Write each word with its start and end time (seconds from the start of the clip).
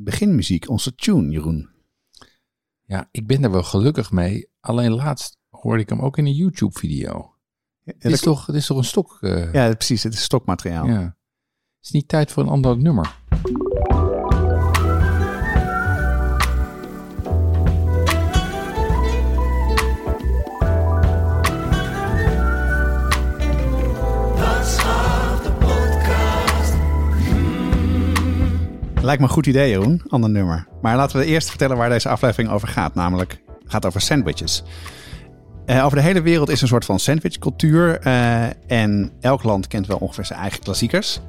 beginmuziek, 0.00 0.68
onze 0.68 0.94
tune, 0.94 1.30
Jeroen? 1.30 1.68
Ja, 2.82 3.08
ik 3.10 3.26
ben 3.26 3.44
er 3.44 3.50
wel 3.50 3.62
gelukkig 3.62 4.10
mee. 4.12 4.48
Alleen 4.60 4.90
laatst 4.92 5.38
hoorde 5.48 5.82
ik 5.82 5.88
hem 5.88 6.00
ook 6.00 6.18
in 6.18 6.26
een 6.26 6.32
YouTube-video. 6.34 7.34
Ja, 7.82 7.92
Het 7.98 8.12
is, 8.12 8.20
toch, 8.20 8.46
het 8.46 8.56
is 8.56 8.66
toch 8.66 8.76
een 8.78 8.84
stok? 8.84 9.18
eh, 9.20 9.52
ja, 9.52 9.74
precies. 9.74 10.02
Het 10.02 10.12
is 10.12 10.22
stokmateriaal. 10.22 10.86
ja. 10.86 11.00
Het 11.02 11.94
is 11.94 12.00
niet 12.00 12.08
tijd 12.08 12.32
voor 12.32 12.42
een 12.42 12.48
ander 12.48 12.78
nummer. 12.78 13.16
Lijkt 29.06 29.20
me 29.20 29.26
een 29.26 29.34
goed 29.34 29.46
idee, 29.46 29.70
Jeroen. 29.70 30.02
Ander 30.08 30.30
nummer. 30.30 30.66
Maar 30.82 30.96
laten 30.96 31.18
we 31.18 31.24
eerst 31.24 31.48
vertellen 31.48 31.76
waar 31.76 31.88
deze 31.88 32.08
aflevering 32.08 32.50
over 32.50 32.68
gaat. 32.68 32.94
Namelijk, 32.94 33.42
het 33.46 33.70
gaat 33.70 33.86
over 33.86 34.00
sandwiches. 34.00 34.62
Eh, 35.66 35.84
over 35.84 35.96
de 35.96 36.02
hele 36.02 36.22
wereld 36.22 36.48
is 36.48 36.62
een 36.62 36.68
soort 36.68 36.84
van 36.84 36.98
sandwichcultuur. 36.98 37.98
eh, 38.00 38.44
en 38.66 39.12
elk 39.20 39.42
land 39.42 39.66
kent 39.66 39.86
wel 39.86 39.96
ongeveer 39.96 40.24
zijn 40.24 40.40
eigen 40.40 40.60
klassiekers. 40.60 41.20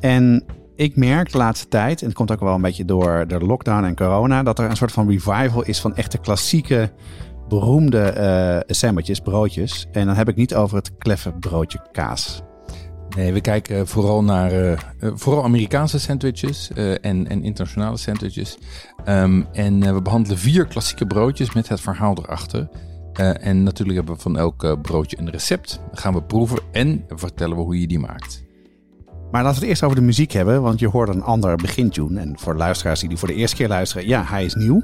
En 0.00 0.44
ik 0.76 0.96
merk 0.96 1.32
de 1.32 1.38
laatste 1.38 1.68
tijd, 1.68 2.00
en 2.00 2.06
het 2.06 2.16
komt 2.16 2.32
ook 2.32 2.40
wel 2.40 2.54
een 2.54 2.60
beetje 2.60 2.84
door 2.84 3.26
de 3.26 3.38
lockdown 3.38 3.84
en 3.84 3.96
corona, 3.96 4.42
dat 4.42 4.58
er 4.58 4.70
een 4.70 4.76
soort 4.76 4.92
van 4.92 5.08
revival 5.08 5.62
is 5.62 5.80
van 5.80 5.96
echte 5.96 6.18
klassieke, 6.18 6.92
beroemde 7.48 8.02
eh, 8.02 8.74
sandwiches, 8.74 9.20
broodjes. 9.20 9.86
En 9.92 10.06
dan 10.06 10.16
heb 10.16 10.28
ik 10.28 10.36
niet 10.36 10.54
over 10.54 10.76
het 10.76 10.96
kleffe 10.98 11.32
broodje 11.32 11.80
kaas. 11.92 12.42
Nee, 13.16 13.32
we 13.32 13.40
kijken 13.40 13.86
vooral 13.86 14.24
naar 14.24 14.52
eh, 14.52 14.72
eh, 14.72 14.78
vooral 15.14 15.44
Amerikaanse 15.44 15.98
sandwiches 15.98 16.70
eh, 16.70 16.90
en, 16.90 17.28
en 17.28 17.42
internationale 17.42 17.96
sandwiches. 17.96 18.58
Ehm, 19.04 19.42
en 19.52 19.82
eh, 19.82 19.92
we 19.92 20.02
behandelen 20.02 20.38
vier 20.38 20.66
klassieke 20.66 21.06
broodjes 21.06 21.52
met 21.52 21.68
het 21.68 21.80
verhaal 21.80 22.16
erachter. 22.18 22.68
Eh, 23.12 23.46
en 23.46 23.62
natuurlijk 23.62 23.96
hebben 23.96 24.14
we 24.14 24.20
van 24.20 24.38
elk 24.38 24.64
eh, 24.64 24.72
broodje 24.82 25.18
een 25.18 25.30
recept. 25.30 25.80
Dat 25.90 26.00
gaan 26.00 26.14
we 26.14 26.22
proeven 26.22 26.58
en 26.72 27.04
vertellen 27.08 27.56
we 27.56 27.62
hoe 27.62 27.80
je 27.80 27.86
die 27.86 27.98
maakt. 27.98 28.42
Maar 29.30 29.42
laten 29.42 29.54
we 29.54 29.60
het 29.60 29.68
eerst 29.68 29.82
over 29.82 29.96
de 29.96 30.02
muziek 30.02 30.32
hebben, 30.32 30.62
want 30.62 30.80
je 30.80 30.88
hoort 30.88 31.08
een 31.08 31.22
ander 31.22 31.56
begintune. 31.56 32.20
En 32.20 32.38
voor 32.38 32.56
luisteraars 32.56 33.00
die 33.00 33.08
die 33.08 33.18
voor 33.18 33.28
de 33.28 33.34
eerste 33.34 33.56
keer 33.56 33.68
luisteren, 33.68 34.06
ja, 34.08 34.24
hij 34.24 34.44
is 34.44 34.54
nieuw. 34.54 34.82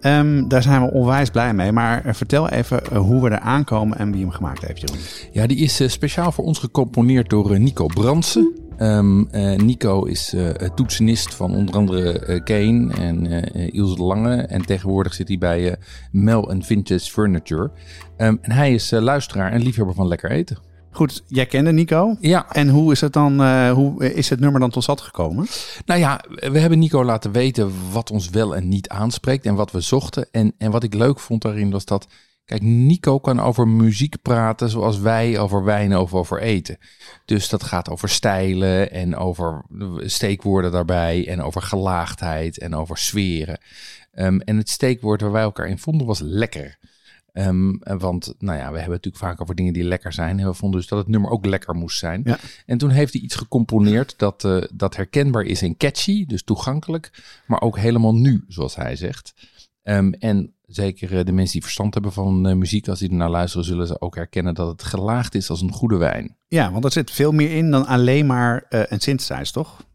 Ehm, 0.00 0.48
daar 0.48 0.62
zijn 0.62 0.82
we 0.82 0.90
onwijs 0.90 1.30
blij 1.30 1.54
mee. 1.54 1.72
Maar 1.72 2.04
eh, 2.04 2.14
vertel 2.14 2.48
even 2.48 2.84
eh, 2.84 2.98
hoe 2.98 3.22
we 3.22 3.30
er 3.30 3.38
aankomen 3.38 3.98
en 3.98 4.12
wie 4.12 4.20
hem 4.20 4.30
gemaakt 4.30 4.66
heeft, 4.66 4.80
Jeroen. 4.80 4.98
Ja, 5.32 5.46
die 5.46 5.56
is 5.56 5.80
eh, 5.80 5.88
speciaal 5.88 6.32
voor 6.32 6.44
ons 6.44 6.58
gecomponeerd 6.58 7.30
door 7.30 7.60
Nico 7.60 7.86
Brandsen. 7.86 8.52
Ehm, 8.76 9.24
eh, 9.30 9.56
Nico 9.56 10.04
is 10.04 10.32
eh, 10.32 10.48
toetsenist 10.74 11.34
van 11.34 11.54
onder 11.54 11.74
andere 11.74 12.40
Kane 12.44 12.94
en 12.94 13.26
Ilse 13.72 13.94
de 13.94 14.02
Lange. 14.02 14.36
En 14.36 14.66
tegenwoordig 14.66 15.14
zit 15.14 15.28
hij 15.28 15.38
bij 15.38 15.76
Mel 16.12 16.54
Vintage 16.58 17.10
Furniture. 17.10 17.70
Ehm, 18.16 18.36
en 18.40 18.52
hij 18.52 18.74
is 18.74 18.90
luisteraar 18.90 19.52
en 19.52 19.62
liefhebber 19.62 19.94
van 19.94 20.08
lekker 20.08 20.30
eten. 20.30 20.67
Goed, 20.98 21.22
jij 21.26 21.46
kende 21.46 21.72
Nico. 21.72 22.16
Ja, 22.20 22.52
En 22.52 22.68
hoe 22.68 22.92
is 22.92 23.00
het 23.00 23.12
dan, 23.12 23.42
eh, 23.42 23.72
hoe 23.72 24.14
is 24.14 24.30
het 24.30 24.40
nummer 24.40 24.60
dan 24.60 24.70
tot 24.70 24.82
stand 24.82 25.00
gekomen? 25.00 25.46
nou 25.86 26.00
ja, 26.00 26.24
we 26.28 26.58
hebben 26.58 26.78
Nico 26.78 27.04
laten 27.04 27.32
weten 27.32 27.72
wat 27.92 28.10
ons 28.10 28.30
wel 28.30 28.56
en 28.56 28.68
niet 28.68 28.88
aanspreekt 28.88 29.46
en 29.46 29.54
wat 29.54 29.70
we 29.70 29.80
zochten. 29.80 30.28
En, 30.30 30.54
en 30.58 30.70
wat 30.70 30.82
ik 30.82 30.94
leuk 30.94 31.20
vond 31.20 31.42
daarin 31.42 31.70
was 31.70 31.84
dat, 31.84 32.06
kijk, 32.44 32.62
Nico 32.62 33.18
kan 33.18 33.40
over 33.40 33.68
muziek 33.68 34.22
praten 34.22 34.70
zoals 34.70 34.98
wij 34.98 35.38
over 35.38 35.64
wijn 35.64 35.96
of 35.96 36.14
over 36.14 36.40
eten. 36.40 36.78
Dus 37.24 37.48
dat 37.48 37.62
gaat 37.62 37.90
over 37.90 38.08
stijlen 38.08 38.90
en 38.90 39.16
over 39.16 39.64
steekwoorden 39.96 40.72
daarbij 40.72 41.28
en 41.28 41.42
over 41.42 41.62
gelaagdheid 41.62 42.58
en 42.58 42.74
over 42.74 42.98
sferen. 42.98 43.60
Ehm, 44.12 44.38
en 44.38 44.56
het 44.56 44.68
steekwoord 44.68 45.20
waar 45.20 45.32
wij 45.32 45.42
elkaar 45.42 45.68
in 45.68 45.78
vonden 45.78 46.06
was 46.06 46.20
lekker. 46.20 46.78
Ehm, 47.38 47.98
want 47.98 48.34
nou 48.38 48.58
ja, 48.58 48.70
we 48.70 48.78
hebben 48.78 48.82
het 48.94 49.04
natuurlijk 49.04 49.24
vaak 49.24 49.40
over 49.40 49.54
dingen 49.54 49.72
die 49.72 49.84
lekker 49.84 50.12
zijn. 50.12 50.38
En 50.38 50.46
we 50.46 50.54
vonden 50.54 50.80
dus 50.80 50.88
dat 50.88 50.98
het 50.98 51.08
nummer 51.08 51.30
ook 51.30 51.46
lekker 51.46 51.74
moest 51.74 51.98
zijn. 51.98 52.20
Ja. 52.24 52.38
En 52.66 52.78
toen 52.78 52.90
heeft 52.90 53.12
hij 53.12 53.22
iets 53.22 53.34
gecomponeerd 53.34 54.14
dat, 54.16 54.44
eh, 54.44 54.62
dat 54.72 54.96
herkenbaar 54.96 55.44
is 55.44 55.62
en 55.62 55.76
catchy, 55.76 56.26
dus 56.26 56.42
toegankelijk, 56.42 57.10
maar 57.46 57.60
ook 57.60 57.78
helemaal 57.78 58.14
nu, 58.14 58.44
zoals 58.48 58.76
hij 58.76 58.96
zegt. 58.96 59.34
Ehm, 59.82 60.12
en 60.12 60.54
zeker 60.66 61.18
eh, 61.18 61.24
de 61.24 61.32
mensen 61.32 61.52
die 61.52 61.62
verstand 61.62 61.94
hebben 61.94 62.12
van 62.12 62.48
eh, 62.48 62.54
muziek, 62.54 62.88
als 62.88 62.98
die 62.98 63.10
ernaar 63.10 63.30
luisteren, 63.30 63.66
zullen 63.66 63.86
ze 63.86 64.00
ook 64.00 64.14
herkennen 64.14 64.54
dat 64.54 64.68
het 64.68 64.82
gelaagd 64.82 65.34
is 65.34 65.50
als 65.50 65.60
een 65.60 65.72
goede 65.72 65.96
wijn. 65.96 66.36
Ja, 66.48 66.72
want 66.72 66.84
er 66.84 66.92
zit 66.92 67.10
veel 67.10 67.32
meer 67.32 67.50
in 67.50 67.70
dan 67.70 67.86
alleen 67.86 68.26
maar 68.26 68.64
eh, 68.68 68.82
een 68.84 69.00
synthesizer, 69.00 69.52
toch? 69.52 69.86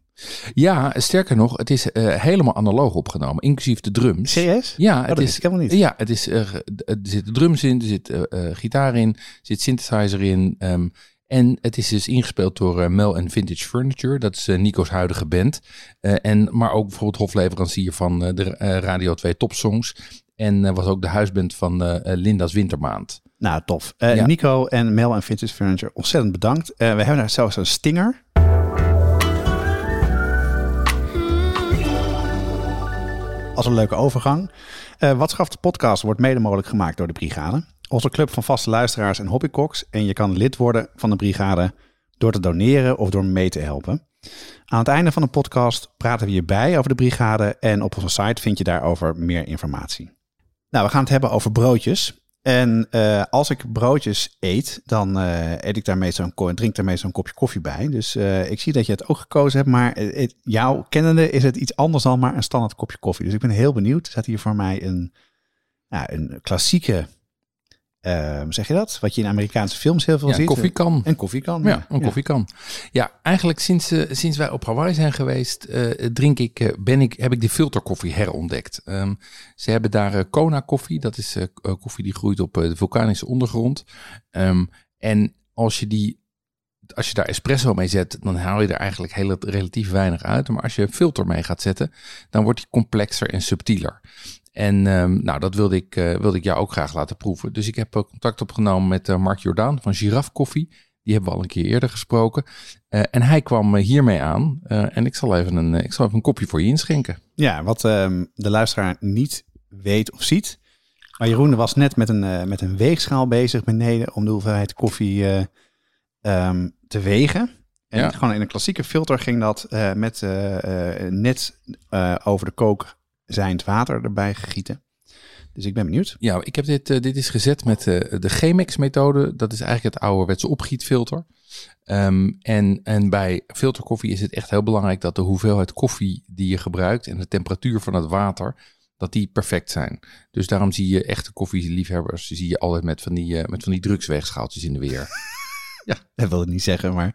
Ja, 0.54 0.92
sterker 0.96 1.36
nog, 1.36 1.56
het 1.56 1.70
is 1.70 1.92
eh, 1.92 2.14
helemaal 2.14 2.56
analoog 2.56 2.94
opgenomen, 2.94 3.42
inclusief 3.42 3.80
de 3.80 3.90
drums. 3.90 4.32
CS? 4.32 4.74
Ja, 4.76 4.94
Oh, 5.00 5.06
het 5.06 5.16
dat 5.16 5.24
is, 5.24 5.42
helemaal 5.42 5.62
niet. 5.64 5.72
Ja, 5.72 5.94
het 5.96 6.10
is, 6.10 6.26
er 6.26 6.62
zitten 7.02 7.32
drums 7.32 7.64
in, 7.64 7.80
er 7.80 7.86
zit 7.86 8.08
eh, 8.10 8.22
eh, 8.28 8.56
gitaar 8.56 8.96
in, 8.96 9.08
er 9.16 9.38
zit 9.42 9.60
synthesizer 9.60 10.22
in. 10.22 10.54
ehm, 10.58 10.88
en 11.26 11.58
het 11.60 11.76
is 11.78 11.88
dus 11.88 12.08
ingespeeld 12.08 12.56
door 12.56 12.90
Mel 12.90 13.16
en 13.16 13.30
Vintage 13.30 13.64
Furniture. 13.64 14.18
Dat 14.18 14.36
is 14.36 14.46
Nico's 14.46 14.88
huidige 14.88 15.26
band. 15.26 15.60
En, 16.00 16.48
maar 16.50 16.72
ook 16.72 16.88
bijvoorbeeld 16.88 17.16
hofleverancier 17.16 17.92
van 17.92 18.18
de 18.18 18.44
Radio 18.80 19.14
2 19.14 19.36
Topsongs. 19.36 19.96
En 20.36 20.74
was 20.74 20.86
ook 20.86 21.02
de 21.02 21.08
huisband 21.08 21.54
van 21.54 22.00
Linda's 22.02 22.52
Wintermaand. 22.52 23.22
Nou, 23.38 23.62
tof. 23.64 23.94
Ja. 23.96 24.26
Nico 24.26 24.66
en 24.66 24.94
Mel 24.94 25.14
en 25.14 25.22
Vintage 25.22 25.54
Furniture, 25.54 25.90
ontzettend 25.94 26.32
bedankt. 26.32 26.72
We 26.76 26.84
hebben 26.84 27.16
daar 27.16 27.30
zelfs 27.30 27.56
een 27.56 27.66
stinger. 27.66 28.24
Als 33.54 33.66
een 33.66 33.74
leuke 33.74 33.94
overgang. 33.94 34.50
Eh 34.98 35.12
Wat 35.12 35.30
schaft 35.30 35.52
de 35.52 35.58
podcast 35.58 36.02
wordt 36.02 36.20
mede 36.20 36.40
mogelijk 36.40 36.68
gemaakt 36.68 36.96
door 36.96 37.06
de 37.06 37.12
Brigade. 37.12 37.64
Onze 37.88 38.10
club 38.10 38.30
van 38.30 38.42
vaste 38.42 38.70
luisteraars 38.70 39.18
en 39.18 39.26
hobbycocks. 39.26 39.88
En 39.90 40.04
je 40.04 40.12
kan 40.12 40.36
lid 40.36 40.56
worden 40.56 40.88
van 40.94 41.10
de 41.10 41.16
Brigade 41.16 41.74
door 42.18 42.32
te 42.32 42.40
doneren 42.40 42.98
of 42.98 43.10
door 43.10 43.24
mee 43.24 43.48
te 43.48 43.58
helpen. 43.58 44.08
Aan 44.64 44.78
het 44.78 44.88
einde 44.88 45.12
van 45.12 45.22
de 45.22 45.28
podcast 45.28 45.94
praten 45.96 46.26
we 46.26 46.32
hierbij 46.32 46.78
over 46.78 46.88
de 46.88 46.94
Brigade. 46.94 47.56
En 47.60 47.82
op 47.82 47.96
onze 47.96 48.08
site 48.08 48.42
vind 48.42 48.58
je 48.58 48.64
daarover 48.64 49.16
meer 49.16 49.48
informatie. 49.48 50.10
Nou, 50.70 50.84
we 50.84 50.90
gaan 50.90 51.00
het 51.00 51.10
hebben 51.10 51.30
over 51.30 51.52
broodjes. 51.52 52.23
En 52.44 52.86
eh, 52.90 53.22
als 53.30 53.50
ik 53.50 53.72
broodjes 53.72 54.36
eet, 54.40 54.80
dan 54.84 55.18
eh, 55.18 55.52
eet 55.52 55.76
ik 55.76 55.84
daar 55.84 55.98
meestal 55.98 56.24
een, 56.24 56.34
ko- 56.34 56.54
drink 56.54 56.74
daar 56.74 56.84
meestal 56.84 57.06
een 57.06 57.14
kopje 57.14 57.34
koffie 57.34 57.60
bij. 57.60 57.88
Dus 57.88 58.16
eh, 58.16 58.50
ik 58.50 58.60
zie 58.60 58.72
dat 58.72 58.86
je 58.86 58.92
het 58.92 59.08
ook 59.08 59.16
gekozen 59.16 59.58
hebt, 59.58 59.70
maar 59.70 60.02
jouw 60.42 60.86
kennende 60.88 61.30
is 61.30 61.42
het 61.42 61.56
iets 61.56 61.76
anders 61.76 62.02
dan 62.04 62.18
maar 62.18 62.36
een 62.36 62.42
standaard 62.42 62.74
kopje 62.74 62.98
koffie. 62.98 63.24
Dus 63.24 63.34
ik 63.34 63.40
ben 63.40 63.50
heel 63.50 63.72
benieuwd. 63.72 64.06
Er 64.06 64.12
staat 64.12 64.26
hier 64.26 64.38
voor 64.38 64.56
mij 64.56 64.82
een, 64.82 65.12
ja, 65.88 66.10
een 66.12 66.38
klassieke, 66.42 67.06
eh, 68.04 68.42
hoe 68.42 68.52
zeg 68.52 68.68
je 68.68 68.74
dat? 68.74 68.98
Wat 69.00 69.14
je 69.14 69.22
in 69.22 69.28
Amerikaanse 69.28 69.76
films 69.76 70.06
heel 70.06 70.18
veel 70.18 70.28
Ja, 70.28 70.34
ziet. 70.34 70.46
koffiekan. 70.46 71.00
Een 71.04 71.16
koffiekan. 71.16 71.62
Ja, 71.62 71.86
een 71.88 72.02
koffiekan. 72.02 72.48
Ja, 72.92 73.10
eigenlijk 73.22 73.58
sinds, 73.58 73.90
eh, 73.90 74.02
sinds 74.10 74.36
wij 74.36 74.50
op 74.50 74.64
Hawaii 74.64 74.94
zijn 74.94 75.12
geweest, 75.12 75.64
eh, 75.64 76.06
drink 76.06 76.38
ik, 76.38 76.60
eh, 76.60 76.68
ben 76.78 77.00
ik, 77.00 77.12
heb 77.12 77.32
ik 77.32 77.40
de 77.40 77.48
filterkoffie 77.48 78.12
herontdekt. 78.12 78.80
Ehm, 78.84 79.14
ze 79.54 79.70
hebben 79.70 79.90
daar 79.90 80.24
Kona 80.24 80.60
koffie. 80.60 81.00
Dat 81.00 81.18
is 81.18 81.36
koffie 81.80 82.04
die 82.04 82.14
groeit 82.14 82.40
op 82.40 82.54
de 82.54 82.76
vulkanische 82.76 83.26
ondergrond. 83.26 83.84
Ehm, 84.30 84.64
en 84.98 85.34
als 85.54 85.80
je 85.80 85.86
die 85.86 86.22
als 86.94 87.08
je 87.08 87.14
daar 87.14 87.24
espresso 87.24 87.74
mee 87.74 87.86
zet, 87.88 88.16
dan 88.20 88.36
haal 88.36 88.60
je 88.60 88.68
er 88.68 88.74
eigenlijk 88.74 89.14
heel, 89.14 89.36
relatief 89.40 89.90
weinig 89.90 90.22
uit. 90.22 90.48
Maar 90.48 90.62
als 90.62 90.74
je 90.74 90.82
een 90.82 90.92
filter 90.92 91.26
mee 91.26 91.42
gaat 91.42 91.62
zetten, 91.62 91.92
dan 92.30 92.44
wordt 92.44 92.58
die 92.58 92.68
complexer 92.70 93.30
en 93.30 93.42
subtieler. 93.42 94.00
En 94.54 94.86
ehm, 94.86 95.22
nou, 95.22 95.40
dat 95.40 95.54
wilde 95.54 95.76
ik, 95.76 95.96
eh, 95.96 96.16
wilde 96.16 96.36
ik 96.36 96.44
jou 96.44 96.58
ook 96.58 96.72
graag 96.72 96.94
laten 96.94 97.16
proeven. 97.16 97.52
Dus 97.52 97.66
ik 97.68 97.74
heb 97.74 97.96
eh, 97.96 98.02
contact 98.02 98.40
opgenomen 98.40 98.88
met 98.88 99.08
eh, 99.08 99.16
Mark 99.16 99.38
Jordaan 99.38 99.80
van 99.82 99.94
Giraffe 99.94 100.30
Koffie. 100.32 100.68
Die 101.02 101.12
hebben 101.12 101.30
we 101.30 101.36
al 101.36 101.42
een 101.42 101.48
keer 101.48 101.64
eerder 101.64 101.88
gesproken. 101.88 102.44
En 102.88 103.22
hij 103.22 103.42
kwam 103.42 103.76
hiermee 103.76 104.20
aan. 104.22 104.60
En 104.66 105.06
ik 105.06 105.14
zal, 105.14 105.36
even 105.36 105.56
een, 105.56 105.74
ik 105.74 105.92
zal 105.92 106.04
even 106.04 106.16
een 106.16 106.22
kopje 106.22 106.46
voor 106.46 106.62
je 106.62 106.68
inschenken. 106.68 107.18
Ja, 107.34 107.62
wat 107.62 107.84
ehm, 107.84 108.24
de 108.34 108.50
luisteraar 108.50 108.96
niet 109.00 109.44
weet 109.68 110.12
of 110.12 110.22
ziet. 110.22 110.58
Maar 111.18 111.28
Jeroen 111.28 111.54
was 111.54 111.74
net 111.74 111.96
met 111.96 112.08
een, 112.08 112.48
met 112.48 112.60
een 112.60 112.76
weegschaal 112.76 113.28
bezig 113.28 113.64
beneden 113.64 114.14
om 114.14 114.24
de 114.24 114.30
hoeveelheid 114.30 114.74
koffie 114.74 115.24
eh, 115.26 115.44
ehm, 116.20 116.68
te 116.88 117.00
wegen. 117.00 117.50
En 117.88 117.98
Ja. 118.00 118.10
gewoon 118.10 118.34
in 118.34 118.40
een 118.40 118.46
klassieke 118.46 118.84
filter 118.84 119.18
ging 119.18 119.40
dat 119.40 119.66
met 119.94 120.22
net 121.10 121.60
over 122.24 122.46
de 122.46 122.52
kook 122.54 122.96
zijnd 123.26 123.64
water 123.64 124.04
erbij 124.04 124.34
gieten. 124.34 124.82
Dus 125.52 125.64
ik 125.64 125.74
ben 125.74 125.84
benieuwd. 125.84 126.16
Ja, 126.18 126.40
ik 126.44 126.56
heb 126.56 126.64
dit, 126.64 126.90
eh, 126.90 127.00
dit 127.00 127.16
is 127.16 127.28
gezet 127.28 127.64
met 127.64 127.86
eh, 127.86 128.20
de 128.20 128.28
Chemex-methode. 128.28 129.36
Dat 129.36 129.52
is 129.52 129.60
eigenlijk 129.60 129.94
het 129.94 130.04
ouderwetse 130.04 130.48
opgietfilter. 130.48 131.26
Ehm, 131.84 132.32
en, 132.40 132.80
en 132.82 133.10
bij 133.10 133.42
filterkoffie 133.46 134.10
is 134.10 134.20
het 134.20 134.32
echt 134.32 134.50
heel 134.50 134.62
belangrijk 134.62 135.00
dat 135.00 135.14
de 135.14 135.22
hoeveelheid 135.22 135.72
koffie 135.72 136.24
die 136.26 136.48
je 136.48 136.58
gebruikt 136.58 137.06
en 137.06 137.18
de 137.18 137.28
temperatuur 137.28 137.80
van 137.80 137.94
het 137.94 138.06
water, 138.06 138.54
dat 138.96 139.12
die 139.12 139.26
perfect 139.26 139.70
zijn. 139.70 139.98
Dus 140.30 140.46
daarom 140.46 140.72
zie 140.72 140.88
je 140.88 141.04
echte 141.04 141.32
koffieliefhebbers, 141.32 142.26
zie 142.26 142.48
je 142.48 142.58
altijd 142.58 142.84
met 142.84 143.02
van 143.02 143.14
die, 143.14 143.38
eh, 143.38 143.48
met 143.48 143.62
van 143.62 143.72
die 143.72 143.80
drugsweegschaaltjes 143.80 144.64
in 144.64 144.72
de 144.72 144.78
weer. 144.78 145.08
Dat 146.14 146.28
wil 146.28 146.42
ik 146.42 146.48
niet 146.48 146.62
zeggen, 146.62 146.94
maar 146.94 147.14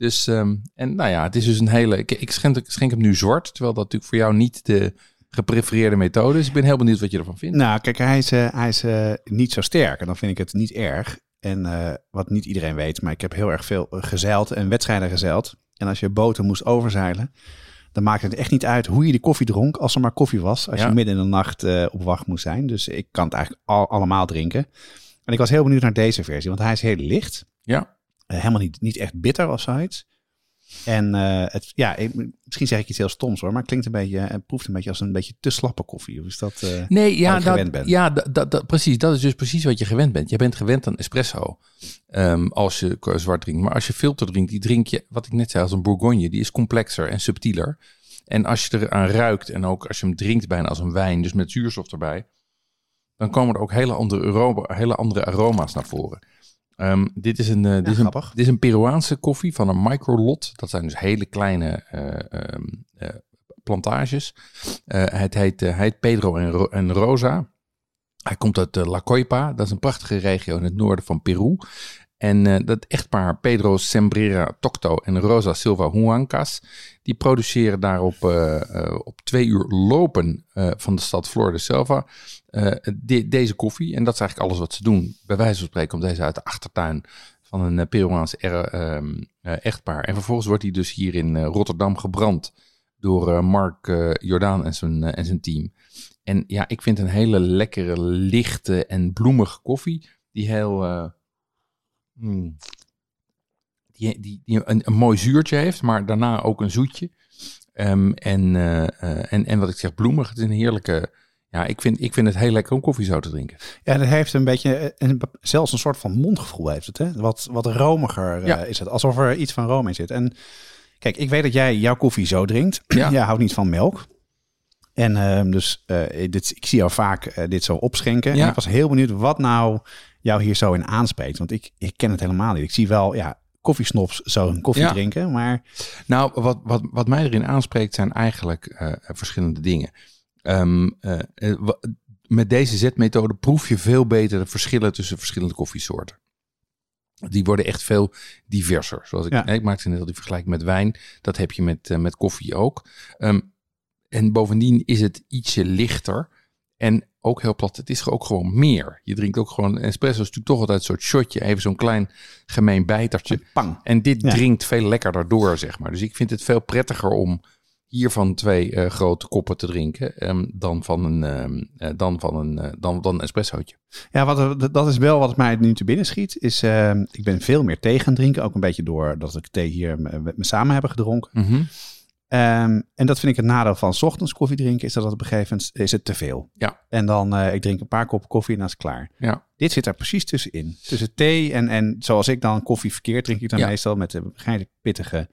Dus, 0.00 0.26
ehm, 0.26 0.56
en 0.74 0.94
nou 0.94 1.10
ja, 1.10 1.22
het 1.22 1.36
is 1.36 1.44
dus 1.44 1.58
een 1.60 1.68
hele. 1.68 1.96
Ik, 1.98 2.10
ik 2.10 2.30
schenk, 2.30 2.56
ik 2.56 2.70
schenk 2.70 2.90
hem 2.90 3.00
nu 3.00 3.14
zwart, 3.14 3.44
terwijl 3.54 3.74
dat 3.74 3.82
natuurlijk 3.84 4.10
voor 4.10 4.18
jou 4.20 4.34
niet 4.34 4.66
de 4.66 4.92
geprefereerde 5.30 5.96
methode 5.96 6.38
is. 6.38 6.46
Ik 6.46 6.52
ben 6.52 6.64
heel 6.64 6.76
benieuwd 6.76 7.00
wat 7.00 7.10
je 7.10 7.18
ervan 7.18 7.38
vindt. 7.38 7.56
Nou, 7.56 7.80
kijk, 7.80 7.98
hij 7.98 8.18
is, 8.18 8.32
eh, 8.32 8.52
hij 8.52 8.68
is 8.68 8.82
eh, 8.82 9.12
niet 9.24 9.52
zo 9.52 9.60
sterk 9.60 10.00
en 10.00 10.06
dan 10.06 10.16
vind 10.16 10.30
ik 10.32 10.38
het 10.38 10.52
niet 10.52 10.72
erg. 10.72 11.18
En 11.40 11.66
eh, 11.66 11.94
wat 12.10 12.30
niet 12.30 12.44
iedereen 12.44 12.74
weet, 12.74 13.02
maar 13.02 13.12
ik 13.12 13.20
heb 13.20 13.34
heel 13.34 13.50
erg 13.52 13.64
veel 13.64 13.86
gezeild 13.90 14.50
en 14.50 14.68
wedstrijden 14.68 15.10
gezeild. 15.10 15.54
En 15.76 15.88
als 15.88 16.00
je 16.00 16.08
boten 16.08 16.46
moest 16.46 16.64
overzeilen, 16.64 17.32
dan 17.92 18.02
maakte 18.02 18.26
het 18.26 18.34
echt 18.34 18.50
niet 18.50 18.66
uit 18.66 18.86
hoe 18.86 19.06
je 19.06 19.12
de 19.12 19.20
koffie 19.20 19.46
dronk 19.46 19.76
als 19.76 19.94
er 19.94 20.00
maar 20.00 20.12
koffie 20.12 20.40
was. 20.40 20.68
Als 20.70 20.80
Ja. 20.80 20.86
je 20.86 20.94
midden 20.94 21.16
in 21.16 21.22
de 21.22 21.28
nacht 21.28 21.64
op 21.90 22.02
wacht 22.02 22.26
moest 22.26 22.42
zijn. 22.42 22.66
Dus 22.66 22.88
ik 22.88 23.06
kan 23.10 23.24
het 23.24 23.32
eigenlijk 23.34 23.62
al, 23.66 23.90
allemaal 23.90 24.26
drinken. 24.26 24.66
En 25.24 25.32
ik 25.32 25.38
was 25.38 25.50
heel 25.50 25.62
benieuwd 25.62 25.82
naar 25.82 25.92
deze 25.92 26.24
versie, 26.24 26.48
want 26.50 26.62
hij 26.62 26.72
is 26.72 26.80
heel 26.82 26.96
licht. 26.96 27.46
Ja, 27.62 27.98
helemaal 28.38 28.60
niet, 28.60 28.80
niet 28.80 28.96
echt 28.96 29.20
bitter 29.20 29.48
of 29.48 29.60
zoiets. 29.60 30.08
En 30.84 31.14
eh, 31.14 31.44
het, 31.46 31.72
ja, 31.74 31.96
ik, 31.96 32.14
misschien 32.44 32.66
zeg 32.66 32.78
ik 32.78 32.88
iets 32.88 32.98
heel 32.98 33.08
stoms 33.08 33.40
hoor, 33.40 33.50
maar 33.50 33.58
het 33.58 33.68
klinkt 33.68 33.86
een 33.86 33.92
beetje, 33.92 34.18
het 34.18 34.46
proeft 34.46 34.66
een 34.66 34.74
beetje 34.74 34.88
als 34.90 35.00
een 35.00 35.12
beetje 35.12 35.34
te 35.40 35.50
slappe 35.50 35.82
koffie. 35.82 36.20
Of 36.20 36.26
is 36.26 36.38
dat... 36.38 36.62
eh, 36.62 36.88
Nee, 36.88 37.18
ja, 37.18 37.34
dat, 37.34 37.42
gewend 37.42 37.70
ben. 37.70 37.88
ja 37.88 38.10
dat, 38.10 38.50
dat, 38.50 38.66
precies. 38.66 38.98
Dat 38.98 39.14
is 39.14 39.20
dus 39.20 39.34
precies 39.34 39.64
wat 39.64 39.78
je 39.78 39.84
gewend 39.84 40.12
bent. 40.12 40.30
Je 40.30 40.36
bent 40.36 40.54
gewend 40.54 40.86
aan 40.86 40.96
espresso 40.96 41.58
ehm, 42.06 42.46
als 42.46 42.80
je 42.80 42.96
zwart 43.14 43.40
drinkt. 43.40 43.62
Maar 43.62 43.74
als 43.74 43.86
je 43.86 43.92
filter 43.92 44.26
drinkt, 44.26 44.50
die 44.50 44.60
drink 44.60 44.86
je, 44.86 45.04
wat 45.08 45.26
ik 45.26 45.32
net 45.32 45.50
zei, 45.50 45.62
als 45.62 45.72
een 45.72 45.82
bourgogne. 45.82 46.30
Die 46.30 46.40
is 46.40 46.50
complexer 46.50 47.08
en 47.08 47.20
subtieler. 47.20 47.78
En 48.26 48.44
als 48.44 48.66
je 48.66 48.78
eraan 48.80 49.08
ruikt 49.08 49.48
en 49.48 49.64
ook 49.64 49.86
als 49.86 50.00
je 50.00 50.06
hem 50.06 50.16
drinkt 50.16 50.48
bijna 50.48 50.68
als 50.68 50.78
een 50.78 50.92
wijn, 50.92 51.22
dus 51.22 51.32
met 51.32 51.50
zuurstof 51.50 51.92
erbij, 51.92 52.26
dan 53.16 53.30
komen 53.30 53.54
er 53.54 53.60
ook 53.60 53.72
hele 53.72 53.92
andere, 53.92 54.26
aroma, 54.26 54.64
hele 54.74 54.94
andere 54.94 55.24
aroma's 55.24 55.74
naar 55.74 55.86
voren. 55.86 56.26
Ehm, 56.80 57.06
dit, 57.14 57.38
is 57.38 57.48
een, 57.48 57.64
eh, 57.64 57.74
dit, 57.74 57.86
is 57.86 57.98
een, 57.98 58.10
grappig. 58.10 58.30
dit 58.30 58.38
is 58.38 58.46
een 58.46 58.58
Peruaanse 58.58 59.16
koffie 59.16 59.54
van 59.54 59.68
een 59.68 59.82
microlot. 59.82 60.52
Dat 60.54 60.70
zijn 60.70 60.82
dus 60.82 60.98
hele 60.98 61.26
kleine 61.26 61.84
eh, 61.90 62.42
ehm, 62.42 62.62
eh, 62.96 63.08
plantages. 63.62 64.34
Het 64.86 65.34
heet, 65.34 65.60
hij 65.60 65.72
heet 65.72 66.00
Pedro 66.00 66.36
en, 66.36 66.50
Ro- 66.50 66.68
en 66.68 66.92
Rosa. 66.92 67.48
Hij 68.22 68.36
komt 68.36 68.58
uit 68.58 68.76
La 68.76 69.00
Coipa. 69.00 69.52
Dat 69.52 69.66
is 69.66 69.72
een 69.72 69.78
prachtige 69.78 70.16
regio 70.16 70.56
in 70.56 70.64
het 70.64 70.76
noorden 70.76 71.04
van 71.04 71.22
Peru. 71.22 71.56
En 72.16 72.64
dat 72.64 72.84
echtpaar 72.84 73.38
Pedro 73.38 73.76
Sembrera 73.76 74.56
Tocto 74.60 74.96
en 74.96 75.20
Rosa 75.20 75.54
Silva 75.54 75.90
Huancas, 75.90 76.62
die 77.02 77.14
produceren 77.14 77.80
daar 77.80 78.00
op, 78.00 78.22
op 79.04 79.20
twee 79.20 79.46
uur 79.46 79.64
lopen 79.68 80.44
van 80.76 80.94
de 80.94 81.02
stad 81.02 81.28
Flor 81.28 81.52
de 81.52 81.58
Selva 81.58 82.06
eh, 82.50 82.92
de- 83.02 83.28
deze 83.28 83.54
koffie. 83.54 83.94
En 83.96 84.04
dat 84.04 84.14
is 84.14 84.20
eigenlijk 84.20 84.50
alles 84.50 84.62
wat 84.62 84.74
ze 84.74 84.82
doen. 84.82 85.16
Bij 85.26 85.36
wijze 85.36 85.58
van 85.58 85.66
spreken 85.66 85.88
komt 85.90 86.02
deze 86.02 86.22
uit 86.22 86.34
de 86.34 86.44
achtertuin 86.44 87.02
van 87.42 87.60
een 87.60 87.78
eh, 87.78 87.86
Peruaans 87.88 88.36
er- 88.38 88.64
ehm, 88.68 89.22
eh, 89.40 89.64
echtpaar. 89.64 90.04
En 90.04 90.14
vervolgens 90.14 90.46
wordt 90.46 90.62
hij 90.62 90.72
dus 90.72 90.92
hier 90.92 91.14
in 91.14 91.36
Rotterdam 91.44 91.96
gebrand 91.96 92.52
door 92.98 93.44
Mark 93.44 93.86
Jordaan 94.20 94.64
en 94.64 94.74
zijn, 94.74 95.02
en 95.02 95.24
zijn 95.24 95.40
team. 95.40 95.72
En 96.22 96.44
ja, 96.46 96.68
ik 96.68 96.82
vind 96.82 96.98
een 96.98 97.06
hele 97.08 97.40
lekkere, 97.40 98.00
lichte 98.02 98.86
en 98.86 99.12
bloemige 99.12 99.60
koffie. 99.62 100.08
Die 100.32 100.48
heel. 100.48 100.82
hmm, 102.12 102.56
die, 103.86 104.20
die, 104.20 104.42
een, 104.44 104.82
een 104.84 104.92
mooi 104.94 105.18
zuurtje 105.18 105.56
heeft, 105.56 105.82
maar 105.82 106.06
daarna 106.06 106.42
ook 106.42 106.60
een 106.60 106.70
zoetje. 106.70 107.10
Ehm, 107.72 108.10
en, 108.12 108.56
en, 109.30 109.46
en 109.46 109.58
wat 109.58 109.68
ik 109.68 109.76
zeg, 109.76 109.94
bloemig. 109.94 110.28
Het 110.28 110.38
is 110.38 110.44
een 110.44 110.50
heerlijke. 110.50 111.12
Ja, 111.50 111.64
ik 111.66 111.80
vind, 111.80 112.00
ik 112.00 112.14
vind 112.14 112.26
het 112.26 112.36
heel 112.36 112.50
lekker 112.50 112.72
om 112.72 112.80
koffie 112.80 113.04
zo 113.04 113.20
te 113.20 113.30
drinken. 113.30 113.56
Ja, 113.82 113.96
dat 113.96 114.06
heeft 114.06 114.32
een 114.32 114.44
beetje, 114.44 114.94
een, 114.98 115.20
zelfs 115.40 115.72
een 115.72 115.78
soort 115.78 115.96
van 115.96 116.12
mondgevoel 116.12 116.68
heeft 116.68 116.86
het. 116.86 116.98
Hè? 116.98 117.12
Wat, 117.12 117.48
wat 117.50 117.66
romiger 117.66 118.44
eh, 118.44 118.68
is 118.68 118.78
het, 118.78 118.88
alsof 118.88 119.18
er 119.18 119.34
iets 119.36 119.52
van 119.52 119.66
room 119.66 119.88
in 119.88 119.94
zit. 119.94 120.10
En 120.10 120.34
kijk, 120.98 121.16
ik 121.16 121.30
weet 121.30 121.42
dat 121.42 121.52
jij 121.52 121.76
jouw 121.76 121.96
koffie 121.96 122.26
zo 122.26 122.44
drinkt. 122.44 122.80
Ja. 122.86 123.10
jij 123.10 123.22
houdt 123.22 123.40
niet 123.40 123.54
van 123.54 123.68
melk. 123.68 124.06
En 124.94 125.16
ehm, 125.16 125.50
dus 125.50 125.82
eh, 125.86 126.30
dit, 126.30 126.50
ik 126.56 126.66
zie 126.66 126.78
jou 126.78 126.90
vaak 126.90 127.26
eh, 127.26 127.48
dit 127.48 127.64
zo 127.64 127.74
opschenken. 127.74 128.36
Ja. 128.36 128.42
En 128.42 128.48
ik 128.48 128.54
was 128.54 128.66
heel 128.66 128.88
benieuwd 128.88 129.10
wat 129.10 129.38
nou 129.38 129.78
jou 130.20 130.42
hier 130.42 130.54
zo 130.54 130.72
in 130.72 130.86
aanspreekt. 130.86 131.38
Want 131.38 131.50
ik, 131.50 131.70
ik 131.78 131.92
ken 131.96 132.10
het 132.10 132.20
helemaal 132.20 132.54
niet. 132.54 132.62
Ik 132.62 132.70
zie 132.70 132.88
wel, 132.88 133.14
ja, 133.14 133.38
koffiesnops 133.60 134.20
zo 134.20 134.48
een 134.48 134.60
koffie 134.60 134.84
Ja. 134.84 134.92
drinken. 134.92 135.32
Maar 135.32 135.62
Nou, 136.06 136.30
wat, 136.34 136.58
wat, 136.64 136.80
wat 136.90 137.08
mij 137.08 137.24
erin 137.24 137.46
aanspreekt 137.46 137.94
zijn 137.94 138.12
eigenlijk 138.12 138.74
verschillende 139.02 139.60
dingen. 139.60 139.90
Ehm, 140.50 140.90
eh, 141.00 141.18
eh, 141.34 141.68
met 142.26 142.50
deze 142.50 142.76
zetmethode 142.76 143.34
proef 143.34 143.68
je 143.68 143.78
veel 143.78 144.06
beter 144.06 144.38
de 144.38 144.46
verschillen 144.46 144.92
tussen 144.92 145.18
verschillende 145.18 145.54
koffiesoorten. 145.54 146.18
Die 147.28 147.44
worden 147.44 147.64
echt 147.64 147.82
veel 147.82 148.12
diverser. 148.46 149.00
Zoals 149.04 149.26
ik, 149.26 149.32
Ja. 149.32 149.46
ik 149.46 149.62
maakte 149.62 149.88
net 149.88 149.98
al 149.98 150.04
die 150.04 150.14
vergelijking 150.14 150.50
met 150.50 150.62
wijn. 150.62 150.96
Dat 151.20 151.36
heb 151.36 151.52
je 151.52 151.62
met, 151.62 151.90
eh, 151.90 151.98
met 151.98 152.16
koffie 152.16 152.54
ook. 152.54 152.84
Ehm, 153.18 153.40
en 154.08 154.32
bovendien 154.32 154.82
is 154.84 155.00
het 155.00 155.24
ietsje 155.28 155.64
lichter. 155.64 156.28
En 156.76 157.04
ook 157.20 157.42
heel 157.42 157.54
plat, 157.54 157.76
het 157.76 157.90
is 157.90 158.06
ook 158.08 158.24
gewoon 158.24 158.58
meer. 158.58 159.00
Je 159.04 159.14
drinkt 159.14 159.38
ook 159.38 159.50
gewoon, 159.50 159.78
espresso 159.78 160.22
is 160.22 160.26
natuurlijk 160.30 160.46
toch 160.46 160.58
altijd 160.60 160.78
een 160.78 160.84
soort 160.84 161.02
shotje. 161.02 161.42
Even 161.42 161.62
zo'n 161.62 161.76
klein 161.76 162.10
gemeen 162.46 162.86
bijtertje. 162.86 163.40
pang. 163.52 163.80
En 163.82 164.02
dit 164.02 164.22
Ja. 164.22 164.30
drinkt 164.30 164.64
veel 164.64 164.88
lekkerder 164.88 165.28
door, 165.28 165.58
zeg 165.58 165.78
maar. 165.78 165.90
Dus 165.90 166.02
ik 166.02 166.16
vind 166.16 166.30
het 166.30 166.42
veel 166.42 166.60
prettiger 166.60 167.10
om 167.10 167.40
hiervan 167.90 168.34
twee 168.34 168.74
eh, 168.74 168.90
grote 168.90 169.28
koppen 169.28 169.56
te 169.56 169.66
drinken 169.66 170.16
ehm, 170.16 170.46
dan 170.52 170.84
van 170.84 171.04
een, 171.04 171.24
ehm, 171.24 171.64
eh, 171.76 171.90
dan 171.96 172.20
van 172.20 172.36
een, 172.36 172.58
eh, 172.58 172.72
dan, 172.78 173.00
dan 173.00 173.14
een 173.14 173.20
espressootje. 173.20 173.76
Ja, 174.10 174.24
wat, 174.24 174.72
dat 174.74 174.88
is 174.88 174.96
wel 174.96 175.18
wat 175.18 175.36
mij 175.36 175.56
nu 175.56 175.74
te 175.74 175.84
binnen 175.84 176.06
schiet. 176.06 176.36
Is, 176.36 176.62
ehm, 176.62 177.04
ik 177.10 177.24
ben 177.24 177.40
veel 177.40 177.62
meer 177.62 177.78
thee 177.78 177.98
gaan 177.98 178.14
drinken. 178.14 178.42
Ook 178.42 178.54
een 178.54 178.60
beetje 178.60 178.82
door 178.82 179.18
dat 179.18 179.36
ik 179.36 179.48
thee 179.48 179.68
hier 179.68 179.98
met 180.00 180.36
me 180.36 180.44
samen 180.44 180.72
hebben 180.72 180.90
gedronken. 180.90 181.30
Mhm. 181.32 181.62
En 182.28 183.06
dat 183.06 183.20
vind 183.20 183.32
ik 183.32 183.36
het 183.36 183.46
nadeel 183.46 183.74
van 183.74 183.94
's 183.94 184.02
ochtends 184.02 184.32
koffie 184.32 184.56
drinken, 184.56 184.86
is 184.86 184.92
dat 184.92 185.04
het 185.04 185.12
op 185.12 185.20
een 185.20 185.26
gegeven 185.26 185.56
moment 185.56 185.70
is 185.72 185.92
het 185.92 186.04
te 186.04 186.14
veel. 186.14 186.50
Ja. 186.54 186.80
En 186.88 187.06
dan, 187.06 187.34
eh 187.34 187.54
ik 187.54 187.62
drink 187.62 187.80
een 187.80 187.88
paar 187.88 188.06
koppen 188.06 188.28
koffie 188.28 188.52
en 188.54 188.58
dan 188.60 188.68
is 188.68 188.72
het 188.72 188.82
klaar. 188.82 189.10
Ja. 189.18 189.46
Dit 189.56 189.72
zit 189.72 189.86
er 189.86 189.94
precies 189.94 190.24
tussenin. 190.24 190.76
Tussen 190.82 191.14
thee 191.14 191.52
en, 191.52 191.68
en 191.68 191.96
zoals 191.98 192.28
ik 192.28 192.40
dan 192.40 192.62
koffie 192.62 192.92
verkeerd, 192.92 193.24
drink 193.24 193.40
ik 193.40 193.48
dan 193.48 193.58
Ja. 193.58 193.66
meestal 193.66 193.96
met 193.96 194.10
de 194.10 194.22
waarschijnlijk 194.22 194.70
pittige 194.80 195.28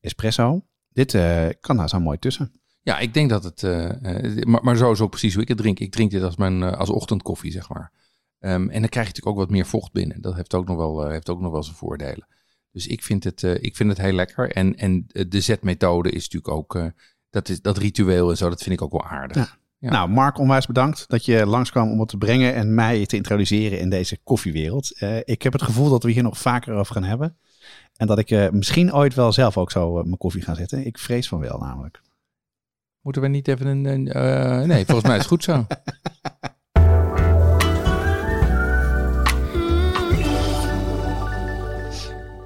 espresso. 0.00 0.62
Dit 0.92 1.14
eh, 1.14 1.46
kan 1.60 1.76
daar 1.76 1.88
zo 1.88 2.00
mooi 2.00 2.18
tussen. 2.18 2.52
Ja, 2.82 2.98
ik 2.98 3.14
denk 3.14 3.30
dat 3.30 3.44
het, 3.44 3.62
eh, 3.62 4.34
eh, 4.36 4.44
maar, 4.44 4.64
maar 4.64 4.76
zo 4.76 4.92
is 4.92 5.00
ook 5.00 5.10
precies 5.10 5.32
hoe 5.34 5.42
ik 5.42 5.48
het 5.48 5.58
drink. 5.58 5.78
Ik 5.78 5.92
drink 5.92 6.10
dit 6.10 6.22
als 6.22 6.36
mijn 6.36 6.62
als 6.62 6.90
ochtendkoffie, 6.90 7.52
zeg 7.52 7.68
maar. 7.68 7.92
Ehm, 8.38 8.68
en 8.68 8.80
dan 8.80 8.88
krijg 8.88 9.06
je 9.06 9.12
natuurlijk 9.12 9.26
ook 9.26 9.36
wat 9.36 9.50
meer 9.50 9.66
vocht 9.66 9.92
binnen. 9.92 10.20
Dat 10.20 10.34
heeft 10.34 10.54
ook 10.54 10.66
nog 10.66 10.76
wel, 10.76 11.08
heeft 11.08 11.30
ook 11.30 11.40
nog 11.40 11.52
wel 11.52 11.62
zijn 11.62 11.76
voordelen. 11.76 12.26
Dus 12.72 12.86
ik 12.86 13.02
vind 13.02 13.24
het, 13.24 13.42
ik 13.42 13.76
vind 13.76 13.88
het 13.88 13.98
heel 13.98 14.12
lekker. 14.12 14.50
En, 14.50 14.76
en 14.76 15.06
de 15.28 15.40
zetmethode 15.40 16.10
is 16.10 16.28
natuurlijk 16.28 16.54
ook, 16.54 16.92
dat, 17.30 17.48
is, 17.48 17.60
dat 17.60 17.78
ritueel 17.78 18.30
en 18.30 18.36
zo, 18.36 18.48
dat 18.48 18.62
vind 18.62 18.74
ik 18.74 18.82
ook 18.82 18.92
wel 18.92 19.04
aardig. 19.04 19.36
Ja. 19.36 19.60
Ja. 19.78 19.90
Nou, 19.90 20.08
Mark, 20.08 20.38
onwijs 20.38 20.66
bedankt 20.66 21.04
dat 21.08 21.24
je 21.24 21.46
langskwam 21.46 21.90
om 21.90 22.00
het 22.00 22.08
te 22.08 22.16
brengen 22.16 22.54
en 22.54 22.74
mij 22.74 23.06
te 23.06 23.16
introduceren 23.16 23.78
in 23.78 23.90
deze 23.90 24.18
koffiewereld. 24.24 25.02
Ik 25.24 25.42
heb 25.42 25.52
het 25.52 25.62
gevoel 25.62 25.90
dat 25.90 26.02
we 26.02 26.10
hier 26.10 26.22
nog 26.22 26.38
vaker 26.38 26.74
over 26.74 26.94
gaan 26.94 27.04
hebben. 27.04 27.36
En 27.96 28.06
dat 28.06 28.18
ik 28.18 28.30
eh, 28.30 28.48
misschien 28.50 28.94
ooit 28.94 29.14
wel 29.14 29.32
zelf 29.32 29.56
ook 29.56 29.70
zo 29.70 29.98
eh, 29.98 30.04
mijn 30.04 30.18
koffie 30.18 30.42
ga 30.42 30.54
zetten. 30.54 30.86
Ik 30.86 30.98
vrees 30.98 31.28
van 31.28 31.40
wel 31.40 31.58
namelijk. 31.58 32.00
Moeten 33.00 33.22
we 33.22 33.28
niet 33.28 33.48
even 33.48 33.66
een... 33.66 33.84
een, 33.84 34.08
eh, 34.08 34.60
nee, 34.60 34.84
volgens 34.84 35.06
mij 35.06 35.16
is 35.16 35.22
het 35.22 35.30
goed 35.30 35.44
zo. 35.44 35.66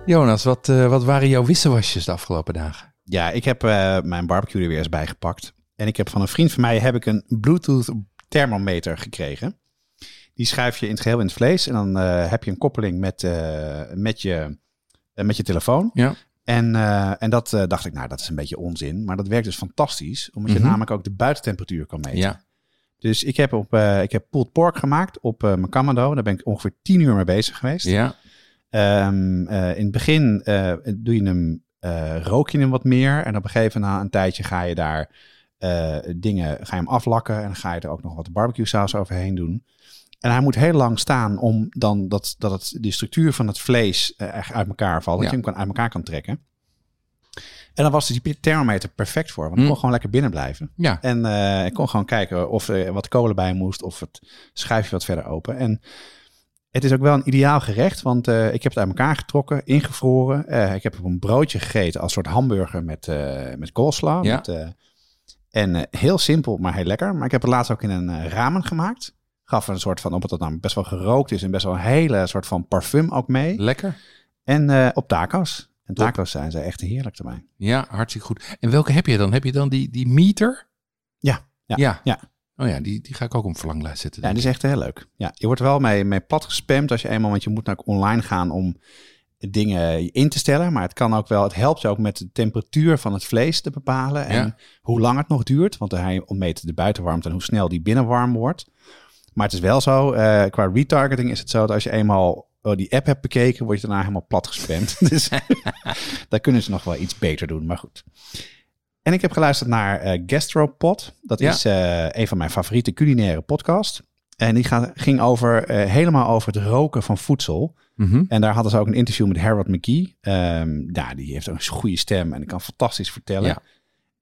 Jonas, 0.06 0.44
wat, 0.44 0.66
wat 0.66 1.04
waren 1.04 1.28
jouw 1.28 1.44
wisselwasjes 1.44 2.04
de 2.04 2.12
afgelopen 2.12 2.54
dagen? 2.54 2.94
Ja, 3.02 3.30
ik 3.30 3.44
heb 3.44 3.62
mijn 4.02 4.26
barbecue 4.26 4.62
er 4.62 4.68
weer 4.68 4.78
eens 4.78 4.88
bijgepakt. 4.88 5.54
En 5.76 5.86
ik 5.86 5.96
heb 5.96 6.08
van 6.08 6.20
een 6.20 6.28
vriend 6.28 6.52
van 6.52 6.60
mij 6.60 6.78
heb 6.78 6.94
ik 6.94 7.06
een 7.06 7.24
Bluetooth 7.28 7.92
thermometer 8.28 8.98
gekregen. 8.98 9.58
Die 10.34 10.46
schuif 10.46 10.78
je 10.78 10.86
in 10.86 10.92
het 10.92 11.00
geheel 11.00 11.18
in 11.18 11.26
het 11.26 11.34
vlees. 11.34 11.66
En 11.66 11.72
dan 11.72 11.94
heb 12.04 12.44
je 12.44 12.50
een 12.50 12.58
koppeling 12.58 12.98
met, 12.98 13.22
met, 13.94 14.22
je, 14.22 14.58
met 15.24 15.36
je 15.36 15.42
telefoon. 15.42 15.90
Ja. 15.94 16.14
En, 16.44 16.74
eh, 16.74 17.12
en 17.22 17.30
dat 17.30 17.52
eh, 17.52 17.62
dacht 17.66 17.84
ik, 17.86 17.92
nou, 17.92 18.08
dat 18.08 18.20
is 18.20 18.28
een 18.28 18.34
beetje 18.36 18.58
onzin. 18.58 19.04
Maar 19.04 19.16
dat 19.16 19.28
werkt 19.28 19.44
dus 19.44 19.56
fantastisch. 19.56 20.30
Omdat 20.34 20.52
je 20.52 20.58
Mhm. 20.58 20.66
namelijk 20.66 20.90
ook 20.90 21.04
de 21.04 21.10
buitentemperatuur 21.10 21.86
kan 21.86 22.00
meten. 22.00 22.18
Ja. 22.18 22.44
Dus 22.98 23.24
ik 23.24 23.36
heb, 23.36 23.52
op, 23.52 23.72
eh, 23.74 24.02
ik 24.02 24.12
heb 24.12 24.26
pulled 24.30 24.52
pork 24.52 24.76
gemaakt 24.76 25.20
op 25.20 25.42
eh, 25.44 25.48
mijn 25.54 25.68
Kamado. 25.68 26.14
Daar 26.14 26.22
ben 26.22 26.34
ik 26.34 26.46
ongeveer 26.46 26.74
tien 26.82 27.00
uur 27.00 27.14
mee 27.14 27.24
bezig 27.24 27.58
geweest. 27.58 27.86
Ja. 27.86 28.14
Ehm, 28.70 29.46
eh, 29.46 29.76
in 29.76 29.82
het 29.82 29.92
begin 29.92 30.42
eh, 30.44 30.72
doe 30.96 31.14
je 31.14 31.22
hem, 31.22 31.62
eh, 31.78 32.20
rook 32.22 32.50
je 32.50 32.58
hem 32.58 32.70
wat 32.70 32.84
meer. 32.84 33.22
En 33.22 33.36
op 33.36 33.44
een 33.44 33.50
gegeven 33.50 33.80
moment, 33.80 33.96
na 33.98 34.04
een 34.04 34.10
tijdje, 34.10 34.42
ga 34.42 34.62
je 34.62 34.74
daar 34.74 35.34
eh, 35.58 35.96
dingen, 36.16 36.56
ga 36.66 36.76
je 36.76 36.82
hem 36.82 36.88
aflakken. 36.88 37.36
En 37.36 37.42
dan 37.42 37.54
ga 37.56 37.74
je 37.74 37.80
er 37.80 37.88
ook 37.88 38.02
nog 38.02 38.14
wat 38.14 38.32
barbecue 38.32 38.66
saus 38.66 38.94
overheen 38.94 39.34
doen. 39.34 39.64
En 40.20 40.30
hij 40.30 40.40
moet 40.40 40.54
heel 40.54 40.72
lang 40.72 40.98
staan 40.98 41.38
om 41.38 41.66
dan 41.70 42.08
dat, 42.08 42.34
dat 42.38 42.50
het, 42.50 42.76
die 42.80 42.92
structuur 42.92 43.32
van 43.32 43.46
het 43.46 43.58
vlees 43.58 44.14
eh, 44.16 44.34
echt 44.34 44.52
uit 44.52 44.68
elkaar 44.68 45.02
valt. 45.02 45.16
Dat 45.20 45.24
Ja. 45.30 45.36
je 45.36 45.42
hem 45.42 45.52
kan, 45.52 45.60
uit 45.60 45.66
elkaar 45.68 45.88
kan 45.90 46.02
trekken. 46.02 46.40
En 47.74 47.82
dan 47.82 47.92
was 47.92 48.06
die 48.08 48.40
thermometer 48.40 48.88
perfect 48.88 49.32
voor. 49.32 49.44
Want 49.44 49.56
ik 49.56 49.60
Mm. 49.62 49.66
kon 49.66 49.76
gewoon 49.76 49.90
lekker 49.90 50.10
binnen 50.10 50.30
blijven. 50.30 50.70
Ja, 50.76 50.98
En 51.00 51.24
eh, 51.26 51.66
ik 51.66 51.72
kon 51.74 51.88
gewoon 51.88 52.06
kijken 52.06 52.50
of 52.50 52.68
er 52.68 52.92
wat 52.92 53.08
kolen 53.08 53.34
bij 53.36 53.52
moest. 53.54 53.82
Of 53.82 54.00
het 54.00 54.20
schuifje 54.52 54.90
wat 54.90 55.04
verder 55.04 55.24
open. 55.26 55.56
En 55.56 55.80
het 56.70 56.84
is 56.84 56.92
ook 56.92 57.00
wel 57.00 57.14
een 57.14 57.28
ideaal 57.28 57.60
gerecht. 57.60 58.02
Want 58.02 58.28
eh, 58.28 58.46
ik 58.54 58.62
heb 58.62 58.72
het 58.72 58.78
uit 58.78 58.88
elkaar 58.88 59.16
getrokken, 59.16 59.64
ingevroren. 59.66 60.74
Ik 60.74 60.82
heb 60.82 60.98
op 60.98 61.04
een 61.04 61.18
broodje 61.18 61.58
gegeten 61.58 62.00
als 62.00 62.12
soort 62.12 62.26
hamburger 62.26 62.84
met, 62.84 63.06
met 63.58 63.72
coleslaw. 63.72 64.24
Ja. 64.24 64.34
Met, 64.46 64.74
en 65.50 65.86
heel 65.90 66.18
simpel, 66.18 66.56
maar 66.56 66.74
heel 66.74 66.84
lekker. 66.84 67.14
Maar 67.14 67.24
ik 67.24 67.30
heb 67.32 67.42
het 67.42 67.50
laatst 67.50 67.70
ook 67.70 67.82
in 67.82 67.90
een 67.90 68.28
ramen 68.28 68.64
gemaakt. 68.64 69.14
Gaf 69.48 69.68
een 69.68 69.80
soort 69.80 70.00
van, 70.00 70.12
omdat 70.12 70.30
het 70.30 70.40
dan 70.40 70.60
best 70.60 70.74
wel 70.74 70.84
gerookt 70.84 71.30
is... 71.30 71.42
en 71.42 71.50
best 71.50 71.64
wel 71.64 71.74
een 71.74 71.80
hele 71.80 72.26
soort 72.26 72.46
van 72.46 72.68
parfum 72.68 73.10
ook 73.12 73.28
mee. 73.28 73.58
lekker. 73.58 73.96
En 74.44 74.70
eh, 74.70 74.88
op 74.94 75.08
taco's. 75.08 75.70
En 75.84 75.94
Top. 75.94 76.04
taco's 76.04 76.30
zijn 76.30 76.50
ze 76.50 76.58
echt 76.60 76.80
heerlijk 76.80 77.16
erbij. 77.18 77.44
Ja, 77.56 77.86
hartstikke 77.88 78.26
goed. 78.26 78.56
En 78.60 78.70
welke 78.70 78.92
heb 78.92 79.06
je 79.06 79.16
dan? 79.16 79.32
Heb 79.32 79.44
je 79.44 79.52
dan 79.52 79.68
die, 79.68 79.90
die 79.90 80.08
meter? 80.08 80.68
Ja, 81.18 81.46
ja, 81.64 81.76
ja. 81.78 82.00
ja. 82.04 82.20
Oh 82.56 82.68
ja, 82.68 82.80
die, 82.80 83.00
die 83.00 83.14
ga 83.14 83.24
ik 83.24 83.34
ook 83.34 83.44
op 83.44 83.50
een 83.50 83.56
verlanglijst 83.56 84.00
zetten. 84.00 84.22
Ja, 84.22 84.28
die 84.28 84.38
is 84.38 84.44
echt 84.44 84.62
heel 84.62 84.76
leuk. 84.78 85.08
Ja, 85.16 85.32
je 85.34 85.46
wordt 85.46 85.60
wel 85.60 85.78
mee, 85.78 86.04
mee 86.04 86.20
plat 86.20 86.44
gespamd 86.44 86.90
als 86.90 87.02
je 87.02 87.08
eenmaal, 87.08 87.30
want 87.30 87.42
je 87.44 87.50
moet 87.50 87.66
naar 87.66 87.76
online 87.76 88.22
gaan 88.22 88.50
om 88.50 88.76
dingen 89.38 90.12
in 90.12 90.28
te 90.28 90.38
stellen. 90.38 90.72
Maar 90.72 90.82
het 90.82 90.92
kan 90.92 91.14
ook 91.14 91.28
wel, 91.28 91.42
het 91.42 91.54
helpt 91.54 91.86
ook 91.86 91.98
met 91.98 92.16
de 92.16 92.32
temperatuur 92.32 92.98
van 92.98 93.12
het 93.12 93.24
vlees 93.24 93.60
te 93.60 93.70
bepalen. 93.70 94.26
En 94.26 94.44
Ja. 94.44 94.56
hoe 94.80 95.00
lang 95.00 95.18
het 95.18 95.28
nog 95.28 95.42
duurt, 95.42 95.76
want 95.78 95.90
hij 95.92 96.22
ontmeet 96.26 96.66
de 96.66 96.74
buitenwarmte 96.74 97.26
en 97.26 97.32
hoe 97.34 97.42
snel 97.42 97.68
die 97.68 97.82
binnen 97.82 98.06
warm 98.06 98.32
wordt. 98.32 98.66
Maar 99.36 99.44
het 99.46 99.54
is 99.54 99.60
wel 99.60 99.80
zo, 99.80 100.12
eh, 100.12 100.44
qua 100.50 100.70
retargeting 100.74 101.30
is 101.30 101.38
het 101.38 101.50
zo 101.50 101.58
dat 101.60 101.70
als 101.70 101.82
je 101.84 101.90
eenmaal 101.90 102.48
oh, 102.62 102.76
die 102.76 102.92
app 102.94 103.06
hebt 103.06 103.20
bekeken, 103.20 103.64
word 103.64 103.80
je 103.80 103.86
daarna 103.86 104.02
helemaal 104.02 104.26
plat 104.28 104.46
gespamd. 104.46 104.96
dus 105.10 105.28
daar 106.28 106.40
kunnen 106.40 106.62
ze 106.62 106.70
nog 106.70 106.84
wel 106.84 106.96
iets 106.96 107.18
beter 107.18 107.46
doen, 107.46 107.66
maar 107.66 107.78
goed. 107.78 108.04
En 109.02 109.12
ik 109.12 109.20
heb 109.20 109.32
geluisterd 109.32 109.70
naar 109.70 110.00
eh, 110.00 110.22
Gastropod. 110.26 111.12
Dat 111.22 111.38
Ja. 111.38 111.50
is 111.50 111.64
eh, 111.64 112.08
een 112.10 112.28
van 112.28 112.38
mijn 112.38 112.50
favoriete 112.50 112.92
culinaire 112.92 113.40
podcasts. 113.40 114.02
En 114.36 114.54
die 114.54 114.64
gaat, 114.64 114.90
ging 114.94 115.20
over, 115.20 115.70
helemaal 115.72 116.28
over 116.28 116.52
het 116.52 116.62
roken 116.62 117.02
van 117.02 117.18
voedsel. 117.18 117.74
Mhm. 117.94 118.24
En 118.28 118.40
daar 118.40 118.52
hadden 118.54 118.72
ze 118.72 118.78
ook 118.78 118.86
een 118.86 118.94
interview 118.94 119.26
met 119.26 119.38
Harold 119.38 119.68
McGee. 119.68 120.16
Ehm 120.20 120.70
ja, 120.92 121.14
die 121.14 121.32
heeft 121.32 121.46
een 121.46 121.66
goede 121.66 121.96
stem 121.98 122.32
en 122.32 122.38
die 122.38 122.48
kan 122.48 122.60
fantastisch 122.60 123.10
vertellen. 123.10 123.48
Ja. 123.48 123.58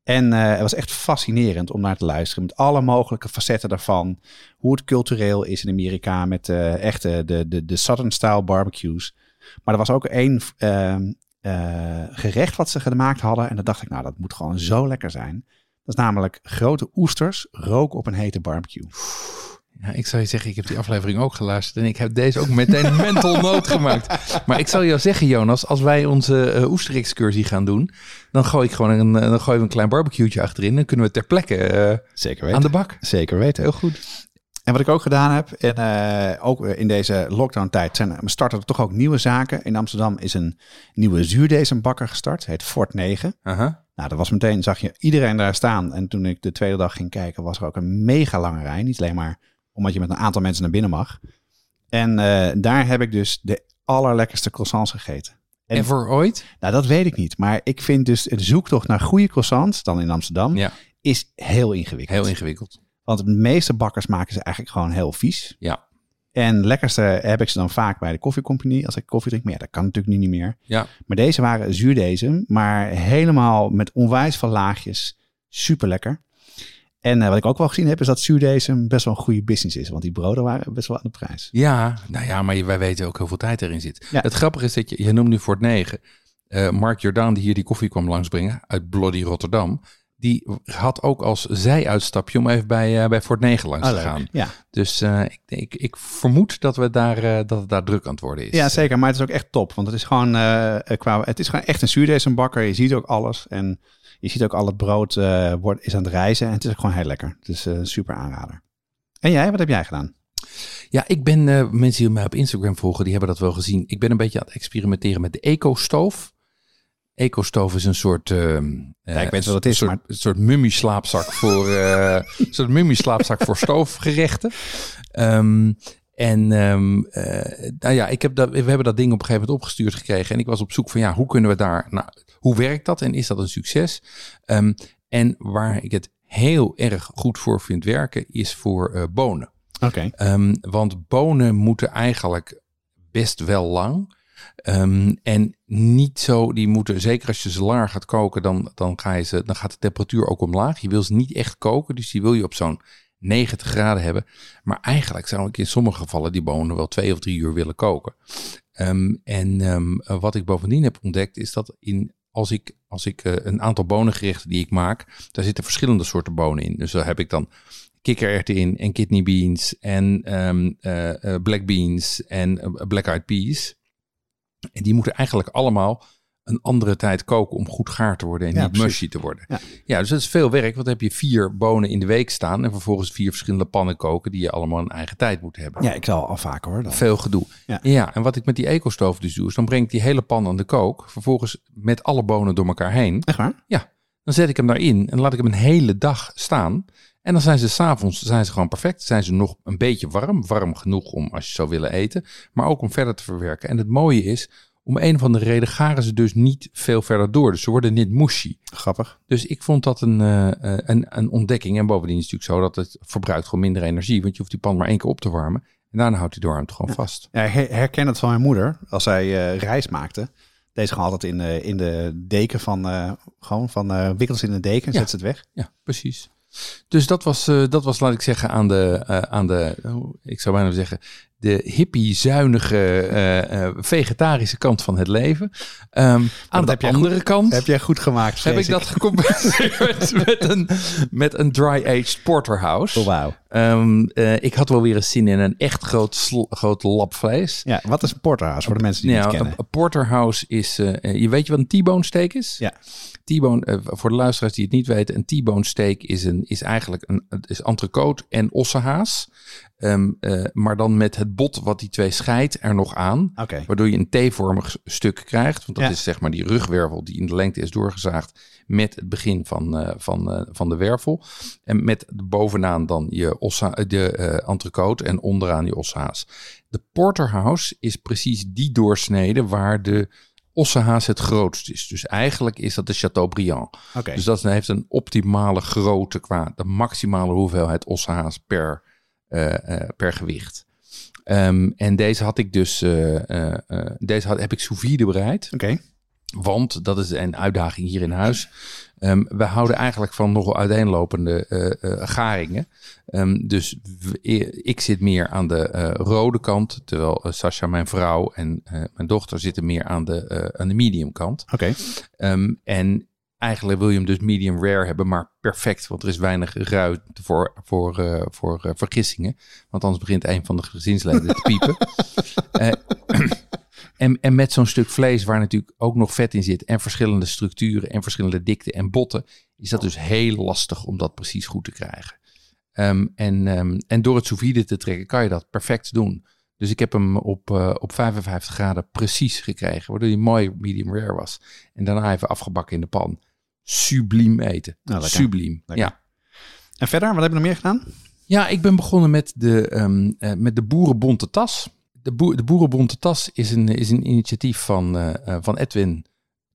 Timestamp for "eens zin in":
244.95-245.39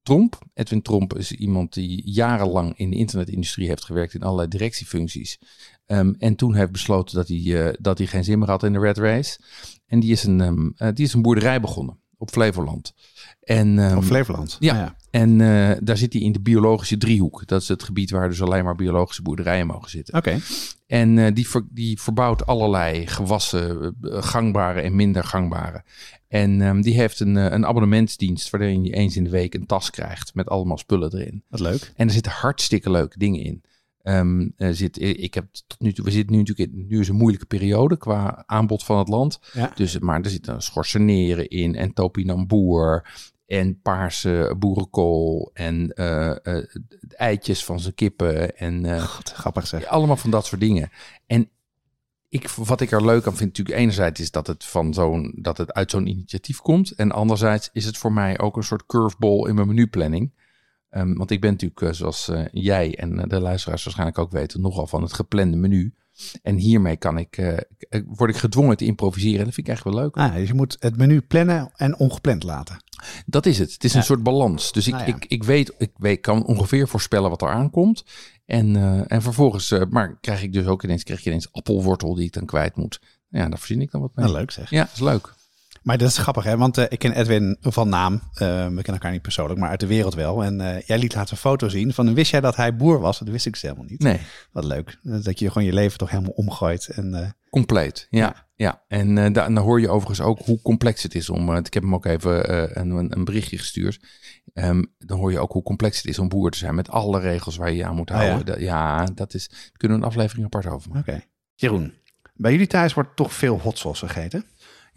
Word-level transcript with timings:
Tromp. 0.04 0.39
Edwin 0.54 0.82
Tromp 0.82 1.17
is 1.17 1.32
iemand 1.32 1.74
die 1.74 2.02
jarenlang 2.06 2.78
in 2.78 2.89
de 2.89 2.95
internetindustrie 2.95 3.67
heeft 3.67 3.86
gewerkt 3.86 4.13
in 4.13 4.22
allerlei 4.22 4.48
directiefuncties. 4.48 5.39
Um, 5.86 6.15
en 6.19 6.36
toen 6.36 6.56
heeft 6.56 6.72
besloten 6.72 7.15
dat 7.15 7.28
hij, 7.28 7.38
uh, 7.38 7.69
dat 7.80 7.98
hij 7.98 8.08
geen 8.08 8.24
zin 8.24 8.39
meer 8.39 8.50
had 8.50 8.63
in 8.63 8.74
de 8.74 8.80
Red 8.80 8.98
Race. 8.98 9.39
En 9.86 10.00
die 10.00 10.12
is 10.12 10.24
een, 10.24 10.39
um, 10.39 10.74
uh, 10.78 10.88
die 10.93 11.06
is 11.06 11.13
een 11.13 11.22
boerderij 11.22 11.62
begonnen 11.62 12.00
op 12.17 12.30
Flevoland. 12.32 12.93
En, 13.39 13.78
um, 13.78 13.98
op 13.98 14.04
Flevoland? 14.04 14.58
Ja. 14.60 14.74
Ah, 14.74 14.80
ja. 14.80 14.95
En 15.12 15.39
uh, 15.39 15.72
daar 15.82 15.98
zit 15.98 16.13
hij 16.13 16.22
in 16.22 16.32
de 16.32 16.41
biologische 16.41 16.98
driehoek. 16.98 17.48
Dat 17.48 17.62
is 17.62 17.67
het 17.67 17.84
gebied 17.84 18.12
waar 18.12 18.30
dus 18.30 18.41
alleen 18.41 18.63
maar 18.63 18.76
biologische 18.76 19.22
boerderijen 19.22 19.67
mogen 19.67 19.89
zitten. 19.89 20.13
Oké. 20.13 20.30
Okay. 20.30 20.41
En 20.88 21.17
uh, 21.17 21.28
die, 21.34 21.48
ver, 21.48 21.65
die 21.69 22.02
verbouwt 22.02 22.45
allerlei 22.45 23.08
gewassen, 23.08 23.95
uh, 24.02 24.24
gangbare 24.24 24.82
en 24.82 24.95
minder 24.95 25.24
gangbare. 25.24 25.84
En 26.28 26.62
um, 26.62 26.82
die 26.82 26.93
heeft 26.93 27.19
een, 27.19 27.36
een 27.36 27.65
abonnementsdienst 27.65 28.50
waarin 28.50 28.84
je 28.84 28.93
eens 28.93 29.15
in 29.15 29.24
de 29.24 29.30
week 29.30 29.54
een 29.54 29.65
tas 29.65 29.89
krijgt 29.89 30.36
met 30.36 30.50
allemaal 30.50 30.78
spullen 30.78 31.13
erin. 31.13 31.43
Wat 31.50 31.60
leuk. 31.60 31.91
En 31.95 32.08
er 32.08 32.13
zitten 32.13 32.32
hartstikke 32.32 32.91
leuke 32.91 33.17
dingen 33.17 33.41
in. 33.43 33.62
Um, 34.04 34.54
zit, 34.58 35.02
ik 35.02 35.34
heb 35.34 35.45
tot 35.52 35.80
nu 35.80 35.93
toe, 35.93 36.06
we 36.06 36.12
zitten 36.12 36.32
nu 36.36 36.38
natuurlijk 36.41 36.72
in, 36.72 36.86
nu 36.88 37.00
is 37.00 37.08
een 37.08 37.15
moeilijke 37.15 37.45
periode 37.45 37.98
qua 37.98 38.43
aanbod 38.45 38.84
van 38.84 38.98
het 38.98 39.08
land. 39.08 39.39
Ja. 39.54 39.72
Dus, 39.76 40.00
maar 40.00 40.22
er 40.22 40.30
zitten 40.30 40.62
schorseneren 40.62 41.50
in 41.50 41.76
en 41.76 41.93
topinambour 41.93 43.06
en 43.50 43.82
paarse 43.82 44.56
boerenkool 44.58 45.52
en 45.54 45.92
uh, 45.96 46.36
uh, 46.44 46.64
eitjes 47.10 47.66
van 47.66 47.80
zijn 47.80 47.94
kippen 47.94 48.58
en 48.58 48.86
uh, 48.86 49.04
God, 49.04 49.32
grappig 49.32 49.68
zeg. 49.68 49.86
allemaal 49.86 50.18
van 50.18 50.30
dat 50.30 50.46
soort 50.46 50.62
dingen. 50.62 50.92
En 51.26 51.50
ik, 52.28 52.50
wat 52.50 52.82
ik 52.82 52.92
er 52.92 53.06
leuk 53.06 53.28
aan 53.28 53.36
vind, 53.36 53.50
natuurlijk 53.50 53.78
enerzijds 53.78 54.20
is 54.20 54.32
dat 54.32 54.48
het 54.48 54.66
van 54.66 54.94
zo'n 54.94 55.34
dat 55.36 55.58
het 55.58 55.74
uit 55.74 55.92
zo'n 55.92 56.08
initiatief 56.08 56.60
komt, 56.60 56.92
en 56.92 57.12
anderzijds 57.12 57.70
is 57.74 57.86
het 57.86 57.98
voor 57.98 58.14
mij 58.14 58.40
ook 58.40 58.58
een 58.58 58.64
soort 58.64 58.86
curveball 58.86 59.48
in 59.48 59.56
mijn 59.56 59.68
menuplanning. 59.68 60.32
Um, 60.92 61.18
want 61.18 61.32
ik 61.32 61.42
ben 61.42 61.52
natuurlijk, 61.52 61.96
zoals 61.96 62.32
jij 62.52 62.98
en 62.98 63.30
de 63.30 63.40
luisteraars 63.40 63.84
waarschijnlijk 63.84 64.20
ook 64.20 64.32
weten, 64.32 64.62
nogal 64.62 64.88
van 64.88 65.02
het 65.02 65.14
geplande 65.14 65.58
menu. 65.58 65.94
En 66.42 66.56
hiermee 66.56 66.98
kan 66.98 67.18
ik, 67.18 67.38
uh, 67.38 67.58
word 68.08 68.30
ik 68.30 68.36
gedwongen 68.38 68.78
te 68.78 68.86
improviseren. 68.86 69.40
En 69.40 69.46
dat 69.46 69.54
vind 69.54 69.68
ik 69.68 69.74
echt 69.74 69.84
wel 69.84 69.94
leuk. 69.94 70.16
Ah, 70.18 70.34
dus 70.36 70.48
je 70.48 70.54
moet 70.54 70.78
het 70.80 70.98
menu 70.98 71.22
plannen 71.22 71.72
en 71.76 71.98
ongepland 71.98 72.44
laten. 72.44 72.84
Dat 73.26 73.46
is 73.46 73.58
het. 73.60 73.74
Het 73.74 73.84
is 73.84 73.92
Ja. 73.92 73.98
een 73.98 74.04
soort 74.04 74.24
balans. 74.24 74.72
Dus 74.72 74.88
ik, 74.88 74.94
Nou 74.94 75.08
ja. 75.08 75.16
ik, 75.16 75.26
ik, 75.26 75.44
weet, 75.44 75.74
ik 75.78 75.92
weet, 75.96 76.22
kan 76.22 76.46
ongeveer 76.46 76.88
voorspellen 76.88 77.30
wat 77.30 77.42
er 77.42 77.50
aankomt. 77.50 78.04
En, 78.46 78.76
uh, 78.76 79.02
en 79.12 79.22
vervolgens, 79.22 79.72
uh, 79.72 79.82
maar 79.90 80.18
krijg 80.22 80.42
ik 80.44 80.54
dus 80.54 80.66
ook 80.66 80.84
ineens, 80.84 81.04
krijg 81.04 81.22
je 81.24 81.30
ineens 81.30 81.52
appelwortel 81.52 82.16
die 82.16 82.26
ik 82.26 82.34
dan 82.34 82.46
kwijt 82.46 82.76
moet. 82.76 83.02
Ja, 83.30 83.50
daar 83.50 83.58
verzin 83.58 83.82
ik 83.82 83.92
dan 83.92 84.02
wat 84.02 84.16
mee. 84.16 84.26
Nou, 84.26 84.38
leuk 84.38 84.52
zeg. 84.52 84.70
Ja, 84.70 84.84
dat 84.84 84.94
is 84.94 85.00
leuk. 85.00 85.34
Maar 85.84 85.98
dat 85.98 86.10
is 86.10 86.18
grappig, 86.18 86.44
hè? 86.44 86.58
Want 86.58 86.78
uh, 86.78 86.86
ik 86.89 87.00
ken 87.00 87.15
Edwin 87.15 87.58
van 87.62 87.89
naam. 87.89 88.13
Uh, 88.13 88.20
we 88.39 88.46
kennen 88.68 88.84
elkaar 88.86 89.12
niet 89.12 89.22
persoonlijk, 89.22 89.60
maar 89.60 89.70
uit 89.70 89.80
de 89.80 89.88
wereld 89.88 90.13
wel. 90.13 90.44
En 90.44 90.60
uh, 90.60 90.82
jij 90.82 90.98
liet 90.98 91.15
laatst 91.15 91.32
een 91.32 91.38
foto 91.38 91.70
zien 91.70 91.94
van, 91.94 92.13
wist 92.13 92.32
jij 92.32 92.42
dat 92.42 92.56
hij 92.56 92.76
boer 92.76 93.00
was? 93.00 93.20
Dat 93.20 93.28
wist 93.28 93.46
ik 93.46 93.52
dus 93.54 93.62
helemaal 93.62 93.86
niet. 93.86 94.00
Nee, 94.02 94.20
Wat 94.52 94.63
leuk. 94.63 94.98
Dat 95.02 95.39
je 95.39 95.48
gewoon 95.48 95.68
je 95.68 95.74
leven 95.74 95.98
toch 95.98 96.10
helemaal 96.10 96.32
omgooit. 96.32 96.88
En, 96.88 97.36
compleet. 97.50 98.08
Ja, 98.10 98.20
Ja. 98.20 98.36
ja. 98.56 98.82
En 98.88 99.10
uh, 99.18 99.24
da- 99.24 99.32
dan 99.50 99.58
hoor 99.58 99.82
je 99.82 99.89
overigens 99.89 100.22
ook 100.28 100.39
hoe 100.39 100.62
complex 100.62 101.04
het 101.04 101.15
is 101.15 101.30
om. 101.30 101.56
Ik 101.56 101.74
heb 101.74 101.84
hem 101.84 101.94
ook 101.96 102.06
even 102.06 102.80
een, 102.80 102.92
een- 103.12 103.24
berichtje 103.26 103.58
gestuurd. 103.58 104.00
Um, 104.54 104.94
dan 104.98 105.18
hoor 105.18 105.32
je 105.32 105.39
ook 105.39 105.52
hoe 105.52 105.63
complex 105.63 105.98
het 105.98 106.06
is 106.06 106.20
om 106.20 106.28
boer 106.30 106.52
te 106.52 106.58
zijn 106.58 106.76
met 106.76 106.89
alle 106.89 107.20
regels 107.20 107.56
waar 107.56 107.70
je 107.72 107.76
je 107.78 107.86
aan 107.86 107.96
moet 107.96 108.12
Ah, 108.12 108.22
ja? 108.22 108.30
houden. 108.30 108.62
Ja, 108.62 109.04
dat 109.13 109.34
is. 109.34 109.48
Daar 109.50 109.60
kunnen 109.78 109.98
we 109.98 110.04
een 110.04 110.10
aflevering 110.10 110.46
apart 110.46 110.65
over 110.68 110.92
maken. 110.94 111.13
Oké. 111.13 111.24
Jeroen, 111.56 111.94
bij 112.36 112.52
jullie 112.52 112.68
thuis 112.68 112.94
wordt 112.94 113.15
toch 113.15 113.34
veel 113.34 113.60
hot 113.60 113.78
sauce 113.78 114.08
gegeten? 114.08 114.46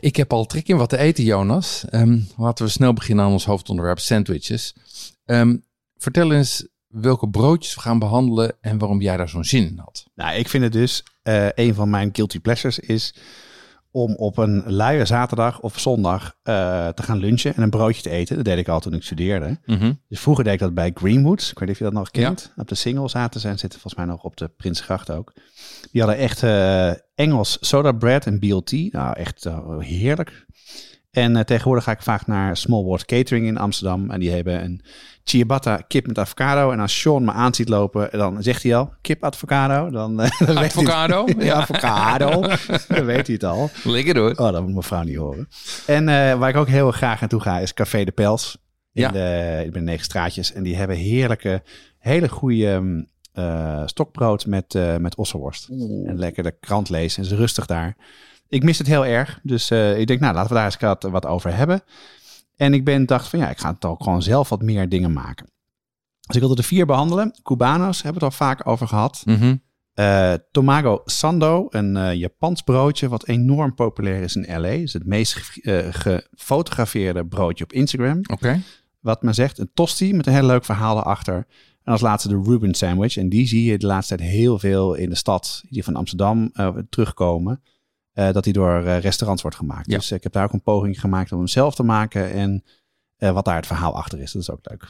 Ik 0.00 0.16
heb 0.16 0.32
al 0.32 0.46
trek 0.46 0.68
in 0.68 0.76
wat 0.76 0.88
te 0.88 0.98
eten, 0.98 1.24
Jonas. 1.24 1.84
Ehm, 1.90 2.18
laten 2.36 2.64
we 2.64 2.70
snel 2.70 2.92
beginnen 2.92 3.24
aan 3.24 3.32
ons 3.32 3.44
hoofdonderwerp 3.44 3.98
sandwiches. 3.98 4.74
Ehm, 5.24 5.56
vertel 5.96 6.32
eens 6.32 6.68
welke 6.86 7.28
broodjes 7.28 7.74
we 7.74 7.80
gaan 7.80 7.98
behandelen 7.98 8.56
en 8.60 8.78
waarom 8.78 9.00
jij 9.00 9.16
daar 9.16 9.28
zo'n 9.28 9.44
zin 9.44 9.68
in 9.68 9.78
had. 9.78 10.04
Nou, 10.14 10.36
ik 10.36 10.48
vind 10.48 10.64
het 10.64 10.72
dus, 10.72 11.04
eh, 11.22 11.48
een 11.54 11.74
van 11.74 11.90
mijn 11.90 12.10
guilty 12.12 12.40
pleasures 12.40 12.78
is 12.78 13.14
om 13.92 14.14
op 14.14 14.38
een 14.38 14.62
luie 14.66 15.04
zaterdag 15.04 15.60
of 15.60 15.78
zondag 15.78 16.36
eh, 16.42 16.88
te 16.88 17.02
gaan 17.02 17.18
lunchen 17.18 17.54
en 17.54 17.62
een 17.62 17.70
broodje 17.70 18.02
te 18.02 18.10
eten. 18.10 18.36
Dat 18.36 18.44
deed 18.44 18.58
ik 18.58 18.68
al 18.68 18.80
toen 18.80 18.94
ik 18.94 19.02
studeerde. 19.02 19.58
Dus 20.08 20.20
vroeger 20.20 20.44
deed 20.44 20.52
ik 20.52 20.58
dat 20.58 20.74
bij 20.74 20.90
Greenwoods. 20.94 21.50
Ik 21.50 21.58
weet 21.58 21.68
niet 21.68 21.70
of 21.70 21.78
je 21.78 21.90
dat 21.92 22.00
nog 22.00 22.10
kent. 22.10 22.52
Op 22.56 22.68
de 22.68 22.74
single 22.74 23.08
zaten 23.08 23.40
ze 23.40 23.48
en 23.48 23.58
zitten 23.58 23.80
volgens 23.80 24.04
mij 24.04 24.14
nog 24.14 24.24
op 24.24 24.36
de 24.36 24.48
Prinsgracht 24.48 25.10
ook. 25.10 25.32
Die 25.92 26.02
hadden 26.02 26.20
echt 26.20 26.42
eh, 26.42 26.92
Engels 27.14 27.56
soda 27.60 27.92
bread 27.92 28.26
en 28.26 28.38
BLT. 28.38 28.72
Nou, 28.72 29.16
echt 29.16 29.46
eh, 29.46 29.78
heerlijk. 29.78 30.46
En 31.10 31.46
tegenwoordig 31.46 31.84
ga 31.84 31.92
ik 31.92 32.02
vaak 32.02 32.26
naar 32.26 32.56
Small 32.56 32.82
World 32.82 33.04
Catering 33.04 33.46
in 33.46 33.58
Amsterdam. 33.58 34.10
En 34.10 34.20
die 34.20 34.30
hebben 34.30 34.64
een 34.64 34.82
ciabatta 35.24 35.76
kip 35.76 36.06
met 36.06 36.18
avocado. 36.18 36.70
En 36.70 36.80
als 36.80 37.00
Sean 37.00 37.24
me 37.24 37.32
aan 37.32 37.54
ziet 37.54 37.68
lopen, 37.68 38.08
dan 38.10 38.42
zegt 38.42 38.62
hij 38.62 38.76
al 38.76 38.92
kip 39.00 39.24
avocado. 39.24 39.90
Dan, 39.90 40.20
eh, 40.20 40.30
dan 40.46 40.58
weet 40.58 40.74
hij. 40.74 40.82
Avocado? 40.84 41.26
Ja, 41.44 41.54
avocado. 41.54 42.40
dan 42.88 43.04
weet 43.04 43.26
hij 43.26 43.34
het 43.34 43.44
al. 43.44 43.70
Lekker 43.84 44.18
hoor. 44.18 44.30
Oh, 44.30 44.52
dat 44.52 44.62
moet 44.62 44.74
mevrouw 44.74 45.02
niet 45.02 45.16
horen. 45.16 45.48
En 45.86 46.08
eh, 46.08 46.38
waar 46.38 46.48
ik 46.48 46.56
ook 46.56 46.68
heel 46.68 46.90
graag 46.90 47.20
naartoe 47.20 47.40
ga 47.40 47.58
is 47.58 47.74
Café 47.74 48.04
de 48.04 48.12
Pels. 48.12 48.56
In 48.92 49.02
Ja. 49.02 49.08
de, 49.10 49.62
ik 49.64 49.72
ben 49.72 49.84
negen 49.84 50.04
straatjes. 50.04 50.52
En 50.52 50.62
die 50.62 50.76
hebben 50.76 50.96
heerlijke, 50.96 51.62
hele 51.98 52.28
goede 52.28 52.68
ehm, 52.70 53.02
eh, 53.32 53.82
stokbrood 53.86 54.46
met, 54.46 54.74
eh 54.74 54.96
met 54.96 55.16
ossenworst. 55.16 55.68
En 56.06 56.18
lekker 56.18 56.42
de 56.42 56.56
krant 56.60 56.88
lezen. 56.88 57.22
En 57.22 57.28
ze 57.28 57.36
rustig 57.36 57.66
daar. 57.66 57.96
Ik 58.48 58.62
mis 58.62 58.78
het 58.78 58.86
heel 58.86 59.06
erg. 59.06 59.38
Dus 59.42 59.70
ik 59.70 60.06
denk, 60.06 60.20
nou, 60.20 60.34
laten 60.34 60.48
we 60.48 60.54
daar 60.54 60.64
eens 60.64 61.10
wat 61.10 61.26
over 61.26 61.54
hebben. 61.56 61.82
En 62.56 62.74
ik 62.74 62.84
ben 62.84 63.06
dacht 63.06 63.28
van, 63.28 63.38
ja, 63.38 63.50
ik 63.50 63.58
ga 63.58 63.72
het 63.72 63.84
ook 63.84 64.02
gewoon 64.02 64.22
zelf 64.22 64.48
wat 64.48 64.62
meer 64.62 64.88
dingen 64.88 65.12
maken. 65.12 65.50
Dus 66.26 66.34
ik 66.34 66.40
wilde 66.40 66.56
de 66.56 66.62
vier 66.62 66.86
behandelen. 66.86 67.34
Cubanos 67.42 68.02
hebben 68.02 68.20
we 68.20 68.26
het 68.26 68.40
al 68.40 68.46
vaak 68.46 68.66
over 68.66 68.88
gehad. 68.88 69.22
Mhm. 69.24 69.56
Eh, 69.92 70.32
Tomago 70.50 71.00
Sando, 71.04 71.66
een 71.70 71.96
eh, 71.96 72.14
Japans 72.14 72.62
broodje 72.62 73.08
wat 73.08 73.26
enorm 73.26 73.74
populair 73.74 74.22
is 74.22 74.36
in 74.36 74.60
LA. 74.60 74.68
is 74.68 74.92
het 74.92 75.06
meest 75.06 75.34
ge- 75.34 75.60
eh, 75.62 75.88
gefotografeerde 76.36 77.26
broodje 77.26 77.64
op 77.64 77.72
Instagram. 77.72 78.20
Oké. 78.32 78.62
Wat 79.00 79.22
men 79.22 79.34
zegt, 79.34 79.58
een 79.58 79.70
tosti 79.74 80.14
met 80.14 80.26
een 80.26 80.32
heel 80.32 80.46
leuk 80.46 80.64
verhaal 80.64 80.96
erachter. 80.98 81.46
En 81.82 81.92
als 81.92 82.00
laatste 82.00 82.28
de 82.28 82.42
Reuben 82.44 82.74
sandwich. 82.74 83.16
En 83.16 83.28
die 83.28 83.46
zie 83.46 83.64
je 83.64 83.78
de 83.78 83.86
laatste 83.86 84.16
tijd 84.16 84.28
heel 84.28 84.58
veel 84.58 84.94
in 84.94 85.08
de 85.08 85.14
stad, 85.16 85.62
die 85.68 85.84
van 85.84 85.96
Amsterdam 85.96 86.52
terugkomen. 86.90 87.62
Eh, 88.12 88.32
dat 88.32 88.44
die 88.44 88.52
door 88.52 88.84
eh, 88.84 88.98
restaurants 88.98 89.42
wordt 89.42 89.56
gemaakt. 89.56 89.90
Ja. 89.90 89.96
Dus 89.96 90.12
ik 90.12 90.22
heb 90.22 90.32
daar 90.32 90.44
ook 90.44 90.52
een 90.52 90.62
poging 90.62 91.00
gemaakt 91.00 91.32
om 91.32 91.38
hem 91.38 91.46
zelf 91.46 91.74
te 91.74 91.82
maken. 91.82 92.32
En 92.32 92.64
eh, 93.16 93.30
wat 93.30 93.44
daar 93.44 93.56
het 93.56 93.66
verhaal 93.66 93.96
achter 93.96 94.20
is. 94.20 94.32
Dat 94.32 94.42
is 94.42 94.50
ook 94.50 94.60
leuk. 94.62 94.88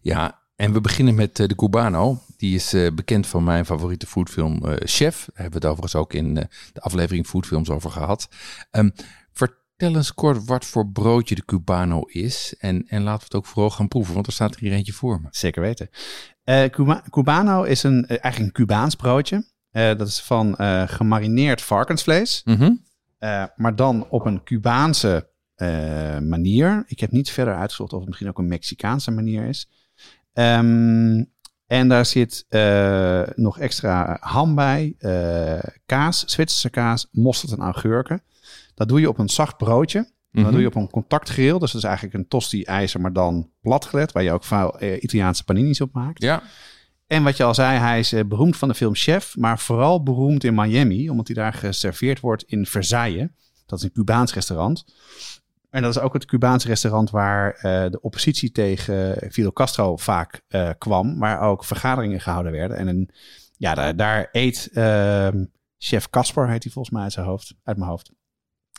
Ja, 0.00 0.40
en 0.56 0.72
we 0.72 0.80
beginnen 0.80 1.14
met 1.14 1.36
de 1.36 1.54
Cubano. 1.54 2.18
Die 2.36 2.54
is 2.54 2.74
bekend 2.94 3.26
van 3.26 3.44
mijn 3.44 3.66
favoriete 3.66 4.06
foodfilm 4.06 4.60
Chef. 4.78 5.16
Daar 5.16 5.42
hebben 5.42 5.60
we 5.60 5.66
het 5.66 5.76
overigens 5.76 5.94
ook 5.94 6.12
in 6.12 6.34
de 6.34 6.80
aflevering 6.80 7.26
Foodfilms 7.26 7.70
over 7.70 7.90
gehad. 7.90 8.28
Ehm, 8.70 8.90
vertel 9.32 9.94
eens 9.96 10.14
kort 10.14 10.44
wat 10.44 10.64
voor 10.64 10.88
broodje 10.88 11.34
de 11.34 11.44
Cubano 11.44 12.00
is. 12.00 12.54
En, 12.58 12.84
en 12.88 13.02
laten 13.02 13.18
we 13.18 13.24
het 13.24 13.34
ook 13.34 13.46
vooral 13.46 13.70
gaan 13.70 13.88
proeven, 13.88 14.14
want 14.14 14.26
er 14.26 14.32
staat 14.32 14.54
er 14.54 14.60
hier 14.60 14.72
eentje 14.72 14.92
voor 14.92 15.20
me. 15.20 15.28
Zeker 15.30 15.62
weten. 15.62 15.90
Cuba- 16.70 17.02
Cubano 17.10 17.62
is 17.62 17.82
een, 17.82 18.06
eigenlijk 18.06 18.38
een 18.38 18.52
Cubaans 18.52 18.94
broodje. 18.94 19.44
Eh, 19.76 19.96
dat 19.96 20.08
is 20.08 20.20
van 20.20 20.56
eh, 20.56 20.82
gemarineerd 20.86 21.62
varkensvlees. 21.62 22.42
Mhm. 22.44 22.72
Eh, 23.18 23.44
maar 23.56 23.76
dan 23.76 24.06
op 24.08 24.26
een 24.26 24.42
Cubaanse 24.44 25.28
manier. 26.22 26.84
Ik 26.86 27.00
heb 27.00 27.10
niet 27.10 27.30
verder 27.30 27.56
uitgezocht 27.56 27.92
of 27.92 27.98
het 27.98 28.06
misschien 28.06 28.28
ook 28.28 28.38
een 28.38 28.46
Mexicaanse 28.48 29.10
manier 29.10 29.44
is. 29.48 29.68
Ehm, 30.32 31.24
en 31.66 31.88
daar 31.88 32.06
zit 32.06 32.46
nog 33.34 33.58
extra 33.58 34.16
ham 34.20 34.54
bij, 34.54 34.94
kaas, 35.86 36.24
Zwitserse 36.26 36.70
kaas, 36.70 37.08
mosterd 37.12 37.52
en 37.52 37.58
augurken. 37.58 38.22
Dat 38.74 38.88
doe 38.88 39.00
je 39.00 39.08
op 39.08 39.18
een 39.18 39.28
zacht 39.28 39.56
broodje. 39.56 40.10
Dan 40.30 40.42
Mhm. 40.42 40.52
doe 40.52 40.60
je 40.60 40.66
op 40.66 40.74
een 40.74 40.90
contactgrill. 40.90 41.58
Dus 41.58 41.72
dat 41.72 41.80
is 41.82 41.86
eigenlijk 41.88 42.14
een 42.14 42.28
tosti-ijzer, 42.28 43.00
maar 43.00 43.12
dan 43.12 43.50
platgelet. 43.60 44.12
Waar 44.12 44.22
je 44.22 44.32
ook 44.32 44.44
eh, 44.44 45.02
Italiaanse 45.02 45.44
paninis 45.44 45.80
op 45.80 45.92
maakt. 45.92 46.22
Ja, 46.22 46.42
En 47.06 47.22
wat 47.22 47.36
je 47.36 47.44
al 47.44 47.54
zei, 47.54 47.78
hij 47.78 47.98
is 47.98 48.12
eh, 48.12 48.24
beroemd 48.24 48.56
van 48.56 48.68
de 48.68 48.74
film 48.74 48.94
Chef, 48.94 49.36
maar 49.36 49.58
vooral 49.58 50.02
beroemd 50.02 50.44
in 50.44 50.54
Miami, 50.54 51.10
omdat 51.10 51.26
hij 51.26 51.36
daar 51.36 51.52
geserveerd 51.52 52.20
wordt 52.20 52.42
in 52.42 52.66
Versailles. 52.66 53.28
Dat 53.66 53.78
is 53.78 53.84
een 53.84 53.92
Cubaans 53.92 54.34
restaurant. 54.34 54.84
En 55.70 55.82
dat 55.82 55.96
is 55.96 56.02
ook 56.02 56.12
het 56.12 56.24
Cubaanse 56.24 56.66
restaurant 56.66 57.10
waar 57.10 57.52
eh, 57.54 57.90
de 57.90 58.00
oppositie 58.00 58.52
tegen 58.52 59.30
Fidel 59.30 59.52
Castro 59.52 59.96
vaak 59.96 60.42
eh, 60.48 60.70
kwam, 60.78 61.18
waar 61.18 61.40
ook 61.40 61.64
vergaderingen 61.64 62.20
gehouden 62.20 62.52
werden. 62.52 62.76
En 62.76 62.86
een, 62.86 63.10
ja, 63.56 63.74
daar, 63.74 63.96
daar 63.96 64.28
eet 64.32 64.68
ehm, 64.72 65.44
chef 65.78 66.10
Casper, 66.10 66.48
heet 66.48 66.62
hij 66.62 66.72
volgens 66.72 66.94
mij 66.94 67.02
uit 67.02 67.12
zijn 67.12 67.26
hoofd, 67.26 67.54
uit 67.64 67.76
mijn 67.76 67.90
hoofd. 67.90 68.10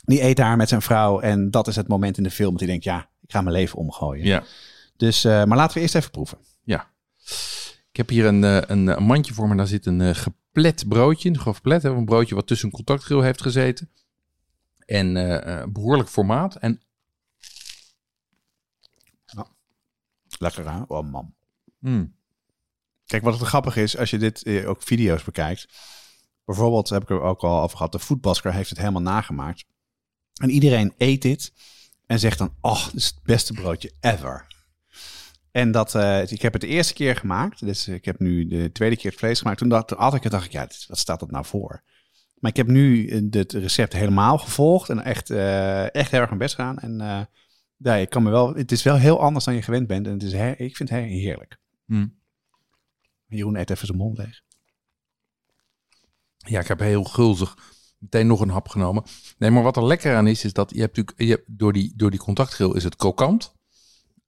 Die 0.04 0.22
eet 0.22 0.36
daar 0.36 0.56
met 0.56 0.68
zijn 0.68 0.82
vrouw 0.82 1.20
en 1.20 1.50
dat 1.50 1.66
is 1.66 1.76
het 1.76 1.88
moment 1.88 2.16
in 2.16 2.22
de 2.22 2.30
film 2.30 2.50
dat 2.50 2.60
hij 2.60 2.68
denkt, 2.68 2.84
ja, 2.84 3.08
ik 3.20 3.32
ga 3.32 3.40
mijn 3.40 3.56
leven 3.56 3.78
omgooien. 3.78 4.24
ja. 4.24 4.42
Dus, 4.96 5.24
maar 5.24 5.46
laten 5.46 5.74
we 5.74 5.80
eerst 5.80 5.94
even 5.94 6.10
proeven. 6.10 6.38
Ja. 6.62 6.90
Ik 7.98 8.06
heb 8.06 8.16
hier 8.16 8.26
een, 8.26 8.44
eh, 8.44 8.60
een, 8.66 8.86
een 8.86 9.02
mandje 9.02 9.34
voor 9.34 9.48
me. 9.48 9.56
Daar 9.56 9.66
zit 9.66 9.86
een 9.86 10.00
eh, 10.00 10.14
geplet 10.14 10.88
broodje 10.88 11.28
in. 11.28 11.38
Geplet, 11.38 11.82
hè, 11.82 11.90
een 11.90 12.04
broodje 12.04 12.34
wat 12.34 12.46
tussen 12.46 12.68
een 12.68 12.74
contactgrill 12.74 13.22
heeft 13.22 13.42
gezeten. 13.42 13.90
En 14.86 15.16
eh, 15.16 15.60
eh, 15.60 15.68
behoorlijk 15.68 16.08
formaat. 16.08 16.56
En 16.56 16.82
Lekker 20.38 20.70
hè? 20.72 20.82
Oh 20.86 21.10
man. 21.10 21.34
mm, 21.78 22.14
Kijk, 23.06 23.22
wat 23.22 23.38
het 23.38 23.48
grappig 23.48 23.76
is, 23.76 23.96
als 23.96 24.10
je 24.10 24.18
dit 24.18 24.42
eh, 24.42 24.68
ook 24.68 24.82
video's 24.82 25.24
bekijkt. 25.24 25.68
Bijvoorbeeld, 26.44 26.88
heb 26.88 27.02
ik 27.02 27.10
er 27.10 27.20
ook 27.20 27.42
al 27.42 27.62
over 27.62 27.76
gehad, 27.76 27.92
de 27.92 27.98
Foodbasker 27.98 28.52
heeft 28.52 28.68
het 28.68 28.78
helemaal 28.78 29.02
nagemaakt. 29.02 29.64
En 30.34 30.50
iedereen 30.50 30.94
eet 30.96 31.22
dit 31.22 31.52
en 32.06 32.18
zegt 32.18 32.38
dan, 32.38 32.54
oh, 32.60 32.84
dit 32.84 32.94
is 32.94 33.06
het 33.06 33.22
beste 33.22 33.52
broodje 33.52 33.92
ever. 34.00 34.46
En 35.58 35.70
dat, 35.70 35.94
eh, 35.94 36.30
ik 36.30 36.42
heb 36.42 36.52
het 36.52 36.62
de 36.62 36.68
eerste 36.68 36.92
keer 36.94 37.16
gemaakt, 37.16 37.60
dus 37.60 37.88
ik 37.88 38.04
heb 38.04 38.18
nu 38.18 38.46
de 38.46 38.72
tweede 38.72 38.96
keer 38.96 39.10
het 39.10 39.18
vlees 39.20 39.38
gemaakt. 39.38 39.58
Toen 39.58 39.68
dacht, 39.68 39.90
had 39.90 40.14
ik 40.14 40.22
het, 40.22 40.32
dacht 40.32 40.44
ik, 40.44 40.52
ja, 40.52 40.68
wat 40.88 40.98
staat 40.98 41.20
dat 41.20 41.30
nou 41.30 41.44
voor? 41.44 41.82
Maar 42.38 42.50
ik 42.50 42.56
heb 42.56 42.66
nu 42.66 43.08
eh, 43.08 43.22
het 43.30 43.52
recept 43.52 43.92
helemaal 43.92 44.38
gevolgd 44.38 44.88
en 44.88 45.04
echt, 45.04 45.30
eh, 45.30 45.94
echt 45.94 46.10
heel 46.10 46.20
erg 46.20 46.28
mijn 46.28 46.40
best 46.40 46.54
gedaan. 46.54 46.78
En 46.78 47.00
eh, 47.00 47.20
ja, 47.76 47.94
ik 47.94 48.10
kan 48.10 48.22
me 48.22 48.30
wel, 48.30 48.54
het 48.54 48.72
is 48.72 48.82
wel 48.82 48.96
heel 48.96 49.20
anders 49.20 49.44
dan 49.44 49.54
je 49.54 49.62
gewend 49.62 49.86
bent. 49.86 50.06
En 50.06 50.12
het 50.12 50.22
is, 50.22 50.32
he- 50.32 50.50
ik 50.56 50.76
vind 50.76 50.88
het 50.88 50.98
he- 51.00 51.06
heerlijk. 51.06 51.58
mm. 51.84 52.16
Jeroen 53.26 53.56
eet 53.56 53.70
even 53.70 53.86
zijn 53.86 53.98
mond 53.98 54.18
leeg. 54.18 54.42
Ja, 56.36 56.60
ik 56.60 56.68
heb 56.68 56.78
heel 56.78 57.04
gulzig 57.04 57.56
meteen 57.98 58.26
nog 58.26 58.40
een 58.40 58.50
hap 58.50 58.68
genomen. 58.68 59.02
Nee, 59.38 59.50
maar 59.50 59.62
wat 59.62 59.76
er 59.76 59.86
lekker 59.86 60.16
aan 60.16 60.26
is, 60.26 60.44
is 60.44 60.52
dat 60.52 60.70
je 60.74 60.80
hebt 60.80 60.96
natuurlijk 60.96 61.20
je 61.28 61.34
hebt, 61.34 61.58
door, 61.58 61.72
die, 61.72 61.92
door 61.96 62.10
die 62.10 62.20
contactgrill 62.20 62.72
is 62.74 62.84
het 62.84 62.96
krokant. 62.96 63.56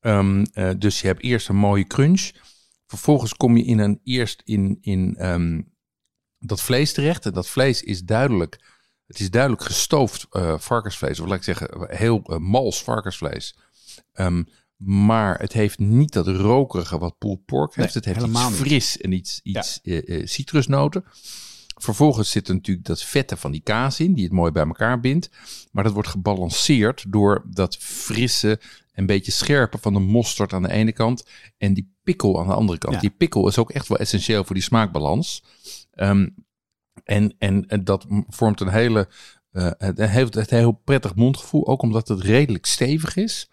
Ehm, 0.00 0.44
eh, 0.52 0.70
dus 0.78 1.00
je 1.00 1.06
hebt 1.06 1.22
eerst 1.22 1.48
een 1.48 1.56
mooie 1.56 1.86
crunch. 1.86 2.30
Vervolgens 2.86 3.34
kom 3.34 3.56
je 3.56 3.64
in 3.64 3.78
een, 3.78 4.00
eerst 4.04 4.42
in, 4.44 4.78
in 4.80 5.16
ehm, 5.16 5.60
dat 6.38 6.60
vlees 6.60 6.92
terecht. 6.92 7.26
En 7.26 7.32
dat 7.32 7.48
vlees 7.48 7.82
is 7.82 8.02
duidelijk, 8.02 8.60
het 9.06 9.20
is 9.20 9.30
duidelijk 9.30 9.62
gestoofd 9.62 10.26
eh, 10.30 10.58
varkensvlees. 10.58 11.20
Of 11.20 11.26
laat 11.26 11.36
ik 11.36 11.42
zeggen, 11.42 11.96
heel 11.96 12.22
eh, 12.22 12.36
mals 12.36 12.82
varkensvlees. 12.82 13.54
Ehm, 14.12 14.42
maar 14.76 15.38
het 15.38 15.52
heeft 15.52 15.78
niet 15.78 16.12
dat 16.12 16.26
rokerige 16.26 16.98
wat 16.98 17.18
pulled 17.18 17.44
pork 17.44 17.74
heeft. 17.74 17.94
Nee, 17.94 18.02
het 18.04 18.04
heeft 18.04 18.46
iets 18.50 18.60
fris 18.60 19.00
en 19.00 19.12
iets, 19.12 19.40
iets 19.42 19.80
eh, 19.80 20.26
citrusnoten. 20.26 21.04
Vervolgens 21.82 22.30
zit 22.30 22.48
er 22.48 22.54
natuurlijk 22.54 22.86
dat 22.86 23.02
vette 23.02 23.36
van 23.36 23.50
die 23.50 23.60
kaas 23.60 24.00
in, 24.00 24.14
die 24.14 24.24
het 24.24 24.32
mooi 24.32 24.52
bij 24.52 24.66
elkaar 24.66 25.00
bindt. 25.00 25.30
Maar 25.72 25.84
dat 25.84 25.92
wordt 25.92 26.08
gebalanceerd 26.08 27.04
door 27.08 27.42
dat 27.46 27.76
frisse, 27.76 28.60
een 28.92 29.06
beetje 29.06 29.32
scherpe 29.32 29.78
van 29.78 29.92
de 29.92 30.00
mosterd 30.00 30.52
aan 30.52 30.62
de 30.62 30.72
ene 30.72 30.92
kant 30.92 31.24
en 31.58 31.74
die 31.74 31.94
pikkel 32.02 32.40
aan 32.40 32.46
de 32.46 32.54
andere 32.54 32.78
kant. 32.78 32.94
Ja. 32.94 33.00
Die 33.00 33.10
pikkel 33.10 33.48
is 33.48 33.58
ook 33.58 33.70
echt 33.70 33.88
wel 33.88 33.98
essentieel 33.98 34.44
voor 34.44 34.54
die 34.54 34.64
smaakbalans. 34.64 35.44
Ehm, 35.90 36.28
en, 37.04 37.34
en, 37.38 37.66
en 37.66 37.84
dat 37.84 38.06
vormt 38.28 38.60
een 38.60 38.68
hele, 38.68 39.08
eh, 39.52 39.70
het 39.78 39.98
heeft 39.98 40.34
het 40.34 40.50
heel 40.50 40.72
prettig 40.72 41.14
mondgevoel, 41.14 41.66
ook 41.66 41.82
omdat 41.82 42.08
het 42.08 42.20
redelijk 42.20 42.66
stevig 42.66 43.16
is. 43.16 43.50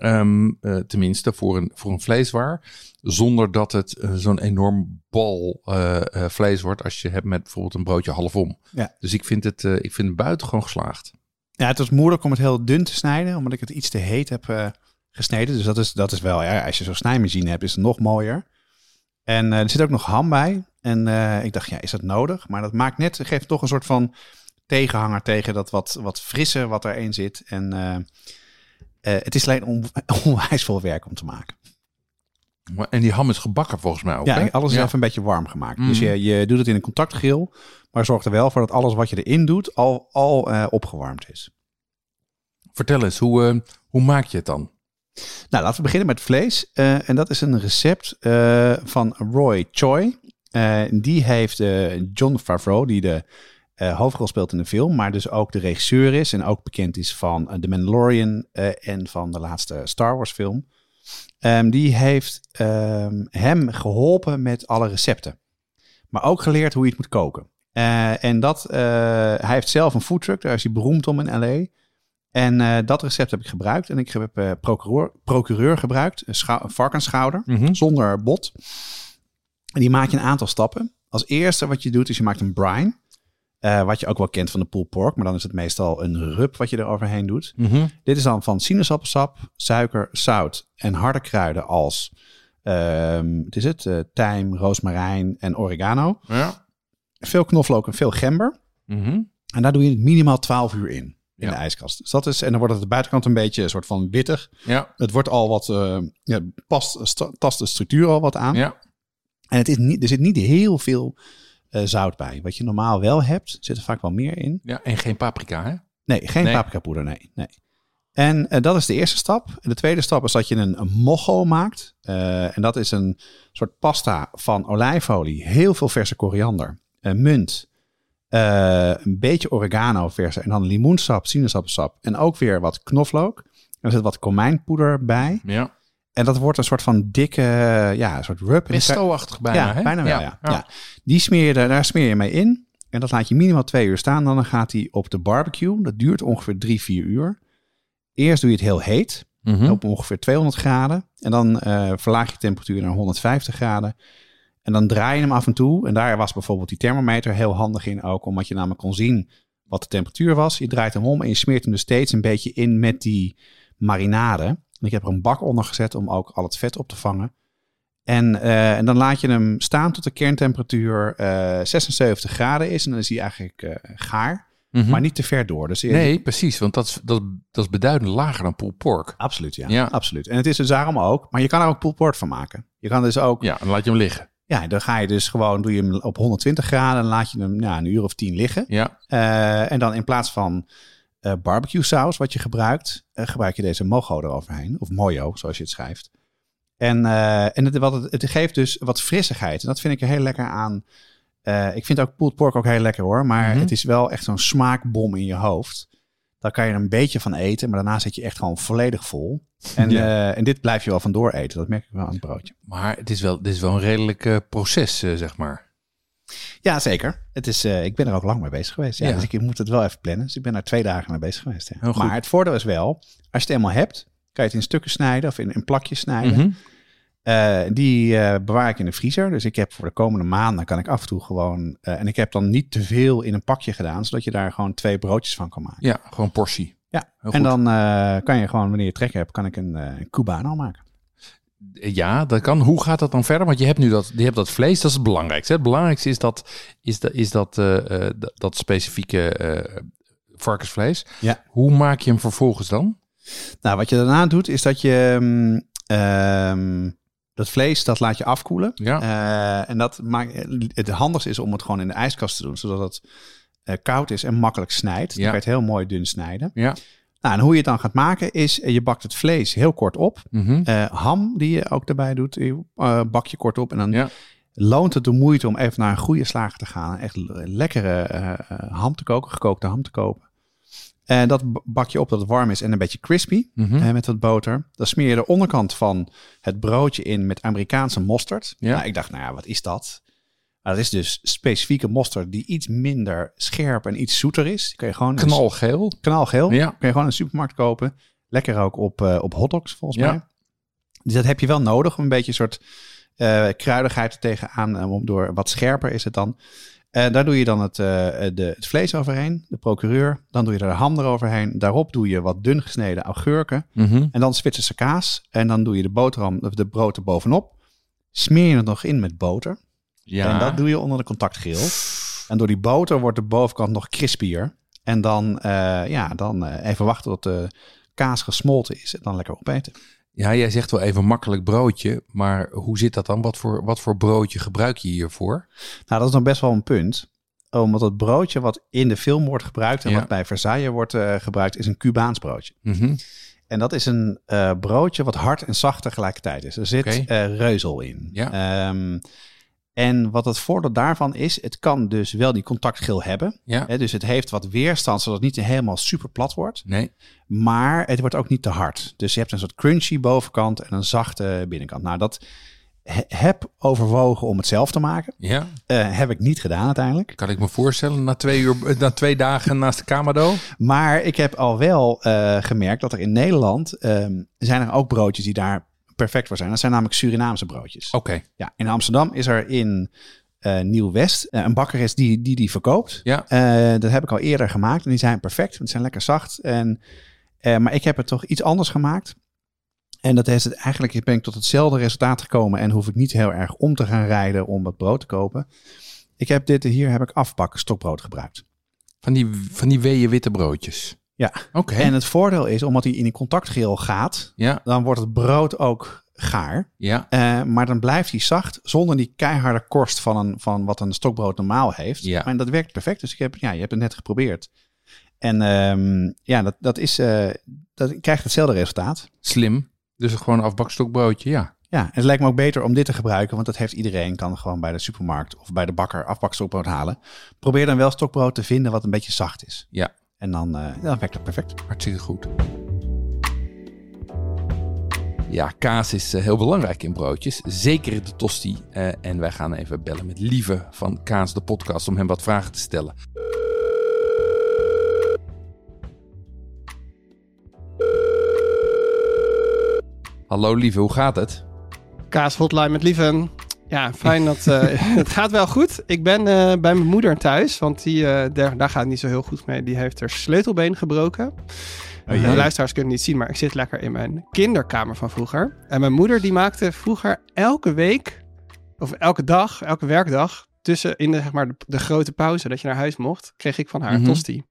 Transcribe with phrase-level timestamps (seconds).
[0.00, 2.60] Ehm, eh, tenminste, voor een, voor een vleeswaar.
[3.00, 7.74] Zonder dat het eh, zo'n enorm bal eh, vlees wordt als je hebt met bijvoorbeeld
[7.74, 8.58] een broodje halfom.
[8.70, 8.94] Ja.
[8.98, 11.10] Dus ik vind het, ik vind het buitengewoon geslaagd.
[11.50, 13.98] Ja, het was moeilijk om het heel dun te snijden, omdat ik het iets te
[13.98, 14.72] heet heb
[15.10, 15.54] gesneden.
[15.54, 17.98] Dus dat is, dat is wel, ja, als je zo'n snijmachine hebt, is het nog
[17.98, 18.44] mooier.
[19.24, 20.64] En er zit ook nog ham bij.
[20.80, 21.06] En
[21.44, 22.48] ik dacht, ja, is dat nodig?
[22.48, 24.14] Maar dat maakt net, geeft toch een soort van
[24.66, 27.42] tegenhanger tegen dat wat, wat frisse wat erin zit.
[27.46, 27.72] En
[29.00, 29.84] het is alleen on,
[30.24, 31.56] onwijs veel werk om te maken.
[32.90, 34.26] En die ham is gebakken volgens mij ook.
[34.26, 34.52] Ja, hè?
[34.52, 34.82] alles is Ja.
[34.82, 35.78] even een beetje warm gemaakt.
[35.78, 37.48] Dus je, je doet het in een contactgrill,
[37.90, 41.30] maar zorg er wel voor dat alles wat je erin doet al, al eh, opgewarmd
[41.30, 41.50] is.
[42.72, 43.56] Vertel eens, hoe, eh,
[43.88, 44.70] hoe maak je het dan?
[45.50, 46.70] Nou, laten we beginnen met vlees.
[46.72, 50.18] Eh, en dat is een recept eh, van Roy Choi.
[50.50, 53.24] Eh, die heeft eh, John Favreau, die de
[53.80, 56.96] eh, hoofdrol speelt in de film, maar dus ook de regisseur is en ook bekend
[56.96, 60.66] is van eh, The Mandalorian eh, en van de laatste Star Wars film.
[61.38, 65.38] Ehm, die heeft ehm, hem geholpen met alle recepten.
[66.08, 67.46] Maar ook geleerd hoe je het moet koken.
[67.72, 71.66] En dat, hij heeft zelf een foodtruck, daar is hij beroemd om in LA.
[72.30, 73.90] En dat recept heb ik gebruikt.
[73.90, 77.74] En ik heb procureur, procureur gebruikt, een varkensschouder, Mhm.
[77.74, 78.52] zonder bot.
[79.72, 80.94] En die maak je een aantal stappen.
[81.08, 82.94] Als eerste wat je doet, is je maakt een brine.
[83.60, 86.04] Eh, wat je ook wel kent van de pulled pork, maar dan is het meestal
[86.04, 87.52] een rub wat je er overheen doet.
[87.56, 87.86] Mhm.
[88.04, 92.12] Dit is dan van sinaasappelsap, suiker, zout en harde kruiden als,
[92.62, 96.20] ehm het is het, eh, tijm, roosmarijn en oregano.
[96.26, 96.66] Ja.
[97.18, 98.60] Veel knoflook en veel gember.
[98.86, 99.20] Mhm.
[99.54, 101.50] En daar doe je het minimaal 12 uur in, in Ja.
[101.50, 101.98] de ijskast.
[101.98, 104.50] Dus dat is, en dan wordt het de buitenkant een beetje een soort van wittig.
[104.64, 104.92] Ja.
[104.96, 108.54] Het wordt al wat, eh ja, past, tast de structuur al wat aan.
[108.54, 108.78] Ja.
[109.48, 111.16] En het is niet, er zit niet heel veel
[111.70, 112.40] eh, zout bij.
[112.42, 114.60] Wat je normaal wel hebt, zit er vaak wel meer in.
[114.62, 114.82] ja.
[114.82, 115.74] En geen paprika, hè?
[116.04, 116.54] Nee, geen Nee.
[116.54, 117.30] paprikapoeder, nee.
[117.34, 117.48] nee.
[118.12, 119.48] En eh, dat is de eerste stap.
[119.60, 121.94] En de tweede stap is dat je een, een mojo maakt.
[122.00, 123.18] Eh, en dat is een
[123.52, 127.68] soort pasta van olijfolie, heel veel verse koriander, munt,
[128.28, 133.44] een beetje oregano verse en dan limoensap, sinaasappelsap en ook weer wat knoflook.
[133.80, 135.40] Er zit wat komijnpoeder bij.
[135.44, 135.78] Ja.
[136.12, 137.42] En dat wordt een soort van dikke,
[137.96, 138.64] ja, een soort rub.
[138.64, 139.82] Pesto-achtig bijna, ja, hè?
[139.82, 140.38] bijna wel, ja.
[140.42, 140.66] ja.
[141.04, 142.68] Die smeer je, daar smeer je mee in.
[142.90, 144.24] En dat laat je minimaal twee uur staan.
[144.24, 145.82] Dan gaat hij op de barbecue.
[145.82, 147.38] Dat duurt ongeveer drie, vier uur.
[148.14, 149.28] Eerst doe je het heel heet.
[149.40, 149.70] Mhm.
[149.70, 151.08] Op ongeveer 200 graden.
[151.18, 153.96] En dan eh, verlaag je de temperatuur naar 150 graden.
[154.62, 155.88] En dan draai je hem af en toe.
[155.88, 158.26] En daar was bijvoorbeeld die thermometer heel handig in ook.
[158.26, 159.30] Omdat je namelijk kon zien
[159.64, 160.58] wat de temperatuur was.
[160.58, 163.38] Je draait hem om en je smeert hem dus steeds een beetje in met die
[163.76, 164.58] marinade.
[164.80, 166.96] En ik heb er een bak onder gezet om ook al het vet op te
[166.96, 167.34] vangen.
[168.04, 172.84] En, eh, en dan laat je hem staan tot de kerntemperatuur eh 76 graden is.
[172.84, 174.90] En dan is hij eigenlijk eh, gaar, Mhm.
[174.90, 175.68] maar niet te ver door.
[175.68, 179.14] Dus Nee, precies, want dat is, dat, dat is beduidend lager dan pulled pork.
[179.16, 179.68] Absoluut, ja.
[179.68, 179.84] Ja.
[179.84, 180.28] Absoluut.
[180.28, 181.26] En het is dus daarom ook.
[181.30, 182.66] Maar je kan er ook pulled pork van maken.
[182.78, 183.42] Je kan dus ook...
[183.42, 183.52] Ja.
[183.52, 184.30] Ja, dan laat je hem liggen.
[184.68, 185.62] dan ga je dus gewoon...
[185.62, 187.02] Doe je hem op 120 graden.
[187.02, 188.64] En laat je hem ja, een uur of tien liggen.
[188.68, 190.66] Ja, Eh, en dan in plaats van
[191.20, 193.04] eh, barbecue saus wat je gebruikt...
[193.12, 194.76] eh, gebruik je deze mojo eroverheen.
[194.78, 196.10] Of mojo, zoals je het schrijft.
[196.76, 199.62] En, eh, en het, wat het, het geeft dus wat frissigheid.
[199.62, 200.84] En dat vind ik er heel lekker aan.
[201.74, 203.26] Ik vind ook pulled pork ook heel lekker hoor.
[203.26, 203.58] Maar Mhm.
[203.58, 205.88] het is wel echt zo'n smaakbom in je hoofd.
[206.38, 207.70] Daar kan je er een beetje van eten.
[207.70, 209.46] Maar daarna zit je echt gewoon volledig vol.
[209.76, 210.34] En, Ja.
[210.34, 211.58] en dit blijf je wel vandoor eten.
[211.58, 212.54] Dat merk ik wel aan het broodje.
[212.60, 215.69] maar het is wel, dit is wel een redelijk proces, zeg maar.
[216.60, 217.22] Ja, zeker.
[217.32, 218.98] Het is, eh, ik ben er ook lang mee bezig geweest.
[218.98, 219.14] Ja, Ja.
[219.14, 220.26] Dus ik moet het wel even plannen.
[220.26, 221.70] Dus ik ben er twee dagen mee bezig geweest.
[221.80, 221.92] Ja.
[221.92, 222.86] Maar het voordeel is wel,
[223.30, 226.00] als je het eenmaal hebt, kan je het in stukken snijden of in, in plakjes
[226.00, 226.38] snijden.
[226.38, 226.50] Mhm.
[227.22, 229.30] Eh, die eh, bewaar ik in de vriezer.
[229.30, 231.76] Dus ik heb voor de komende maanden kan ik af en toe gewoon.
[231.80, 234.74] en ik heb dan niet te veel in een pakje gedaan, zodat je daar gewoon
[234.74, 235.86] twee broodjes van kan maken.
[235.86, 236.78] Ja, gewoon portie.
[236.88, 237.64] Ja, en dan
[238.24, 240.82] kan je gewoon, wanneer je trek hebt, kan ik een, een Cubano maken.
[241.72, 242.60] Ja, dat kan.
[242.60, 243.46] Hoe gaat dat dan verder?
[243.46, 245.52] Want je hebt nu dat, je hebt dat vlees, dat is het belangrijkste.
[245.52, 246.50] Het belangrijkste is dat,
[246.82, 249.82] is dat, is dat, eh, eh, dat, dat specifieke eh,
[250.34, 251.06] varkensvlees.
[251.20, 251.42] Ja.
[251.48, 252.98] Hoe maak je hem vervolgens dan?
[253.60, 256.90] Nou, wat je daarna doet, is dat je mm, ehm,
[257.34, 258.72] dat vlees, dat laat je afkoelen.
[258.74, 259.66] Ja.
[259.66, 263.00] En dat maakt, het handigste is om het gewoon in de ijskast te doen, zodat
[263.64, 265.14] het koud is en makkelijk snijdt.
[265.14, 265.30] Dan Ja.
[265.30, 266.50] kan je het heel mooi dun snijden.
[266.54, 266.74] Ja.
[267.20, 269.72] Nou, en hoe je het dan gaat maken is, eh, je bakt het vlees heel
[269.72, 270.22] kort op.
[270.30, 270.60] Mhm.
[270.64, 273.72] Eh, ham die je ook daarbij doet, eh, bak je kort op.
[273.72, 274.08] En dan Ja.
[274.52, 276.98] loont het de moeite om even naar een goede slager te gaan.
[276.98, 278.38] Echt le- lekkere
[278.70, 280.28] ham te koken, gekookte ham te kopen.
[281.04, 283.46] En dat bak je op dat het warm is en een beetje crispy.
[283.54, 283.92] Mhm.
[283.92, 284.68] met wat boter.
[284.72, 286.08] Dan smeer je de onderkant van
[286.40, 288.54] het broodje in met Amerikaanse mosterd.
[288.58, 288.74] Ja.
[288.74, 290.02] Nou, ik dacht, nou ja, wat is dat?
[290.62, 294.66] Nou, dat is dus specifieke mosterd die iets minder scherp en iets zoeter is.
[294.68, 295.92] Die kun je gewoon Knalgeel.
[296.00, 296.50] knalgeel.
[296.52, 296.66] Ja.
[296.66, 297.94] Kun je gewoon in de supermarkt kopen.
[298.28, 300.10] Lekker ook op, eh, op hotdogs volgens Ja.
[300.10, 300.20] mij.
[301.02, 302.60] Dus dat heb je wel nodig om een beetje een soort
[303.16, 304.76] eh, kruidigheid er tegenaan.
[304.78, 306.36] eh, om door wat scherper is het dan.
[306.90, 310.24] Daar doe je dan het, de, het vlees overheen, de procureur.
[310.30, 311.58] Dan doe je er de ham eroverheen.
[311.58, 313.66] Daarop doe je wat dun gesneden augurken.
[313.72, 314.06] Mhm.
[314.12, 315.22] En dan Zwitserse kaas.
[315.30, 317.54] En dan doe je de boterham, of de brood er bovenop.
[318.10, 319.58] Smeer je het nog in met boter.
[320.04, 320.32] Ja.
[320.32, 321.68] En dat doe je onder de contactgrill.
[322.28, 324.56] En door die boter wordt de bovenkant nog crispier.
[324.82, 327.48] En dan, eh, ja, dan eh, even wachten tot de
[327.94, 328.94] kaas gesmolten is.
[328.94, 329.72] En dan lekker opeten.
[330.12, 333.22] ja, jij zegt wel even makkelijk broodje, maar hoe zit dat dan?
[333.22, 335.46] Wat voor, wat voor broodje gebruik je hiervoor?
[335.86, 337.08] Nou, dat is nog best wel een punt.
[337.50, 339.98] Omdat het broodje wat in de film wordt gebruikt en Ja.
[339.98, 342.54] wat bij Versailles wordt eh, gebruikt, is een Cubaans broodje.
[342.62, 342.96] Mhm.
[343.46, 344.20] En dat is een
[344.60, 346.56] broodje wat hard en zacht tegelijkertijd is.
[346.56, 347.04] Er zit
[347.36, 348.08] reuzel in.
[348.12, 348.32] Ja.
[348.68, 348.98] Ehm,
[349.72, 353.40] en wat het voordeel daarvan is, het kan dus wel die contactgrill hebben.
[353.44, 353.64] Ja.
[353.66, 356.62] Hè, dus het heeft wat weerstand, zodat het niet helemaal super plat wordt.
[356.64, 356.90] Nee.
[357.26, 358.94] Maar het wordt ook niet te hard.
[358.96, 361.82] Dus je hebt een soort crunchy bovenkant en een zachte binnenkant.
[361.82, 362.24] Nou, dat
[362.82, 365.14] he- heb overwogen om het zelf te maken.
[365.18, 365.46] Ja.
[365.66, 367.12] Eh, heb ik niet gedaan uiteindelijk.
[367.16, 370.34] Kan ik me voorstellen na twee, uur, eh, na twee dagen naast de Kamado?
[370.58, 374.88] Maar ik heb al wel eh, gemerkt dat er in Nederland ehm, zijn er ook
[374.88, 375.68] broodjes die daar
[376.00, 376.50] perfect voor zijn.
[376.50, 377.90] Dat zijn namelijk Surinaamse broodjes.
[377.90, 378.22] Oké.
[378.36, 379.90] Ja, in Amsterdam is er in
[380.38, 383.00] eh, Nieuw-West eh, een bakker is die die, die verkoopt.
[383.02, 383.28] Ja.
[383.28, 385.48] Eh, dat heb ik al eerder gemaakt en die zijn perfect.
[385.48, 386.38] want Die zijn lekker zacht.
[386.38, 386.80] En,
[387.40, 389.14] maar ik heb het toch iets anders gemaakt.
[390.00, 393.12] En dat is het eigenlijk, ben ik tot hetzelfde resultaat gekomen en hoef ik niet
[393.12, 395.46] heel erg om te gaan rijden om wat brood te kopen.
[396.16, 398.44] Ik heb dit hier heb ik afpak stokbrood gebruikt.
[399.00, 400.99] Van die, van die weeën witte broodjes.
[401.20, 401.32] Ja.
[401.52, 401.74] Oké.
[401.74, 404.60] En het voordeel is, omdat hij in die contactgrill gaat, Ja.
[404.64, 406.70] dan wordt het brood ook gaar.
[406.76, 407.06] Ja.
[407.10, 410.92] Eh, maar dan blijft hij zacht zonder die keiharde korst van, een, van wat een
[410.92, 412.02] stokbrood normaal heeft.
[412.02, 412.24] Ja.
[412.26, 413.00] En dat werkt perfect.
[413.00, 414.50] Dus ik heb, ja, je hebt het net geprobeerd.
[415.18, 417.28] En ehm, ja, dat, dat is, eh,
[417.74, 419.10] dat krijgt hetzelfde resultaat.
[419.20, 419.70] Slim.
[419.96, 421.54] Dus gewoon een afbakstokbroodje, ja.
[421.68, 424.16] Ja, en het lijkt me ook beter om dit te gebruiken, want dat heeft iedereen.
[424.16, 426.98] Kan gewoon bij de supermarkt of bij de bakker afbakstokbrood halen.
[427.38, 429.66] Probeer dan wel stokbrood te vinden wat een beetje zacht is.
[429.70, 431.54] Ja, En dan, eh, dan werkt dat perfect.
[431.66, 432.26] hartstikke goed.
[435.30, 437.42] Ja, kaas is eh, heel belangrijk in broodjes.
[437.44, 438.56] Zeker de tosti.
[438.70, 442.22] Eh, en wij gaan even bellen met Lieve van Kaas de podcast om hem wat
[442.22, 442.94] vragen te stellen.
[450.26, 451.44] Hallo Lieve, hoe gaat het?
[452.08, 453.30] Kaas Hotline met Lieven.
[453.70, 454.62] Ja, fijn dat eh,
[455.00, 455.82] het gaat wel goed.
[455.86, 458.98] Ik ben eh, bij mijn moeder thuis, want die, eh, daar, daar gaat het niet
[459.00, 459.62] zo heel goed mee.
[459.62, 461.34] Die heeft haar sleutelbeen gebroken.
[462.06, 465.56] de luisteraars kunnen het niet zien, maar ik zit lekker in mijn kinderkamer van vroeger.
[465.68, 468.22] En mijn moeder die maakte vroeger elke week,
[468.78, 472.60] of elke dag, elke werkdag, tussen in de, zeg maar, de, de grote pauze dat
[472.60, 474.42] je naar huis mocht, kreeg ik van haar een tosti.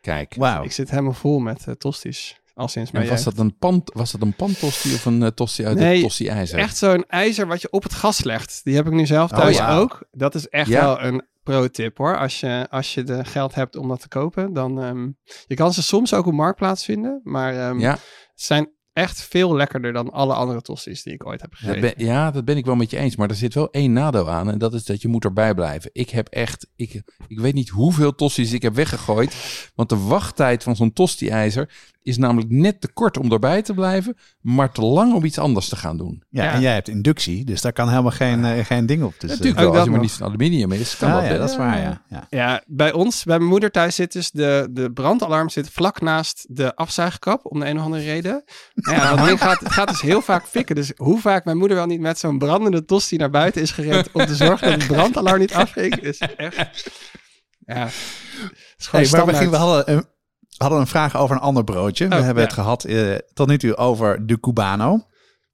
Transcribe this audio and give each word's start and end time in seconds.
Kijk. 0.00 0.36
Ik 0.62 0.72
zit 0.72 0.90
helemaal 0.90 1.12
vol 1.12 1.38
met 1.38 1.66
tosties, 1.78 2.40
al 2.54 2.68
sinds 2.68 2.90
mijn 2.90 3.04
En 3.04 3.10
was 3.10 3.22
jeugd. 3.24 3.36
dat 3.36 3.44
een 3.46 3.56
pan, 3.58 3.82
was 3.84 4.12
dat 4.12 4.22
een 4.22 4.34
pantosti 4.34 4.94
of 4.94 5.04
een 5.04 5.22
eh, 5.22 5.28
tosti 5.28 5.66
uit 5.66 5.76
Nee, 5.78 5.92
het 5.94 6.02
tosti-ijzer? 6.02 6.58
Echt 6.58 6.76
zo'n 6.76 7.04
ijzer 7.08 7.46
wat 7.46 7.60
je 7.62 7.70
op 7.70 7.82
het 7.82 7.94
gas 7.94 8.24
legt. 8.24 8.60
Die 8.64 8.74
heb 8.74 8.86
ik 8.86 8.92
nu 8.92 9.06
zelf 9.06 9.30
Oh, 9.32 9.38
thuis 9.38 9.60
ook. 9.60 10.06
Dat 10.10 10.34
is 10.34 10.48
echt 10.48 10.68
Ja. 10.68 10.80
wel 10.84 11.00
een 11.02 11.22
pro-tip 11.42 11.98
hoor. 11.98 12.18
Als 12.18 12.40
je, 12.40 12.66
als 12.70 12.94
je 12.94 13.02
de 13.02 13.24
geld 13.24 13.54
hebt 13.54 13.76
om 13.76 13.88
dat 13.88 14.00
te 14.00 14.08
kopen, 14.08 14.52
dan... 14.52 14.82
ehm, 14.82 15.08
je 15.46 15.54
kan 15.54 15.72
ze 15.72 15.82
soms 15.82 16.14
ook 16.14 16.26
op 16.26 16.32
Marktplaats 16.32 16.84
vinden. 16.84 17.20
Maar 17.24 17.54
ehm, 17.68 17.78
Ja, 17.78 17.98
zijn 18.34 18.70
echt 18.92 19.22
veel 19.22 19.54
lekkerder 19.56 19.92
dan 19.92 20.10
alle 20.10 20.34
andere 20.34 20.62
tosti's 20.62 21.02
die 21.02 21.12
ik 21.12 21.26
ooit 21.26 21.40
heb 21.40 21.50
dat 21.50 21.58
gegeten. 21.58 21.80
ben, 21.96 22.06
ja, 22.06 22.30
dat 22.30 22.44
ben 22.44 22.56
ik 22.56 22.64
wel 22.64 22.74
met 22.74 22.90
je 22.90 22.96
eens. 22.96 23.16
Maar 23.16 23.28
er 23.28 23.34
zit 23.34 23.54
wel 23.54 23.70
één 23.70 23.92
nadeel 23.92 24.30
aan. 24.30 24.50
En 24.50 24.58
dat 24.58 24.74
is 24.74 24.84
dat 24.84 25.02
je 25.02 25.08
moet 25.08 25.24
erbij 25.24 25.54
blijven. 25.54 25.90
Ik 25.92 26.10
heb 26.10 26.28
echt... 26.28 26.66
Ik, 26.76 27.02
ik 27.26 27.38
weet 27.40 27.54
niet 27.54 27.68
hoeveel 27.68 28.14
tosti's 28.14 28.52
ik 28.52 28.62
heb 28.62 28.74
weggegooid. 28.74 29.34
Want 29.74 29.88
de 29.88 29.96
wachttijd 29.98 30.62
van 30.62 30.76
zo'n 30.76 30.92
tosti-ijzer 30.92 31.91
is 32.02 32.16
namelijk 32.18 32.50
net 32.50 32.80
te 32.80 32.92
kort 32.92 33.18
om 33.18 33.32
erbij 33.32 33.62
te 33.62 33.74
blijven. 33.74 34.16
Maar 34.40 34.72
te 34.72 34.82
lang 34.82 35.14
om 35.14 35.24
iets 35.24 35.38
anders 35.38 35.68
te 35.68 35.76
gaan 35.76 35.96
doen. 35.96 36.22
Ja, 36.28 36.44
Ja. 36.44 36.52
en 36.52 36.60
jij 36.60 36.72
hebt 36.74 36.88
inductie, 36.88 37.44
dus 37.44 37.60
daar 37.60 37.72
kan 37.72 37.88
helemaal 37.88 38.10
geen, 38.10 38.44
eh, 38.44 38.64
geen 38.64 38.86
ding 38.86 39.02
op. 39.02 39.12
Dus, 39.18 39.22
eh, 39.22 39.28
Natuurlijk 39.28 39.56
wel, 39.58 39.66
als 39.66 39.76
dat 39.76 39.84
je 39.84 39.90
maar 39.90 40.00
nog. 40.00 40.08
niet 40.08 40.18
van 40.18 40.26
aluminium 40.26 40.72
is. 40.72 40.96
Kan 40.96 41.08
ja, 41.08 41.14
dat 41.14 41.22
ja, 41.24 41.28
best. 41.28 41.40
dat 41.40 41.50
is 41.50 41.56
waar, 41.56 41.80
ja. 41.80 42.02
ja. 42.08 42.26
Ja, 42.30 42.62
bij 42.66 42.92
ons, 42.92 43.24
bij 43.24 43.36
mijn 43.38 43.50
moeder 43.50 43.70
thuis 43.70 43.94
zit 43.94 44.12
dus 44.12 44.30
de, 44.30 44.68
de 44.70 44.92
brandalarm 44.92 45.48
zit 45.48 45.70
vlak 45.70 46.00
naast 46.00 46.46
de 46.48 46.74
afzuigkap, 46.76 47.40
om 47.44 47.60
de 47.60 47.66
een 47.66 47.78
of 47.78 47.84
andere 47.84 48.02
reden. 48.02 48.44
Nou 48.74 48.96
ja, 48.96 49.14
dat 49.16 49.26
ding 49.26 49.38
gaat, 49.40 49.60
het 49.60 49.72
gaat 49.72 49.88
dus 49.88 50.00
heel 50.00 50.20
vaak 50.22 50.46
fikken. 50.46 50.74
Dus 50.74 50.92
hoe 50.96 51.20
vaak 51.20 51.44
mijn 51.44 51.56
moeder 51.56 51.76
wel 51.76 51.86
niet 51.86 52.00
met 52.00 52.18
zo'n 52.18 52.38
brandende 52.38 52.84
tosti 52.84 53.16
naar 53.16 53.30
buiten 53.30 53.62
is 53.62 53.70
gerend 53.70 54.08
om 54.12 54.26
te 54.26 54.34
zorgen 54.34 54.70
dat 54.70 54.78
het 54.82 54.86
brandalarm 54.92 55.38
niet 55.38 55.54
afging, 55.54 55.96
is 55.96 56.18
echt... 56.36 56.56
Ja, 57.66 57.84
het 57.84 57.92
is 58.78 58.86
gewoon 58.86 59.04
Hey, 59.04 59.10
maar 59.18 59.26
we, 59.26 59.34
gingen, 59.34 59.50
we 59.50 59.56
hadden, 59.56 59.94
een, 59.96 60.04
hadden 60.62 60.80
een 60.80 60.86
vraag 60.86 61.16
over 61.16 61.36
een 61.36 61.42
ander 61.42 61.64
broodje. 61.64 62.08
we 62.08 62.14
Oh, 62.14 62.20
hebben 62.22 62.42
ja. 62.42 62.48
het 62.48 62.58
gehad 62.58 62.84
eh, 62.84 63.14
tot 63.34 63.48
nu 63.48 63.58
toe 63.58 63.76
over 63.76 64.26
de 64.26 64.40
Cubano. 64.40 65.06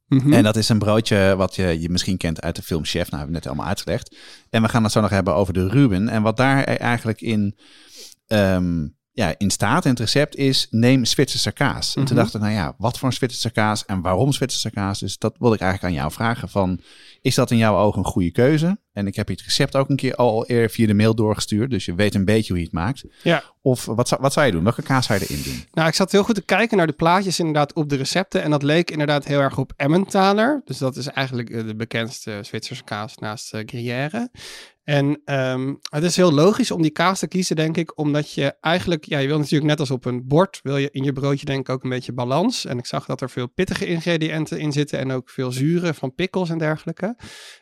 Mhm. 0.07 0.33
En 0.33 0.43
dat 0.43 0.57
is 0.57 0.69
een 0.69 0.79
broodje 0.79 1.35
wat 1.37 1.55
je, 1.55 1.81
je 1.81 1.89
misschien 1.91 2.17
kent 2.17 2.41
uit 2.41 2.57
de 2.57 2.63
film 2.63 2.85
Chef. 2.85 2.95
Nou, 3.11 3.11
hebben 3.11 3.27
we 3.29 3.33
net 3.33 3.47
allemaal 3.47 3.67
uitgelegd. 3.67 4.17
En 4.51 4.63
we 4.63 4.69
gaan 4.69 4.83
het 4.83 4.93
zo 4.93 5.01
nog 5.01 5.11
hebben 5.11 5.35
over 5.35 5.53
de 5.53 5.69
Ruben. 5.69 6.09
En 6.09 6.23
wat 6.23 6.37
daar 6.37 6.63
eigenlijk 6.65 7.21
in, 7.21 7.57
ehm, 8.27 8.87
ja, 9.13 9.35
in 9.39 9.51
staat 9.51 9.85
in 9.85 9.91
het 9.91 10.01
recept 10.01 10.37
is, 10.37 10.67
neem 10.71 11.05
Zwitserse 11.05 11.53
kaas. 11.53 11.87
En 11.97 12.05
toen 12.05 12.15
Mhm. 12.15 12.15
dacht 12.25 12.35
ik, 12.35 12.41
nou 12.41 12.53
ja, 12.53 12.75
wat 12.79 12.99
voor 12.99 13.09
een 13.09 13.15
Zwitserse 13.15 13.51
kaas 13.51 13.85
en 13.85 14.01
waarom 14.01 14.33
Zwitserse 14.33 14.71
kaas? 14.71 14.99
Dus 14.99 15.19
dat 15.19 15.35
wilde 15.39 15.55
ik 15.55 15.61
eigenlijk 15.61 15.93
aan 15.95 16.01
jou 16.01 16.13
vragen 16.13 16.49
van, 16.49 16.81
is 17.21 17.35
dat 17.35 17.51
in 17.51 17.57
jouw 17.57 17.77
ogen 17.77 17.99
een 17.99 18.05
goede 18.11 18.31
keuze? 18.31 18.79
En 18.99 19.07
ik 19.07 19.17
heb 19.17 19.29
je 19.29 19.35
het 19.35 19.43
recept 19.43 19.77
ook 19.77 19.89
een 19.89 19.97
keer 19.97 20.15
al 20.15 20.47
eerder 20.47 20.71
via 20.71 20.87
de 20.87 20.95
mail 20.95 21.15
doorgestuurd. 21.15 21.71
Dus 21.71 21.85
je 21.85 21.95
weet 21.95 22.15
een 22.15 22.25
beetje 22.25 22.49
hoe 22.49 22.59
je 22.59 22.65
het 22.65 22.75
maakt. 22.75 23.05
Ja. 23.23 23.43
Of 23.63 23.85
wat 23.85 24.09
zou, 24.09 24.21
wat 24.21 24.33
zou 24.33 24.47
je 24.47 24.53
doen? 24.53 24.63
Welke 24.63 24.83
kaas 24.83 25.07
zou 25.07 25.19
je 25.19 25.25
erin 25.29 25.43
doen? 25.43 25.65
Nou, 25.73 25.89
ik 25.89 25.95
zat 25.95 26.13
heel 26.13 26.23
goed 26.23 26.35
te 26.35 26.43
kijken 26.43 26.77
naar 26.77 26.87
de 26.87 26.93
plaatjes 26.93 27.39
inderdaad 27.39 27.73
op 27.73 27.89
de 27.89 27.97
recepten. 27.97 28.43
En 28.43 28.51
dat 28.51 28.63
leek 28.63 28.91
inderdaad 28.91 29.25
heel 29.25 29.41
erg 29.41 29.59
op 29.59 29.73
Emmentaler. 29.77 30.63
Dus 30.65 30.79
dat 30.79 30.97
is 30.97 31.07
eigenlijk 31.07 31.51
eh, 31.51 31.67
de 31.67 31.77
bekendste 31.77 32.39
Zwitserse 32.43 32.85
kaas 32.85 33.17
naast 33.17 33.55
eh, 33.55 33.63
Gruyère. 33.67 34.31
En 34.89 35.21
ehm, 35.25 35.75
het 35.91 36.03
is 36.03 36.17
heel 36.17 36.33
logisch 36.33 36.71
om 36.71 36.83
die 36.83 36.91
kaas 36.91 37.19
te 37.19 37.29
kiezen, 37.29 37.57
denk 37.57 37.77
ik. 37.77 37.99
Omdat 37.99 38.33
je 38.33 38.55
eigenlijk, 38.61 39.05
ja, 39.05 39.19
je 39.19 39.27
wil 39.27 39.39
natuurlijk 39.39 39.71
net 39.71 39.81
als 39.81 39.91
op 39.91 40.05
een 40.05 40.27
bord, 40.27 40.61
wil 40.63 40.77
je 40.77 40.89
in 40.91 41.05
je 41.05 41.13
broodje 41.13 41.47
denk 41.47 41.61
ik 41.61 41.69
ook 41.69 41.83
een 41.83 41.91
beetje 41.91 42.13
balans. 42.13 42.65
En 42.65 42.79
ik 42.79 42.87
zag 42.87 43.07
dat 43.07 43.21
er 43.21 43.31
veel 43.31 43.47
pittige 43.47 43.87
ingrediënten 43.87 44.59
in 44.59 44.73
zitten 44.73 44.99
en 44.99 45.11
ook 45.11 45.31
veel 45.31 45.53
zure 45.53 45.95
van 45.95 46.15
pickles 46.15 46.51
en 46.51 46.59
dergelijke. 46.59 47.17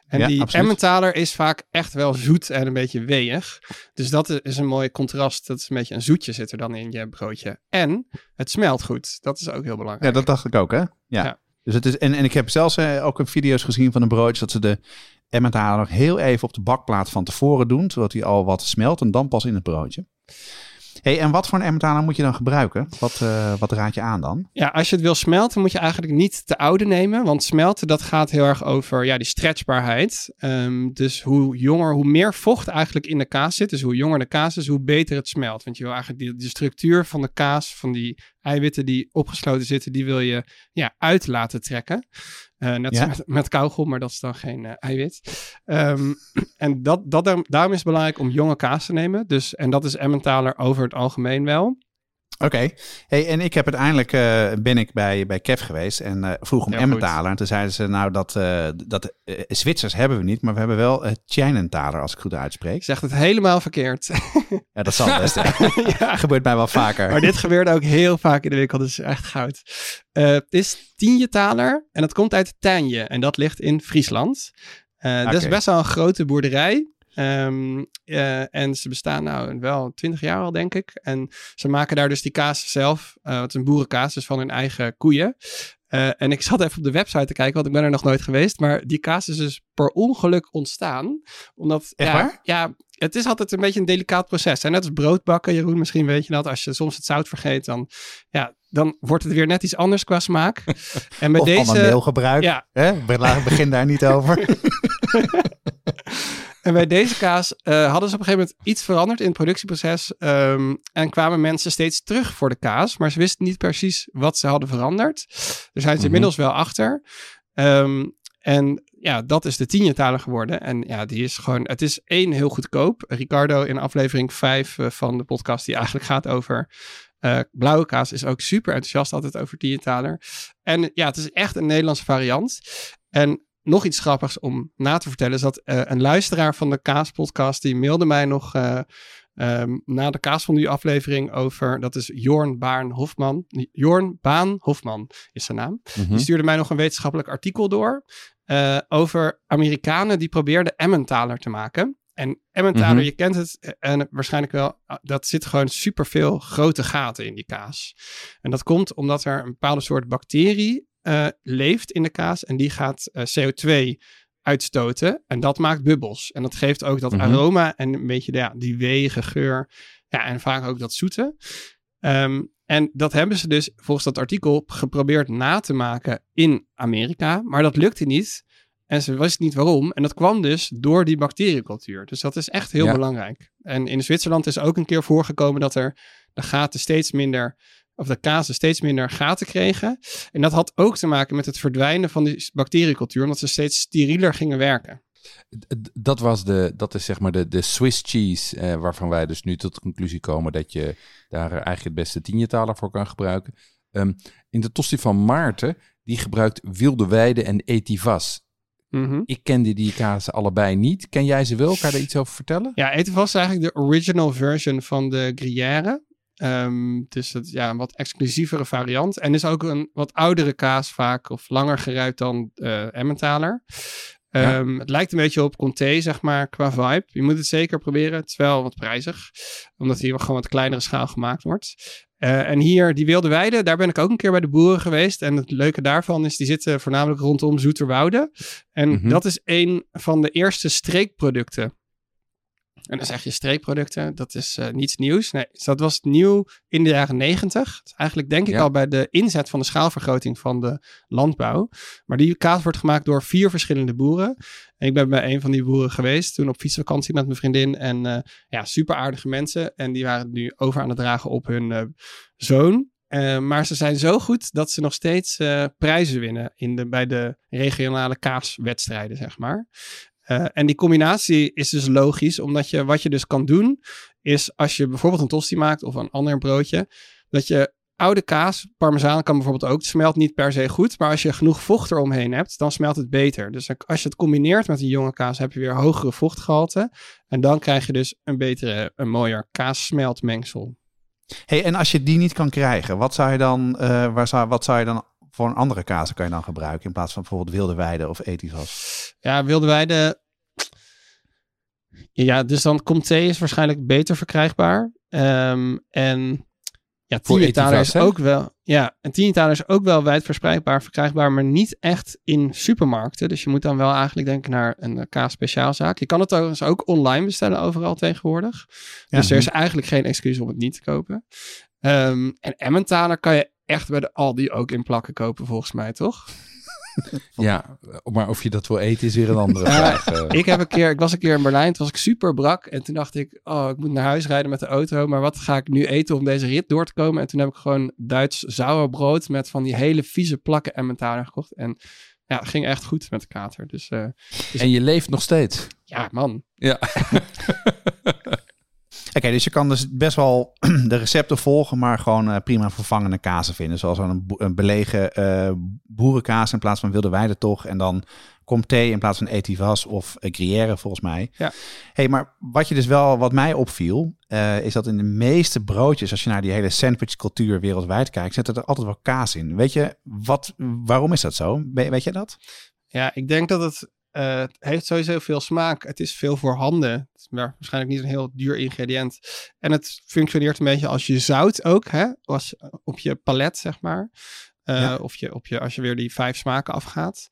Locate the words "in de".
33.07-33.27, 68.45-68.57, 161.93-162.11, 204.51-204.73, 246.69-246.91, 266.57-266.89, 364.87-365.03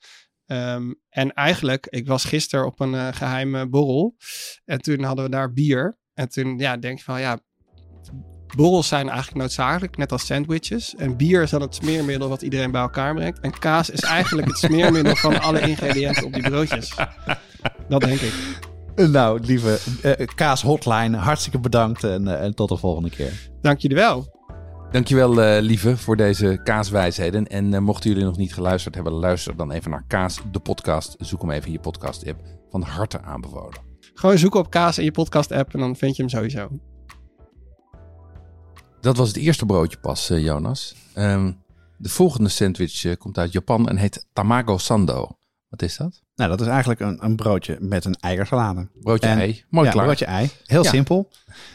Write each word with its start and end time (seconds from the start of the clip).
Ehm, 0.47 0.93
en 1.09 1.33
eigenlijk, 1.33 1.87
ik 1.87 2.07
was 2.07 2.25
gisteren 2.25 2.67
op 2.67 2.81
een 2.81 2.95
eh, 2.95 3.09
geheime 3.13 3.69
borrel. 3.69 4.17
En 4.65 4.79
toen 4.79 5.03
hadden 5.03 5.25
we 5.25 5.31
daar 5.31 5.53
bier. 5.53 5.99
En 6.15 6.29
toen 6.29 6.59
ja, 6.59 6.77
denk 6.77 6.99
je 6.99 7.05
van, 7.05 7.21
ja, 7.21 7.41
borrels 8.57 8.89
zijn 8.89 9.09
eigenlijk 9.09 9.39
noodzakelijk, 9.39 9.97
net 9.97 10.13
als 10.13 10.27
sandwiches. 10.27 10.95
En 10.95 11.17
bier 11.17 11.43
is 11.43 11.51
dan 11.51 11.61
het 11.61 11.75
smeermiddel 11.75 12.29
wat 12.29 12.43
iedereen 12.43 12.71
bij 12.71 12.81
elkaar 12.81 13.15
brengt. 13.15 13.41
En 13.41 13.59
kaas 13.59 13.91
is 13.91 14.01
eigenlijk 14.01 14.47
het 14.49 14.59
smeermiddel 14.59 15.17
van 15.17 15.41
alle 15.41 15.61
ingrediënten 15.61 16.25
op 16.25 16.33
die 16.33 16.43
broodjes. 16.43 16.95
Dat 17.89 18.01
denk 18.01 18.21
ik. 18.21 18.33
Nou, 19.11 19.41
lieve 19.41 19.79
eh, 20.03 20.27
kaas 20.35 20.63
hotline, 20.63 21.17
hartstikke 21.17 21.59
bedankt 21.59 22.05
en, 22.05 22.29
eh, 22.29 22.45
en 22.45 22.55
tot 22.55 22.69
de 22.69 22.77
volgende 22.77 23.11
keer. 23.11 23.51
Dank 23.61 23.79
jullie 23.79 23.97
wel. 23.97 24.43
Dankjewel, 24.91 25.43
eh 25.43 25.63
lieve, 25.63 25.97
voor 25.97 26.17
deze 26.17 26.61
kaaswijsheden. 26.63 27.47
En 27.47 27.83
mochten 27.83 28.11
jullie 28.11 28.25
nog 28.25 28.37
niet 28.37 28.55
geluisterd 28.55 28.95
hebben, 28.95 29.13
luister 29.13 29.57
dan 29.57 29.71
even 29.71 29.91
naar 29.91 30.05
Kaas, 30.09 30.41
de 30.51 30.61
podcast. 30.61 31.15
Zoek 31.19 31.41
hem 31.41 31.51
even 31.51 31.67
in 31.67 31.73
je 31.73 31.81
podcast-app. 31.81 32.41
Van 32.71 32.83
harte 32.83 33.23
aanbevolen. 33.23 33.81
Gewoon 34.15 34.39
zoeken 34.39 34.61
op 34.61 34.71
kaas 34.71 34.99
in 34.99 35.05
je 35.05 35.11
podcast-app 35.11 35.75
en 35.75 35.81
dan 35.81 35.97
vind 35.97 36.17
je 36.17 36.23
hem 36.23 36.31
sowieso. 36.31 36.69
Dat 39.05 39.17
was 39.17 39.29
het 39.29 39.37
eerste 39.37 39.67
broodje 39.67 39.99
pas, 39.99 40.31
eh, 40.31 40.43
Jonas. 40.45 40.95
Ehm, 41.15 41.53
de 41.97 42.09
volgende 42.09 42.49
sandwich 42.49 43.05
eh, 43.05 43.17
komt 43.19 43.39
uit 43.39 43.53
Japan 43.53 43.89
en 43.89 43.97
heet 43.97 44.27
Tamago 44.33 44.79
Sando. 44.79 45.37
Wat 45.69 45.83
is 45.83 45.97
dat? 45.97 46.23
Nou, 46.35 46.51
dat 46.51 46.61
is 46.61 46.67
eigenlijk 46.67 47.01
een, 47.01 47.25
een 47.25 47.37
broodje 47.37 47.77
met 47.81 48.05
een 48.05 48.15
eiersalade. 48.21 48.89
Broodje 49.03 49.29
En- 49.29 49.39
ei. 49.39 49.65
Mooi 49.69 49.87
ja, 49.87 49.93
klaar. 49.93 50.05
broodje 50.05 50.25
ei. 50.25 50.51
Heel 50.65 50.83
Ja. 50.83 50.91
simpel. 50.91 51.31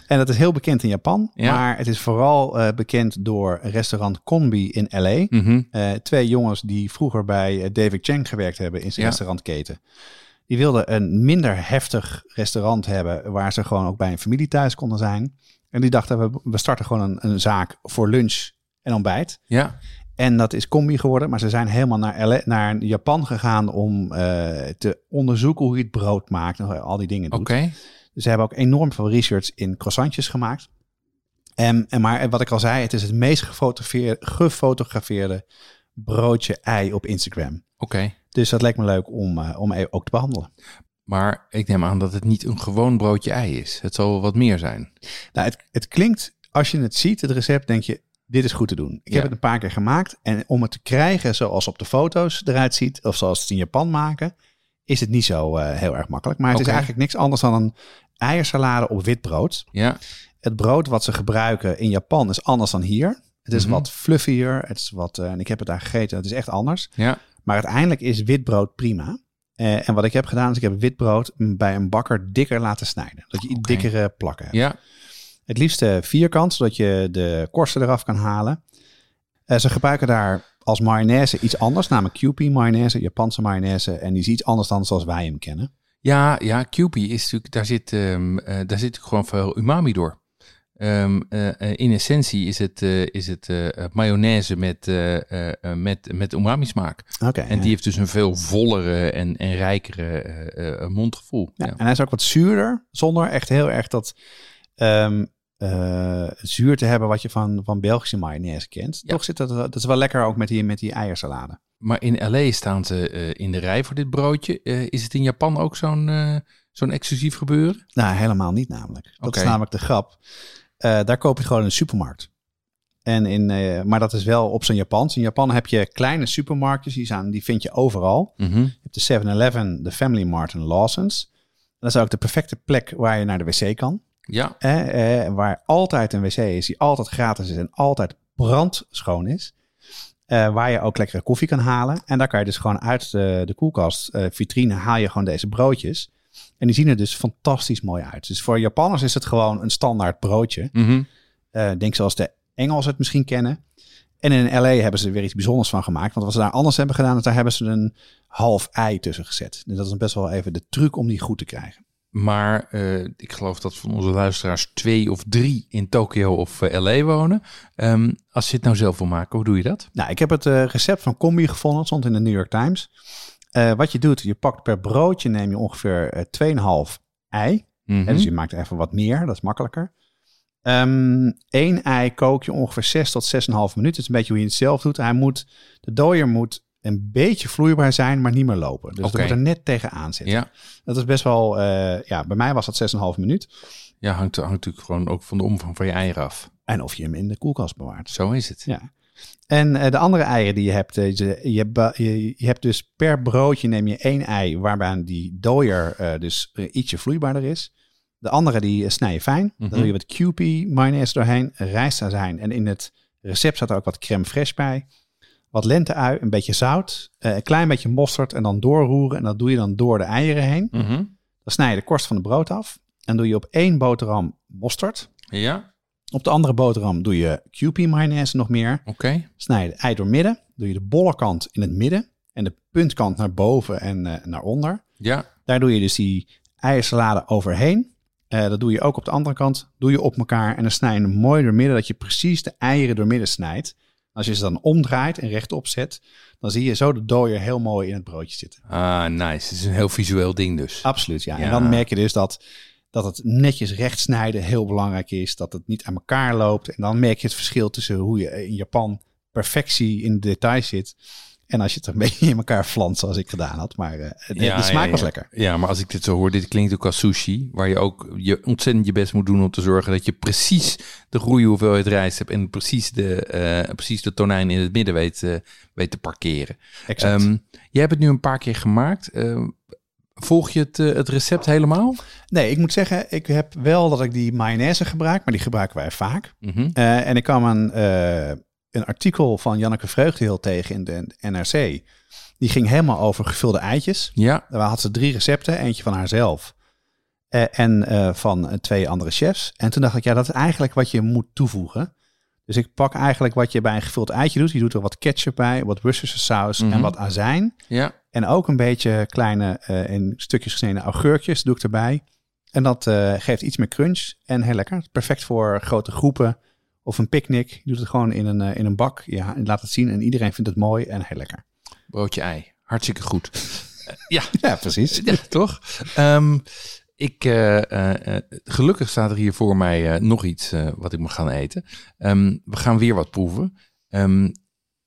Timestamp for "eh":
2.59-2.73, 24.13-24.70, 39.38-39.59, 55.57-55.78, 65.18-65.32, 69.60-69.89, 75.82-75.97, 79.45-79.57, 88.38-88.68, 91.30-91.61, 91.61-91.73, 92.82-93.05, 105.57-106.27, 120.80-120.99, 123.49-123.82, 134.59-135.25, 135.25-135.34, 140.25-140.53, 151.51-151.71, 162.69-163.03, 166.61-166.82, 173.50-173.72, 176.14-176.24, 191.60-192.02, 199.76-199.91, 200.97-201.15, 205.97-206.20, 234.05-234.26, 238.28-238.49, 263.99-264.09, 273.15-273.75, 275.23-275.35, 280.80-280.93, 286.74-287.07, 287.72-288.30, 309.62-309.89, 312.88-313.14, 318.41-318.56, 327.26-327.72, 327.72-328.16, 328.16-328.24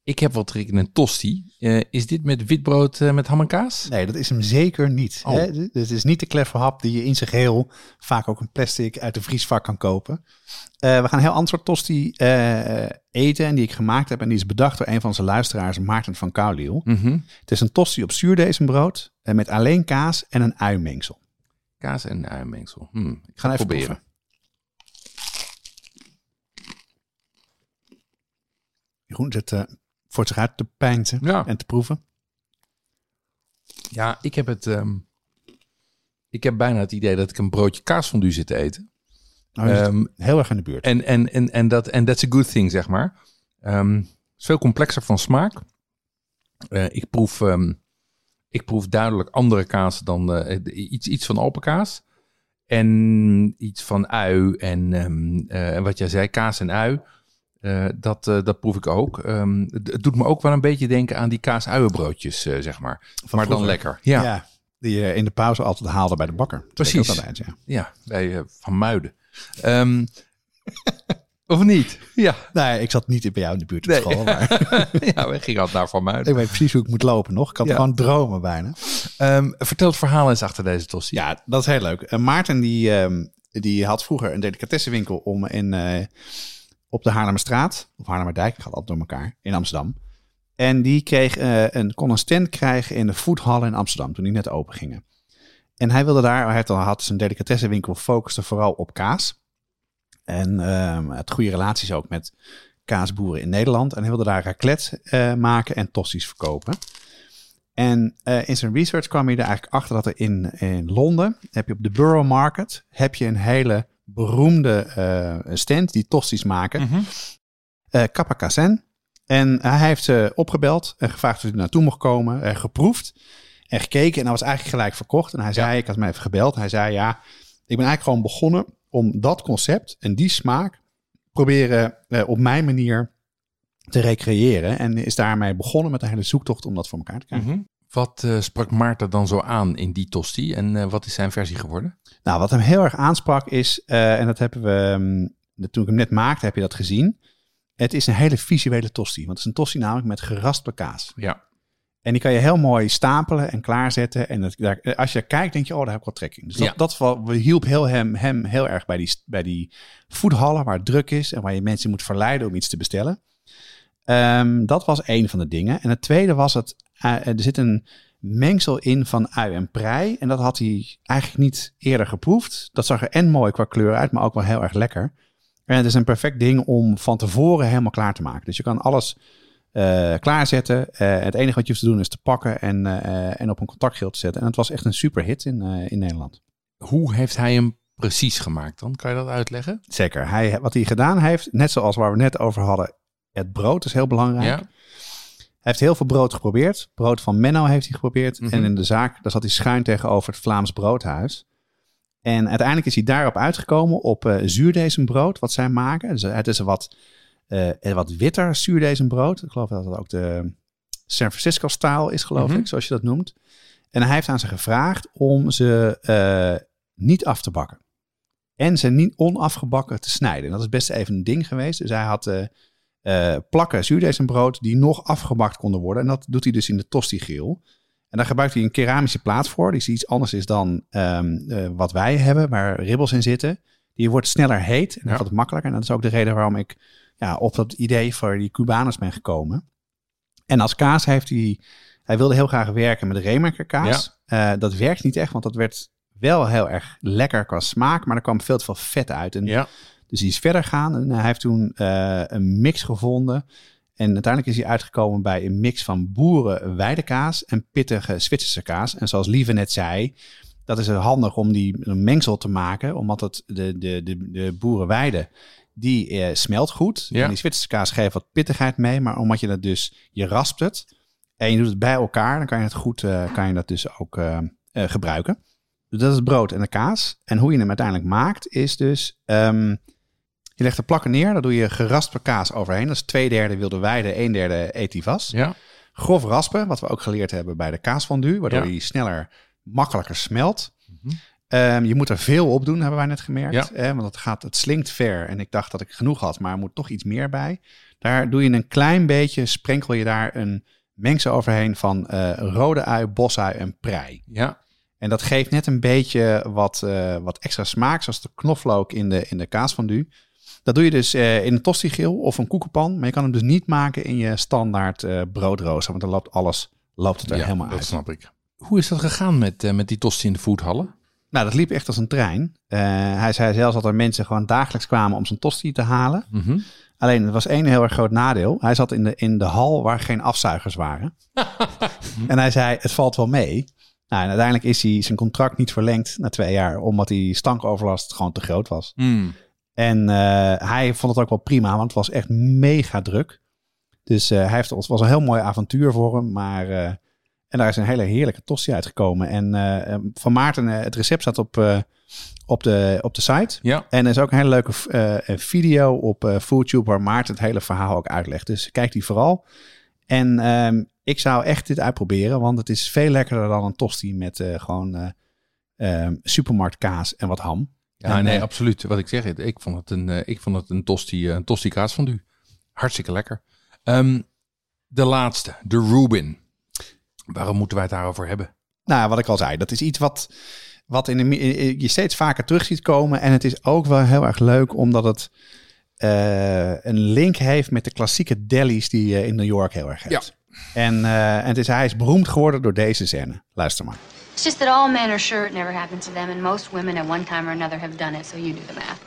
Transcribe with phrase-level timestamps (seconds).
[0.02, 1.44] ik heb wat trek in een tosti.
[1.90, 3.88] Is dit met witbrood met ham en kaas?
[3.88, 5.22] Nee, dat is hem zeker niet.
[5.24, 5.34] Oh.
[5.34, 5.52] Hè?
[5.52, 8.98] Dit is niet de clever hap die je in zijn geheel vaak ook een plastic
[8.98, 10.24] uit de vriesvak kan kopen.
[10.78, 12.10] We gaan een heel ander soort tosti
[13.10, 14.20] eten en die ik gemaakt heb.
[14.20, 16.80] En die is bedacht door een van onze luisteraars, Maarten van Kouliel.
[16.84, 17.18] Mhm.
[17.40, 21.20] Het is een tosti op zuurdezenbrood met alleen kaas en een uimengsel.
[21.82, 22.88] Kaas en uimengsel.
[22.92, 23.86] Hm, ik Ga ga even proberen.
[23.86, 24.10] proeven.
[29.06, 29.62] Jeroen zit eh,
[30.08, 31.46] voor zich uit te pijnzen Ja.
[31.46, 32.04] en te proeven.
[33.90, 34.66] Ja, ik heb het.
[34.66, 34.98] ehm,
[36.28, 38.92] ik heb bijna het idee dat ik een broodje kaasfondue zit te eten.
[39.52, 40.84] Nou, Ehm, heel erg in de buurt.
[40.84, 43.20] En, en, en, en dat en that's a good thing, zeg maar.
[43.60, 44.06] Ehm, het
[44.38, 45.52] is veel complexer van smaak.
[46.68, 47.40] Eh, ik, proef,
[48.52, 52.02] ik proef duidelijk andere kaas dan eh, iets, iets van open kaas.
[52.66, 54.52] En iets van ui.
[54.56, 57.00] En ehm, eh, wat jij zei, kaas en ui.
[57.60, 59.18] Eh, dat, eh, dat proef ik ook.
[59.18, 63.12] Ehm, het, doet me ook wel een beetje denken aan die kaas-uienbroodjes, eh, zeg maar.
[63.24, 63.98] Van maar dan lekker.
[64.02, 64.46] Ja, Ja.
[64.78, 66.58] die je in de pauze altijd haalde bij de bakker.
[66.58, 67.08] Dat Precies.
[67.08, 67.56] altijd, ja.
[67.64, 69.14] ja bij eh, Van Muiden.
[69.60, 70.04] Ehm,
[71.52, 71.98] of niet?
[72.14, 72.34] Ja.
[72.52, 74.00] Nee, ik zat niet bij jou in de buurt op Nee.
[74.00, 74.24] school.
[74.24, 74.60] Maar
[75.14, 76.26] ja, we gingen altijd naar Van Muiden.
[76.32, 77.50] ik weet precies hoe ik moet lopen nog.
[77.50, 77.74] Ik had Ja.
[77.74, 78.72] gewoon dromen bijna.
[79.16, 81.16] Ehm, vertel het verhaal eens achter deze tosti.
[81.16, 82.02] Ja, dat is heel leuk.
[82.02, 86.04] En Maarten die, ehm, die had vroeger een delicatessenwinkel om in, eh,
[86.88, 87.90] op de Haarlemmerstraat.
[87.96, 89.36] Of Haarlemmerdijk, gaat altijd door elkaar.
[89.42, 89.94] In Amsterdam.
[90.56, 94.12] En die kreeg, eh, een, kon een stand krijgen in de voethallen in Amsterdam.
[94.12, 95.04] Toen die net open gingen.
[95.76, 99.41] En hij wilde daar, hij had, had zijn delicatessenwinkel focuste vooral op kaas.
[100.24, 102.32] En ehm het goede relaties ook met
[102.84, 103.92] kaasboeren in Nederland.
[103.92, 106.74] En hij wilde daar raclette eh, maken en tosti's verkopen.
[107.74, 111.36] En eh, in zijn research kwam hij er eigenlijk achter dat er in, in Londen,
[111.50, 116.44] heb je op de Borough Market, heb je een hele beroemde eh, stand die tosti's
[116.44, 116.82] maken.
[116.82, 117.00] Mhm.
[117.88, 118.84] Eh Kappa Kassen.
[119.26, 122.42] En hij heeft ze opgebeld en gevraagd of hij er naartoe mocht komen.
[122.42, 123.14] En geproefd
[123.66, 124.16] en gekeken.
[124.16, 125.34] En hij was eigenlijk gelijk verkocht.
[125.34, 126.54] En hij zei, ik had me even gebeld.
[126.54, 127.10] Hij zei, ja,
[127.66, 130.80] ik ben eigenlijk gewoon begonnen om dat concept en die smaak
[131.32, 133.10] proberen eh, op mijn manier
[133.78, 134.78] te recreëren.
[134.78, 137.50] En is daarmee begonnen met een hele zoektocht om dat voor elkaar te krijgen.
[137.50, 137.60] Mhm.
[137.90, 141.32] Wat eh, sprak Maarten dan zo aan in die tosti en eh, wat is zijn
[141.32, 141.98] versie geworden?
[142.22, 144.90] Nou, wat hem heel erg aansprak is, en dat hebben we,
[145.56, 147.18] ehm, toen ik hem net maakte, heb je dat gezien.
[147.74, 149.20] Het is een hele visuele tosti.
[149.26, 151.12] Want het is een tosti namelijk met geraspte kaas.
[151.16, 151.42] Ja.
[152.02, 154.28] En die kan je heel mooi stapelen en klaarzetten.
[154.28, 156.48] En dat, daar, als je kijkt, denk je, oh, daar heb ik wat trek in.
[156.48, 156.72] Dus dat, Ja.
[156.76, 159.72] dat wel- we hielp heel hem, hem heel erg bij die, bij die
[160.08, 163.20] foodhallen waar het druk is en waar je mensen moet verleiden om iets te bestellen.
[164.04, 165.80] Ehm, dat was een van de dingen.
[165.82, 167.86] En het tweede was het, eh, er zit een
[168.18, 170.16] mengsel in van ui en prei.
[170.20, 172.68] En dat had hij eigenlijk niet eerder geproefd.
[172.72, 175.12] Dat zag er en mooi qua kleur uit, maar ook wel heel erg lekker.
[175.64, 178.44] En het is een perfect ding om van tevoren helemaal klaar te maken.
[178.44, 179.18] Dus je kan alles
[179.72, 180.94] eh, klaarzetten.
[180.94, 183.60] Eh, het enige wat je hoeft te doen is te pakken en, eh, en op
[183.60, 184.40] een contactgeel te zetten.
[184.40, 186.42] En het was echt een super hit in, in Nederland.
[186.76, 188.94] Hoe heeft hij hem precies gemaakt dan?
[188.94, 189.80] Kan je dat uitleggen?
[189.82, 190.28] Zeker.
[190.28, 192.94] Hij, wat hij gedaan heeft, net zoals waar we net over hadden,
[193.32, 194.46] het brood is heel belangrijk.
[194.46, 194.56] Ja.
[194.56, 196.90] Hij heeft heel veel brood geprobeerd.
[196.94, 198.40] Brood van Menno heeft hij geprobeerd.
[198.40, 198.54] Mhm.
[198.54, 201.46] En in de zaak, daar zat hij schuin tegenover het Vlaams Broodhuis.
[202.20, 206.08] En uiteindelijk is hij daarop uitgekomen op eh zuurdesembrood, wat zij maken.
[206.08, 206.96] Dus het is een wat,
[207.52, 209.42] eh, een wat witter zuurdesembrood.
[209.42, 210.52] Ik geloof dat het ook de
[211.06, 212.58] San Francisco-stijl is, geloof Mhm.
[212.58, 213.34] ik, zoals je dat noemt.
[213.90, 217.80] En hij heeft aan ze gevraagd om ze eh, niet af te bakken.
[218.54, 220.44] En ze niet onafgebakken te snijden.
[220.44, 221.78] En dat is best even een ding geweest.
[221.80, 222.26] Dus hij had
[223.02, 226.02] eh, plakken zuurdesembrood die nog afgebakt konden worden.
[226.02, 227.56] En dat doet hij dus in de tosti-grill.
[228.08, 229.70] En daar gebruikt hij een keramische plaat voor.
[229.70, 233.60] Die is iets anders is dan ehm, eh, wat wij hebben, waar ribbels in zitten.
[233.94, 235.16] Die wordt sneller heet en Ja.
[235.16, 235.70] wat makkelijker.
[235.70, 236.76] En dat is ook de reden waarom ik
[237.22, 239.70] ja, op dat idee voor die Cubaners ben gekomen.
[240.46, 241.60] En als kaas heeft hij...
[242.02, 244.18] Hij wilde heel graag werken met Remerker kaas.
[244.24, 248.06] Eh, dat werkt niet echt, want dat werd wel heel erg lekker qua smaak.
[248.06, 249.34] Maar er kwam veel te veel vet uit.
[249.34, 249.68] En Ja.
[250.06, 253.46] dus hij is verder gaan en hij heeft toen eh, een mix gevonden.
[253.94, 258.96] En uiteindelijk is hij uitgekomen bij een mix van boeren weidekaas en pittige Zwitserse kaas.
[258.96, 260.14] En zoals Lieve net zei,
[260.64, 262.96] dat is handig om die een mengsel te maken.
[262.96, 265.28] Omdat het de, de, de, de boerenweide,
[265.72, 267.06] die eh, smelt goed.
[267.08, 267.22] Ja.
[267.22, 269.00] En die Zwitserse kaas geeft wat pittigheid mee.
[269.00, 270.84] Maar omdat je dat dus, je raspt het
[271.36, 273.68] en je doet het bij elkaar, dan kan je het goed, eh, kan je dat
[273.68, 274.38] dus ook eh,
[274.72, 275.38] gebruiken.
[275.88, 277.20] Dus dat is het brood en de kaas.
[277.24, 279.20] En hoe je hem uiteindelijk maakt, is dus...
[279.24, 279.68] ehm,
[280.54, 282.86] je legt de plakken neer, daar doe je geraspte kaas overheen.
[282.86, 285.28] Dat is twee derde wilde weide, een derde etivas.
[285.30, 285.54] Ja.
[285.92, 288.66] Grof raspen, wat we ook geleerd hebben bij de kaasfondue, waardoor Ja.
[288.66, 289.28] die sneller,
[289.62, 290.74] makkelijker smelt.
[291.02, 291.14] Mhm.
[291.52, 293.54] Ehm, je moet er veel op doen, hebben wij net gemerkt.
[293.54, 293.68] Ja.
[293.74, 295.28] Hè, want het, gaat, het slinkt ver.
[295.28, 297.60] En ik dacht dat ik genoeg had, maar er moet toch iets meer bij.
[297.98, 302.84] Daar doe je een klein beetje, sprenkel je daar een mengsel overheen van eh, rode
[302.84, 304.22] ui, bosui en prei.
[304.26, 304.60] Ja.
[304.98, 309.08] En dat geeft net een beetje wat, eh, wat extra smaak, zoals de knoflook in
[309.08, 310.08] de, in de kaasfondue.
[310.62, 312.96] Dat doe je dus eh, in een tosti-grill of een koekenpan.
[312.96, 315.90] Maar je kan hem dus niet maken in je standaard eh, broodrooster.
[315.90, 317.86] Want dan loopt alles loopt het er ja, helemaal dat uit.
[317.86, 318.32] snap ik.
[318.56, 320.94] Hoe is dat gegaan met, eh, met die tosti in de foodhallen?
[321.32, 322.56] Nou, dat liep echt als een trein.
[322.66, 322.78] Eh,
[323.18, 326.24] hij zei zelfs dat er mensen gewoon dagelijks kwamen om zijn tosti te halen.
[326.30, 326.58] Mhm.
[326.98, 328.56] Alleen, er was één heel erg groot nadeel.
[328.60, 331.16] Hij zat in de, in de hal waar geen afzuigers waren.
[332.28, 333.64] en hij zei, het valt wel mee.
[334.08, 336.78] Nou, en uiteindelijk is hij zijn contract niet verlengd na twee jaar.
[336.78, 338.92] Omdat die stankoverlast gewoon te groot was.
[338.96, 339.34] Mm.
[339.74, 343.40] En eh, hij vond het ook wel prima, want het was echt mega druk.
[344.04, 346.32] Dus eh, hij heeft, het was een heel mooi avontuur voor hem.
[346.32, 346.98] Maar,
[347.52, 349.28] en daar is een hele heerlijke tosti uitgekomen.
[349.28, 351.78] En eh, van Maarten, eh, het recept staat op, eh,
[352.46, 353.58] op, de, op de site.
[353.62, 353.86] Ja.
[353.90, 357.42] En er is ook een hele leuke eh, video op eh FoodTube waar Maarten het
[357.42, 358.46] hele verhaal ook uitlegt.
[358.46, 359.44] Dus kijk die vooral.
[360.06, 364.14] En ehm, ik zou echt dit uitproberen, want het is veel lekkerder dan een tosti
[364.14, 365.10] met eh, gewoon eh
[365.76, 367.70] ehm, supermarktkaas en wat ham.
[368.02, 368.82] Ja, En, nee, eh, absoluut.
[368.82, 371.44] Wat ik zeg, ik vond het een, eh, ik vond het een tosti, eh, een
[371.44, 372.24] tosti kaas van u.
[372.72, 373.42] Hartstikke lekker.
[373.82, 374.20] Ehm,
[374.86, 376.38] de laatste, de Rubin.
[377.26, 378.54] Waarom moeten wij het daarover hebben?
[378.84, 380.28] Nou, wat ik al zei, dat is iets wat,
[380.86, 383.20] wat in de, in- je steeds vaker terug ziet komen.
[383.20, 385.30] En het is ook wel heel erg leuk, omdat het
[385.96, 390.02] eh, een link heeft met de klassieke delis die je in New York heel erg
[390.02, 390.36] hebt.
[390.74, 393.42] En, eh, en het is, hij is beroemd geworden door deze scène.
[393.54, 393.96] Luister maar.
[394.32, 396.96] It's just that all men are sure it never happened to them, and most women
[396.96, 399.00] at one time or another have done it, so you do the math.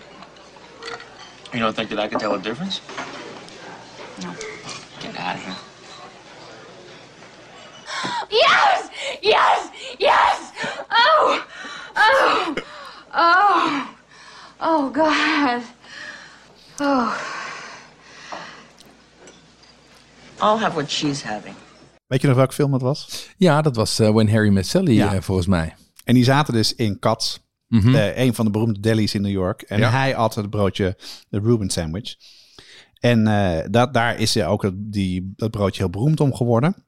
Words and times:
You 1.52 1.64
don't 1.64 1.76
think 1.76 1.90
that 1.90 2.06
I 2.06 2.08
can 2.08 2.20
tell 2.20 2.34
a 2.34 2.40
difference? 2.42 2.82
No. 4.22 4.30
Get 5.02 5.18
out 5.20 5.36
of 5.36 5.44
here. 5.46 5.56
Yes! 8.30 8.90
Yes! 9.22 9.70
Yes! 9.98 10.40
Oh! 10.90 11.40
Oh! 11.94 12.54
Oh! 13.16 13.84
Oh, 14.62 14.94
God. 14.94 15.62
Oh. 16.82 17.18
I'll 20.42 20.58
have 20.60 20.74
what 20.76 20.92
she's 20.92 21.24
having. 21.24 21.56
Weet 22.08 22.22
je 22.22 22.28
nog 22.28 22.36
welke 22.36 22.54
film 22.54 22.72
dat 22.72 22.82
was? 22.82 23.30
Ja, 23.38 23.62
dat 23.62 23.76
was 23.76 24.00
eh, 24.00 24.10
When 24.10 24.30
Harry 24.30 24.50
Met 24.50 24.68
Sally, 24.68 24.92
Ja. 24.94 25.14
eh, 25.14 25.22
volgens 25.22 25.48
mij. 25.48 25.76
En 26.04 26.14
die 26.14 26.24
zaten 26.24 26.54
dus 26.54 26.76
in 26.76 27.00
Cats, 27.00 27.40
Mhm. 27.68 27.96
eh, 27.96 28.18
een 28.18 28.34
van 28.36 28.46
de 28.46 28.52
beroemde 28.52 28.80
delis 28.80 29.14
in 29.14 29.22
New 29.22 29.32
York. 29.32 29.62
En 29.62 29.80
Ja. 29.80 29.90
hij 29.90 30.16
at 30.16 30.36
het 30.36 30.50
broodje, 30.50 30.98
de 31.30 31.40
Reuben 31.40 31.70
sandwich. 31.70 32.16
En 33.00 33.28
eh, 33.28 33.66
dat, 33.70 33.94
daar 33.94 34.20
is 34.20 34.38
ook 34.44 34.62
het, 34.62 34.74
die, 34.78 35.34
dat 35.36 35.52
broodje 35.52 35.82
heel 35.82 35.90
beroemd 35.92 36.20
om 36.20 36.36
geworden. 36.36 36.86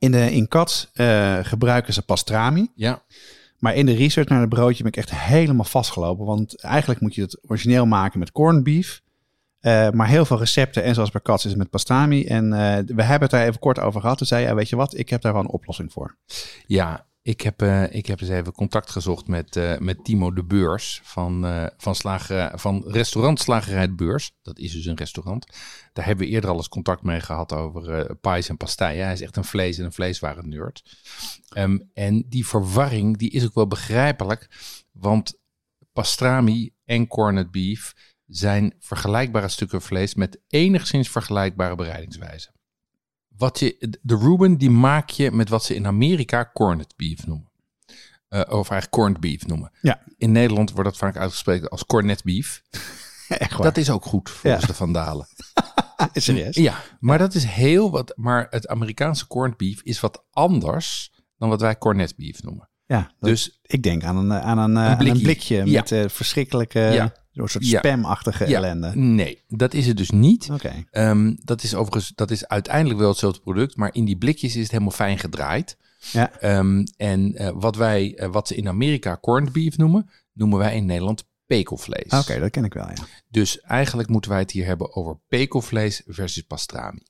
In, 0.00 0.10
de, 0.10 0.32
in 0.32 0.48
Cats 0.48 0.90
eh, 0.92 1.38
gebruiken 1.42 1.92
ze 1.92 2.02
pastrami. 2.02 2.70
Ja. 2.74 3.02
Maar 3.58 3.74
in 3.74 3.86
de 3.86 3.94
research 3.94 4.28
naar 4.28 4.40
het 4.40 4.48
broodje 4.48 4.82
ben 4.82 4.92
ik 4.92 4.98
echt 4.98 5.14
helemaal 5.14 5.64
vastgelopen. 5.64 6.26
Want 6.26 6.60
eigenlijk 6.60 7.00
moet 7.00 7.14
je 7.14 7.22
het 7.22 7.38
origineel 7.46 7.86
maken 7.86 8.18
met 8.18 8.32
corned 8.32 8.62
beef. 8.62 9.02
Eh, 9.60 9.90
maar 9.90 10.08
heel 10.08 10.24
veel 10.24 10.38
recepten, 10.38 10.82
en 10.82 10.94
zoals 10.94 11.10
bij 11.10 11.20
Cats, 11.20 11.44
is 11.44 11.50
het 11.50 11.58
met 11.58 11.70
pastrami. 11.70 12.24
En 12.24 12.52
eh, 12.52 12.76
we 12.86 13.02
hebben 13.02 13.20
het 13.20 13.30
daar 13.30 13.46
even 13.46 13.60
kort 13.60 13.78
over 13.78 14.00
gehad. 14.00 14.18
Toen 14.18 14.26
zei 14.26 14.40
hij, 14.40 14.50
ja, 14.50 14.56
weet 14.56 14.68
je 14.68 14.76
wat, 14.76 14.98
ik 14.98 15.08
heb 15.08 15.20
daar 15.20 15.32
wel 15.32 15.42
een 15.42 15.48
oplossing 15.48 15.92
voor. 15.92 16.16
Ja, 16.66 17.06
ik 17.22 17.40
heb, 17.40 17.62
eh, 17.62 17.94
ik 17.94 18.06
heb 18.06 18.20
eens 18.20 18.30
even 18.30 18.52
contact 18.52 18.90
gezocht 18.90 19.26
met, 19.26 19.56
eh, 19.56 19.78
met 19.78 20.04
Timo 20.04 20.32
de 20.32 20.44
Beurs 20.44 21.00
van, 21.04 21.46
eh, 21.46 21.66
van, 21.76 21.94
slager, 21.94 22.58
van 22.58 22.84
restaurant 22.86 23.40
Slagerij 23.40 23.94
Beurs. 23.94 24.32
Dat 24.42 24.58
is 24.58 24.72
dus 24.72 24.84
een 24.84 24.96
restaurant. 24.96 25.46
Daar 25.92 26.04
hebben 26.04 26.26
we 26.26 26.32
eerder 26.32 26.50
al 26.50 26.56
eens 26.56 26.68
contact 26.68 27.02
mee 27.02 27.20
gehad 27.20 27.52
over 27.52 28.16
pies 28.16 28.48
en 28.48 28.56
pastijen. 28.56 29.04
Hij 29.04 29.12
is 29.12 29.20
echt 29.20 29.36
een 29.36 29.44
vlees- 29.44 29.78
en 29.78 29.84
een 29.84 29.92
vleeswaren 29.92 30.48
nerd. 30.48 30.82
Ehm, 31.48 31.78
en 31.94 32.24
die 32.28 32.46
verwarring 32.46 33.16
die 33.16 33.30
is 33.30 33.44
ook 33.44 33.54
wel 33.54 33.66
begrijpelijk, 33.66 34.48
want 34.92 35.38
pastrami 35.92 36.74
en 36.84 37.06
corned 37.06 37.50
beef 37.50 37.94
zijn 38.26 38.74
vergelijkbare 38.78 39.48
stukken 39.48 39.82
vlees 39.82 40.14
met 40.14 40.40
enigszins 40.48 41.08
vergelijkbare 41.08 41.74
bereidingswijzen. 41.74 42.59
Wat 43.40 43.58
je, 43.58 43.98
de 44.02 44.16
Reuben 44.16 44.56
die 44.58 44.70
maak 44.70 45.10
je 45.10 45.30
met 45.30 45.48
wat 45.48 45.64
ze 45.64 45.74
in 45.74 45.86
Amerika 45.86 46.50
corned 46.54 46.94
beef 46.96 47.26
noemen. 47.26 47.50
Eh, 48.28 48.40
of 48.40 48.52
eigenlijk 48.70 48.90
corned 48.90 49.20
beef 49.20 49.46
noemen. 49.46 49.70
Ja. 49.82 50.02
In 50.16 50.32
Nederland 50.32 50.70
wordt 50.70 50.88
dat 50.88 50.98
vaak 50.98 51.16
uitgesproken 51.16 51.68
als 51.68 51.84
cornet 51.86 52.22
beef. 52.24 52.62
Echt 53.28 53.52
waar. 53.52 53.62
Dat 53.62 53.76
is 53.76 53.90
ook 53.90 54.04
goed 54.04 54.30
volgens 54.30 54.62
Ja. 54.62 54.68
de 54.68 54.74
Vandalen. 54.74 55.26
serieus. 56.12 56.56
Ja, 56.56 56.74
maar 57.00 57.18
dat 57.18 57.34
is 57.34 57.44
heel 57.44 57.90
wat. 57.90 58.12
Maar 58.16 58.46
het 58.50 58.68
Amerikaanse 58.68 59.26
corned 59.26 59.56
beef 59.56 59.82
is 59.82 60.00
wat 60.00 60.24
anders 60.30 61.12
dan 61.38 61.48
wat 61.48 61.60
wij 61.60 61.78
cornet 61.78 62.16
beef 62.16 62.42
noemen. 62.42 62.68
Ja, 62.86 63.10
Dus 63.20 63.60
ik 63.62 63.82
denk 63.82 64.04
aan 64.04 64.16
een, 64.16 64.30
eh, 64.30 64.40
aan 64.46 64.58
een, 64.58 64.76
eh, 64.76 64.90
aan 64.90 65.06
een 65.06 65.20
blikje. 65.22 65.64
Ja. 65.66 65.84
met 65.90 66.12
verschrikkelijke, 66.12 66.80
Ja. 66.80 67.12
Zo'n 67.48 67.60
soort 67.62 67.66
Ja. 67.70 67.78
spamachtige 67.78 68.48
ja, 68.48 68.56
ellende. 68.56 68.96
nee, 68.96 69.42
dat 69.48 69.74
is 69.74 69.86
het 69.86 69.96
dus 69.96 70.10
niet. 70.10 70.48
Oké. 70.52 70.84
Ehm, 70.90 71.34
dat 71.44 71.62
is 71.62 71.74
overigens, 71.74 72.12
dat 72.14 72.30
is 72.30 72.48
uiteindelijk 72.48 72.98
wel 73.00 73.08
hetzelfde 73.08 73.40
product, 73.40 73.76
maar 73.76 73.94
in 73.94 74.04
die 74.04 74.16
blikjes 74.18 74.54
is 74.56 74.62
het 74.62 74.70
helemaal 74.70 74.92
fijn 74.92 75.18
gedraaid. 75.18 75.76
Ja. 76.12 76.32
Ehm, 76.40 76.84
en 76.96 77.34
eh, 77.36 77.50
wat 77.54 77.76
wij, 77.76 78.14
eh, 78.16 78.28
wat 78.30 78.48
ze 78.48 78.54
in 78.54 78.68
Amerika 78.68 79.18
corned 79.20 79.52
beef 79.52 79.76
noemen, 79.76 80.10
noemen 80.32 80.58
wij 80.58 80.76
in 80.76 80.86
Nederland 80.86 81.24
pekelvlees. 81.46 82.12
Oké, 82.12 82.38
dat 82.40 82.50
ken 82.50 82.64
ik 82.64 82.74
wel, 82.74 82.86
ja. 82.88 82.94
Dus 83.28 83.60
eigenlijk 83.60 84.08
moeten 84.08 84.30
wij 84.30 84.40
het 84.40 84.50
hier 84.50 84.66
hebben 84.66 84.94
over 84.94 85.18
pekelvlees 85.28 86.02
versus 86.06 86.42
pastrami. 86.42 87.00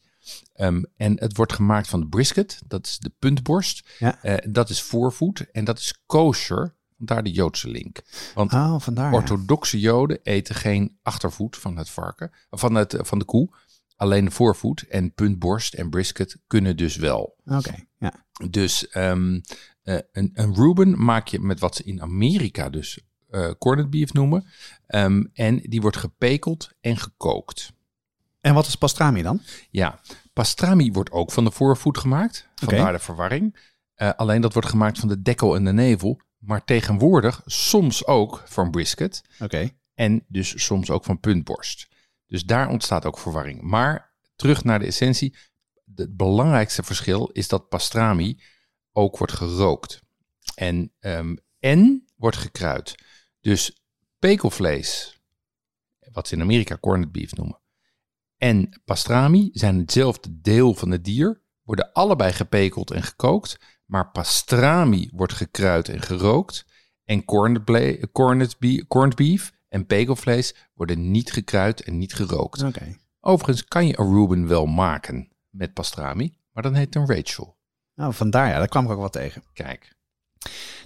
Ehm, 0.54 0.82
en 0.96 1.20
het 1.20 1.36
wordt 1.36 1.52
gemaakt 1.52 1.88
van 1.88 2.00
de 2.00 2.06
brisket, 2.08 2.60
dat 2.66 2.86
is 2.86 2.98
de 2.98 3.12
puntborst. 3.18 3.88
Ja. 3.98 4.22
Eh, 4.22 4.34
dat 4.52 4.68
is 4.70 4.82
voorvoed 4.82 5.50
en 5.52 5.64
dat 5.64 5.78
is 5.78 6.02
kosher, 6.06 6.74
vandaar 7.06 7.22
de 7.22 7.30
Joodse 7.30 7.68
link. 7.68 8.00
Want 8.34 8.52
Oh, 8.52 8.80
vandaar. 8.80 9.10
ja. 9.10 9.16
orthodoxe 9.16 9.80
Joden 9.80 10.18
eten 10.22 10.54
geen 10.54 10.98
achtervoet 11.02 11.56
van 11.56 11.76
het 11.76 11.90
varken, 11.90 12.30
van, 12.50 12.74
het, 12.74 12.96
van 13.00 13.18
de 13.18 13.24
koe. 13.24 13.48
Alleen 13.96 14.24
de 14.24 14.30
voorvoet 14.30 14.86
en 14.88 15.14
puntborst 15.14 15.74
en 15.74 15.90
brisket 15.90 16.38
kunnen 16.46 16.76
dus 16.76 16.96
wel. 16.96 17.36
Oké, 17.44 17.74
ja. 17.98 18.12
Dus 18.50 18.88
ehm, 18.88 19.40
eh, 19.82 19.98
een, 20.12 20.30
een 20.34 20.54
Reuben 20.54 21.04
maak 21.04 21.28
je 21.28 21.40
met 21.40 21.60
wat 21.60 21.76
ze 21.76 21.82
in 21.82 22.02
Amerika 22.02 22.68
dus 22.70 23.00
eh 23.30 23.50
corned 23.58 23.90
beef 23.90 24.12
noemen. 24.12 24.46
Ehm, 24.86 25.24
en 25.32 25.56
die 25.56 25.80
wordt 25.80 25.96
gepekeld 25.96 26.70
en 26.80 26.96
gekookt. 26.96 27.72
En 28.40 28.54
wat 28.54 28.66
is 28.66 28.76
pastrami 28.76 29.22
dan? 29.22 29.40
Ja, 29.70 30.00
pastrami 30.32 30.92
wordt 30.92 31.10
ook 31.10 31.32
van 31.32 31.44
de 31.44 31.50
voorvoet 31.50 31.98
gemaakt. 31.98 32.48
Vandaar 32.54 32.80
Oké. 32.82 32.92
de 32.92 32.98
verwarring. 32.98 33.56
Eh, 33.94 34.10
alleen 34.16 34.40
dat 34.40 34.52
wordt 34.52 34.68
gemaakt 34.68 34.98
van 34.98 35.08
de 35.08 35.22
dekkel 35.22 35.54
en 35.56 35.64
de 35.64 35.72
nevel. 35.72 36.20
Maar 36.40 36.64
tegenwoordig 36.64 37.42
soms 37.44 38.06
ook 38.06 38.42
van 38.46 38.70
brisket. 38.70 39.22
Oké. 39.38 39.70
En 39.94 40.24
dus 40.28 40.64
soms 40.64 40.90
ook 40.90 41.04
van 41.04 41.20
puntborst. 41.20 41.88
Dus 42.26 42.44
daar 42.44 42.68
ontstaat 42.68 43.04
ook 43.04 43.18
verwarring. 43.18 43.62
Maar 43.62 44.14
terug 44.36 44.64
naar 44.64 44.78
de 44.78 44.86
essentie. 44.86 45.36
Het 45.94 46.16
belangrijkste 46.16 46.82
verschil 46.82 47.26
is 47.26 47.48
dat 47.48 47.68
pastrami 47.68 48.40
ook 48.92 49.18
wordt 49.18 49.32
gerookt. 49.32 50.02
En, 50.54 50.92
ehm, 50.98 51.36
en 51.58 52.04
wordt 52.16 52.36
gekruid. 52.36 52.94
Dus 53.40 53.82
pekelvlees, 54.18 55.20
wat 56.12 56.28
ze 56.28 56.34
in 56.34 56.40
Amerika 56.40 56.78
corned 56.78 57.12
beef 57.12 57.34
noemen, 57.34 57.60
en 58.36 58.80
pastrami 58.84 59.50
zijn 59.52 59.78
hetzelfde 59.78 60.40
deel 60.40 60.74
van 60.74 60.90
het 60.90 61.04
dier, 61.04 61.42
worden 61.62 61.92
allebei 61.92 62.32
gepekeld 62.32 62.90
en 62.90 63.02
gekookt. 63.02 63.58
Maar 63.90 64.10
pastrami 64.10 65.10
wordt 65.12 65.32
gekruid 65.32 65.88
en 65.88 66.02
gerookt. 66.02 66.64
En 67.04 67.24
corned, 67.24 67.64
corned, 68.12 68.58
be- 68.58 68.84
corned 68.88 69.16
beef 69.16 69.52
en 69.68 69.86
pekelvlees 69.86 70.54
worden 70.74 71.10
niet 71.10 71.32
gekruid 71.32 71.82
en 71.82 71.98
niet 71.98 72.14
gerookt. 72.14 72.60
Overigens 73.20 73.64
kan 73.64 73.86
je 73.86 73.98
een 73.98 74.12
Reuben 74.14 74.48
wel 74.48 74.66
maken 74.66 75.28
met 75.48 75.72
pastrami, 75.74 76.34
maar 76.52 76.62
dan 76.62 76.74
heet 76.74 76.94
het 76.94 77.08
een 77.08 77.16
Rachel. 77.16 77.56
Nou, 77.94 78.14
vandaar, 78.14 78.48
ja. 78.48 78.58
Daar 78.58 78.68
kwam 78.68 78.84
ik 78.84 78.90
ook 78.90 78.98
wel 78.98 79.08
tegen. 79.08 79.42
Kijk. 79.52 79.92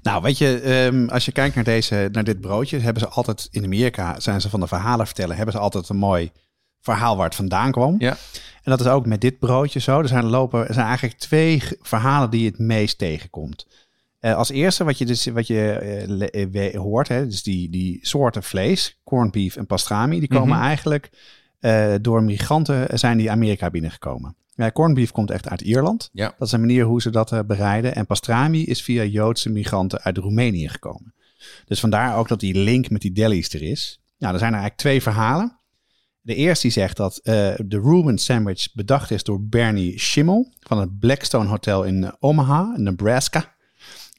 Nou, 0.02 0.22
weet 0.22 0.38
je, 0.38 0.60
ehm, 0.60 1.08
als 1.08 1.24
je 1.24 1.32
kijkt 1.32 1.54
naar, 1.54 1.64
deze, 1.64 2.08
naar 2.12 2.24
dit 2.24 2.40
broodje, 2.40 2.78
hebben 2.78 3.02
ze 3.02 3.08
altijd 3.08 3.48
in 3.50 3.64
Amerika, 3.64 4.20
zijn 4.20 4.40
ze 4.40 4.50
van 4.50 4.60
de 4.60 4.66
verhalen 4.66 5.06
vertellen, 5.06 5.36
hebben 5.36 5.54
ze 5.54 5.60
altijd 5.60 5.88
een 5.88 5.96
mooi 5.96 6.32
verhaal 6.84 7.16
waar 7.16 7.26
het 7.26 7.34
vandaan 7.34 7.70
kwam. 7.72 7.94
Ja. 7.98 8.10
En 8.62 8.70
dat 8.70 8.80
is 8.80 8.86
ook 8.86 9.06
met 9.06 9.20
dit 9.20 9.38
broodje 9.38 9.80
zo. 9.80 9.98
Er 10.00 10.08
zijn, 10.08 10.24
lopen, 10.24 10.68
er 10.68 10.74
zijn 10.74 10.86
eigenlijk 10.86 11.18
twee 11.18 11.62
verhalen 11.80 12.30
die 12.30 12.40
je 12.42 12.48
het 12.48 12.58
meest 12.58 12.98
tegenkomt. 12.98 13.66
Eh, 14.18 14.34
als 14.34 14.50
eerste 14.50 14.84
wat 14.84 14.98
je, 14.98 15.06
dus, 15.06 15.26
wat 15.26 15.46
je 15.46 15.70
eh, 15.72 16.42
eh, 16.42 16.50
we- 16.50 16.78
hoort, 16.78 17.08
hè, 17.08 17.26
dus 17.26 17.42
die, 17.42 17.70
die 17.70 17.98
soorten 18.02 18.42
vlees, 18.42 19.00
corned 19.04 19.32
beef 19.32 19.56
en 19.56 19.66
pastrami, 19.66 20.18
die 20.18 20.28
komen 20.28 20.56
Mhm. 20.56 20.62
eigenlijk 20.66 21.10
door 22.00 22.22
migranten 22.22 22.98
zijn 22.98 23.18
die 23.18 23.30
Amerika 23.30 23.70
binnengekomen. 23.70 24.36
Ja, 24.54 24.70
corned 24.70 24.94
beef 24.96 25.10
komt 25.12 25.30
echt 25.30 25.48
uit 25.48 25.60
Ierland. 25.60 26.10
Ja. 26.12 26.34
Dat 26.38 26.46
is 26.46 26.52
een 26.52 26.60
manier 26.60 26.84
hoe 26.84 27.02
ze 27.02 27.10
dat 27.10 27.46
bereiden. 27.46 27.94
En 27.94 28.06
pastrami 28.06 28.64
is 28.64 28.82
via 28.82 29.02
Joodse 29.04 29.50
migranten 29.50 30.02
uit 30.02 30.16
Roemenië 30.18 30.68
gekomen. 30.68 31.14
Dus 31.66 31.80
vandaar 31.80 32.16
ook 32.16 32.28
dat 32.28 32.40
die 32.40 32.54
link 32.58 32.90
met 32.90 33.00
die 33.00 33.12
delis 33.12 33.54
er 33.54 33.62
is. 33.62 34.00
Nou, 34.18 34.32
er 34.32 34.38
zijn 34.38 34.52
er 34.52 34.58
eigenlijk 34.58 34.76
twee 34.76 35.02
verhalen. 35.02 35.58
De 36.24 36.34
eerste 36.34 36.62
die 36.62 36.72
zegt 36.72 36.96
dat 36.96 37.16
eh, 37.16 37.32
de 37.56 37.80
Reuben 37.80 38.18
sandwich 38.18 38.72
bedacht 38.72 39.10
is 39.10 39.22
door 39.22 39.42
Bernie 39.42 40.00
Schimmel 40.00 40.52
van 40.60 40.78
het 40.78 40.98
Blackstone 40.98 41.48
Hotel 41.48 41.84
in 41.84 42.12
Omaha, 42.20 42.74
Nebraska. 42.76 43.54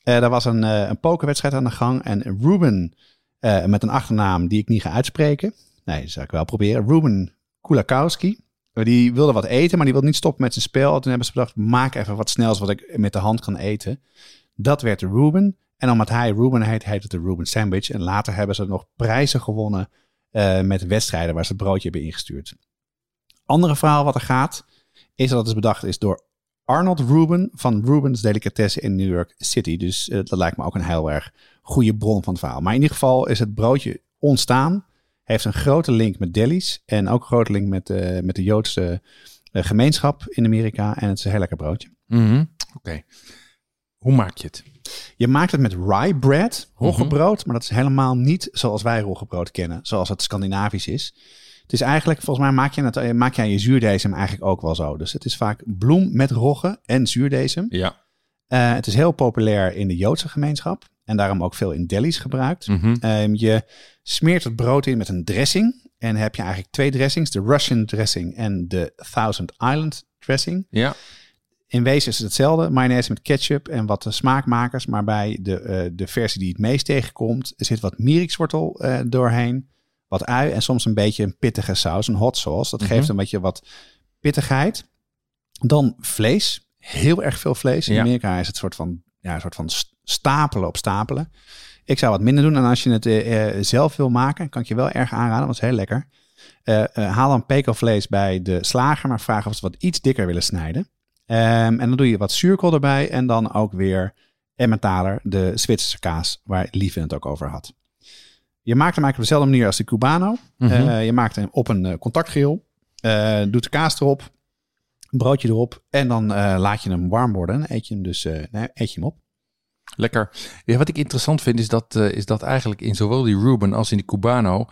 Eh 0.03 0.20
daar 0.20 0.30
was 0.30 0.45
een, 0.45 0.64
eh, 0.64 0.88
een 0.88 0.99
pokerwedstrijd 0.99 1.53
aan 1.53 1.64
de 1.64 1.72
gang 1.72 2.03
en 2.03 2.38
Ruben 2.41 2.93
met 3.66 3.84
een 3.84 3.89
achternaam 3.89 4.47
die 4.47 4.60
ik 4.60 4.68
niet 4.68 4.82
ga 4.82 4.91
uitspreken. 4.91 5.53
Nee, 5.84 6.01
dat 6.01 6.10
zou 6.10 6.26
ik 6.26 6.32
wel 6.32 6.45
proberen. 6.45 6.88
Ruben 6.88 7.34
Kulakowski. 7.62 8.39
Die 8.74 9.14
wilde 9.14 9.32
wat 9.32 9.45
eten, 9.45 9.76
maar 9.76 9.86
die 9.86 9.93
wilde 9.93 10.08
niet 10.08 10.18
stoppen 10.18 10.43
met 10.43 10.53
zijn 10.53 10.66
spel. 10.66 10.99
Toen 10.99 11.10
hebben 11.10 11.26
ze 11.26 11.34
bedacht, 11.34 11.56
maak 11.56 11.95
even 11.95 12.16
wat 12.16 12.30
snels 12.30 12.60
wat 12.60 12.70
ik 12.70 12.97
met 12.97 13.14
de 13.14 13.20
hand 13.20 13.41
kan 13.41 13.56
eten. 13.56 13.99
Dat 14.56 14.82
werd 14.82 14.99
de 14.99 15.08
Ruben. 15.08 15.58
En 15.78 15.89
omdat 15.89 16.10
hij 16.10 16.32
Ruben 16.32 16.62
heet, 16.62 16.86
heet 16.86 17.01
het 17.01 17.12
de 17.12 17.20
Ruben 17.20 17.45
Sandwich. 17.45 17.89
En 17.89 18.01
later 18.01 18.36
hebben 18.36 18.56
ze 18.56 18.66
nog 18.66 18.86
prijzen 18.95 19.41
gewonnen 19.41 19.89
eh, 20.36 20.62
met 20.62 20.86
wedstrijden 20.86 21.36
waar 21.36 21.46
ze 21.46 21.54
het 21.54 21.62
broodje 21.62 21.90
hebben 21.90 22.02
ingestuurd. 22.02 22.56
Andere 23.46 23.76
verhaal 23.76 24.04
wat 24.04 24.16
er 24.16 24.22
gaat, 24.22 24.66
is 25.16 25.30
dat 25.30 25.38
het 25.38 25.48
is 25.48 25.54
bedacht 25.54 25.84
is 25.84 26.00
door 26.00 26.24
Arnold 26.64 27.00
Ruben 27.00 27.50
van 27.54 27.86
Ruben's 27.86 28.22
Delicatessen 28.22 28.82
in 28.82 28.96
New 28.96 29.08
York 29.08 29.34
City. 29.38 29.78
Dus 29.78 30.10
eh, 30.10 30.20
dat 30.24 30.40
lijkt 30.40 30.58
me 30.58 30.64
ook 30.64 30.76
een 30.76 30.84
heel 30.84 31.12
erg 31.12 31.34
goede 31.62 31.96
bron 31.96 32.24
van 32.24 32.34
het 32.34 32.42
verhaal. 32.42 32.62
Maar 32.62 32.74
in 32.74 32.82
ieder 32.82 32.94
geval 32.94 33.28
is 33.28 33.40
het 33.40 33.54
broodje 33.54 34.02
ontstaan. 34.20 34.86
Heeft 35.24 35.46
een 35.46 35.54
grote 35.54 35.92
link 35.92 36.20
met 36.20 36.34
delis 36.34 36.84
en 36.86 37.08
ook 37.08 37.22
een 37.22 37.28
grote 37.28 37.52
link 37.52 37.68
met, 37.68 37.90
eh, 37.90 38.22
met 38.22 38.36
de 38.36 38.44
Joodse 38.44 39.02
gemeenschap 39.52 40.24
in 40.28 40.46
Amerika. 40.46 40.96
En 40.98 41.08
het 41.10 41.18
is 41.18 41.24
een 41.26 41.32
heel 41.32 41.40
lekker 41.40 41.58
broodje. 41.58 41.90
Mhm. 42.06 42.46
Oké. 42.76 43.02
Hoe 43.98 44.16
maak 44.16 44.38
je 44.38 44.48
het? 44.48 44.64
Je 45.16 45.28
maakt 45.28 45.52
het 45.52 45.62
met 45.62 45.74
rye 45.74 46.16
bread, 46.16 46.72
roggebrood, 46.76 47.46
maar 47.46 47.54
dat 47.56 47.64
is 47.64 47.70
helemaal 47.70 48.16
niet 48.16 48.50
zoals 48.52 48.82
wij 48.82 49.00
roggebrood 49.00 49.52
kennen, 49.52 49.80
zoals 49.82 50.10
het 50.10 50.22
Scandinavisch 50.22 50.88
is. 50.88 51.14
Het 51.62 51.74
is 51.74 51.82
eigenlijk, 51.82 52.22
volgens 52.22 52.46
mij 52.46 52.56
maak 52.56 52.74
je, 52.74 52.84
het, 52.84 52.98
eh, 52.98 53.12
maak 53.12 53.34
je 53.34 53.42
aan 53.42 53.50
je 53.50 53.60
zuurdesem 53.60 54.14
eigenlijk 54.14 54.46
ook 54.46 54.62
wel 54.62 54.76
zo. 54.76 54.98
Dus 54.98 55.14
het 55.14 55.26
is 55.26 55.38
vaak 55.38 55.64
bloem 55.66 56.16
met 56.16 56.32
rogge 56.32 56.80
en 56.86 57.08
zuurdesem. 57.08 57.66
Ja. 57.70 58.04
Eh, 58.48 58.74
het 58.74 58.88
is 58.88 58.96
heel 58.96 59.12
populair 59.12 59.76
in 59.76 59.88
de 59.88 59.96
Joodse 59.96 60.30
gemeenschap 60.30 60.90
en 61.04 61.18
daarom 61.18 61.44
ook 61.44 61.56
veel 61.56 61.72
in 61.72 61.86
delis 61.86 62.18
gebruikt. 62.18 62.68
Mhm. 62.68 62.96
Ehm, 63.00 63.34
je 63.34 63.64
smeert 64.04 64.44
het 64.44 64.56
brood 64.56 64.86
in 64.86 64.98
met 64.98 65.10
een 65.10 65.24
dressing 65.24 65.90
en 65.98 66.16
heb 66.16 66.36
je 66.36 66.42
eigenlijk 66.42 66.72
twee 66.72 66.92
dressings, 66.92 67.32
de 67.32 67.44
Russian 67.46 67.86
dressing 67.86 68.36
en 68.36 68.68
de 68.68 68.94
Thousand 69.12 69.52
Island 69.52 70.04
dressing. 70.20 70.68
Ja. 70.70 70.96
In 71.68 71.84
wezen 71.84 72.09
is 72.11 72.18
het 72.18 72.26
hetzelfde. 72.28 72.70
Mayonaise 72.70 73.09
met 73.09 73.22
ketchup 73.22 73.68
en 73.68 73.86
wat 73.86 74.05
eh, 74.05 74.11
smaakmakers. 74.11 74.86
Maar 74.86 75.03
bij 75.03 75.38
de, 75.41 75.59
eh, 75.59 75.89
de 75.93 76.07
versie 76.07 76.39
die 76.39 76.49
het 76.49 76.57
meest 76.59 76.86
tegenkomt, 76.86 77.53
zit 77.57 77.80
wat 77.80 77.97
mierikswortel 77.97 78.80
eh, 78.80 78.99
doorheen. 79.07 79.70
Wat 80.07 80.26
ui 80.26 80.51
en 80.51 80.61
soms 80.61 80.86
een 80.86 80.93
beetje 80.93 81.24
een 81.24 81.38
pittige 81.38 81.74
saus, 81.74 82.07
een 82.07 82.16
hot 82.16 82.38
sauce. 82.38 82.78
Dat 82.78 82.88
geeft 82.88 83.09
een 83.09 83.16
beetje 83.16 83.39
wat 83.39 83.68
pittigheid. 84.20 84.86
Dan 85.51 85.95
vlees. 85.99 86.70
Heel 86.78 87.24
erg 87.24 87.39
veel 87.39 87.55
vlees. 87.55 87.88
In 87.88 87.93
Ja. 87.93 88.01
Amerika 88.01 88.39
is 88.39 88.47
het 88.47 88.55
soort 88.55 88.76
van, 88.76 89.01
ja, 89.20 89.34
een 89.36 89.41
soort 89.41 89.55
van 89.55 89.70
st- 89.70 89.93
stapelen 90.03 90.68
op 90.68 90.78
stapelen. 90.78 91.32
Ik 91.86 91.99
zou 91.99 92.11
wat 92.11 92.22
minder 92.22 92.43
doen. 92.43 92.55
En 92.55 92.63
als 92.63 92.84
je 92.84 92.91
het 92.91 93.68
zelf 93.68 93.95
wil 93.95 94.09
maken, 94.09 94.49
kan 94.49 94.61
ik 94.61 94.68
je 94.68 94.76
wel 94.76 94.89
erg 94.89 95.13
aanraden. 95.13 95.45
want 95.47 95.59
het 95.59 95.63
is 95.63 95.70
heel 95.70 95.78
lekker. 95.78 96.07
Haal 96.93 97.30
dan 97.30 97.45
pekelvlees 97.45 98.07
bij 98.07 98.41
de 98.41 98.63
slager, 98.63 99.09
maar 99.09 99.22
vraag 99.22 99.47
of 99.47 99.55
ze 99.55 99.61
wat 99.61 99.76
iets 99.80 100.01
dikker 100.01 100.26
willen 100.26 100.43
snijden. 100.43 100.89
Ehm, 101.26 101.80
en 101.80 101.88
dan 101.88 101.97
doe 101.97 102.09
je 102.09 102.17
wat 102.17 102.32
zuurkool 102.32 102.73
erbij 102.73 103.09
en 103.09 103.26
dan 103.26 103.53
ook 103.53 103.73
weer 103.73 104.13
Emmentaler, 104.55 105.19
de 105.23 105.51
Zwitserse 105.55 105.99
kaas, 105.99 106.41
waar 106.43 106.67
Lieve 106.71 106.99
het 106.99 107.13
ook 107.13 107.26
over 107.26 107.49
had. 107.49 107.73
Je 108.61 108.76
maakt 108.76 108.95
hem 108.95 109.03
eigenlijk 109.03 109.17
op 109.17 109.21
dezelfde 109.21 109.49
manier 109.49 109.65
als 109.65 109.78
de 109.78 109.84
Cubano. 109.84 110.36
Mhm. 110.57 110.71
Eh, 110.71 111.05
je 111.05 111.13
maakt 111.13 111.36
hem 111.36 111.47
op 111.51 111.67
een 111.67 111.86
eh, 111.86 111.97
contactgrill, 111.97 112.61
eh, 112.95 113.43
doet 113.49 113.63
de 113.63 113.69
kaas 113.69 113.99
erop, 113.99 114.32
een 115.09 115.17
broodje 115.17 115.47
erop 115.47 115.84
en 115.89 116.07
dan 116.07 116.28
laat 116.57 116.84
je 116.84 116.89
hem 116.89 117.09
warm 117.09 117.34
worden. 117.34 117.55
En 117.55 117.76
eet 117.76 117.88
je 117.88 117.93
hem 117.93 118.03
dus 118.03 118.23
nee, 118.23 118.69
eet 118.73 118.93
je 118.93 118.99
hem 118.99 119.03
op. 119.03 119.17
Lekker. 119.95 120.30
Ja, 120.65 120.78
wat 120.78 120.88
ik 120.88 120.97
interessant 120.97 121.41
vind 121.41 121.59
is 121.59 121.67
dat, 121.67 121.95
is 121.95 122.26
dat 122.26 122.41
eigenlijk 122.41 122.82
in 122.82 122.95
zowel 122.95 123.23
die 123.23 123.39
Reuben 123.39 123.73
als 123.73 123.91
in 123.91 123.97
die 123.97 124.05
Cubano 124.05 124.65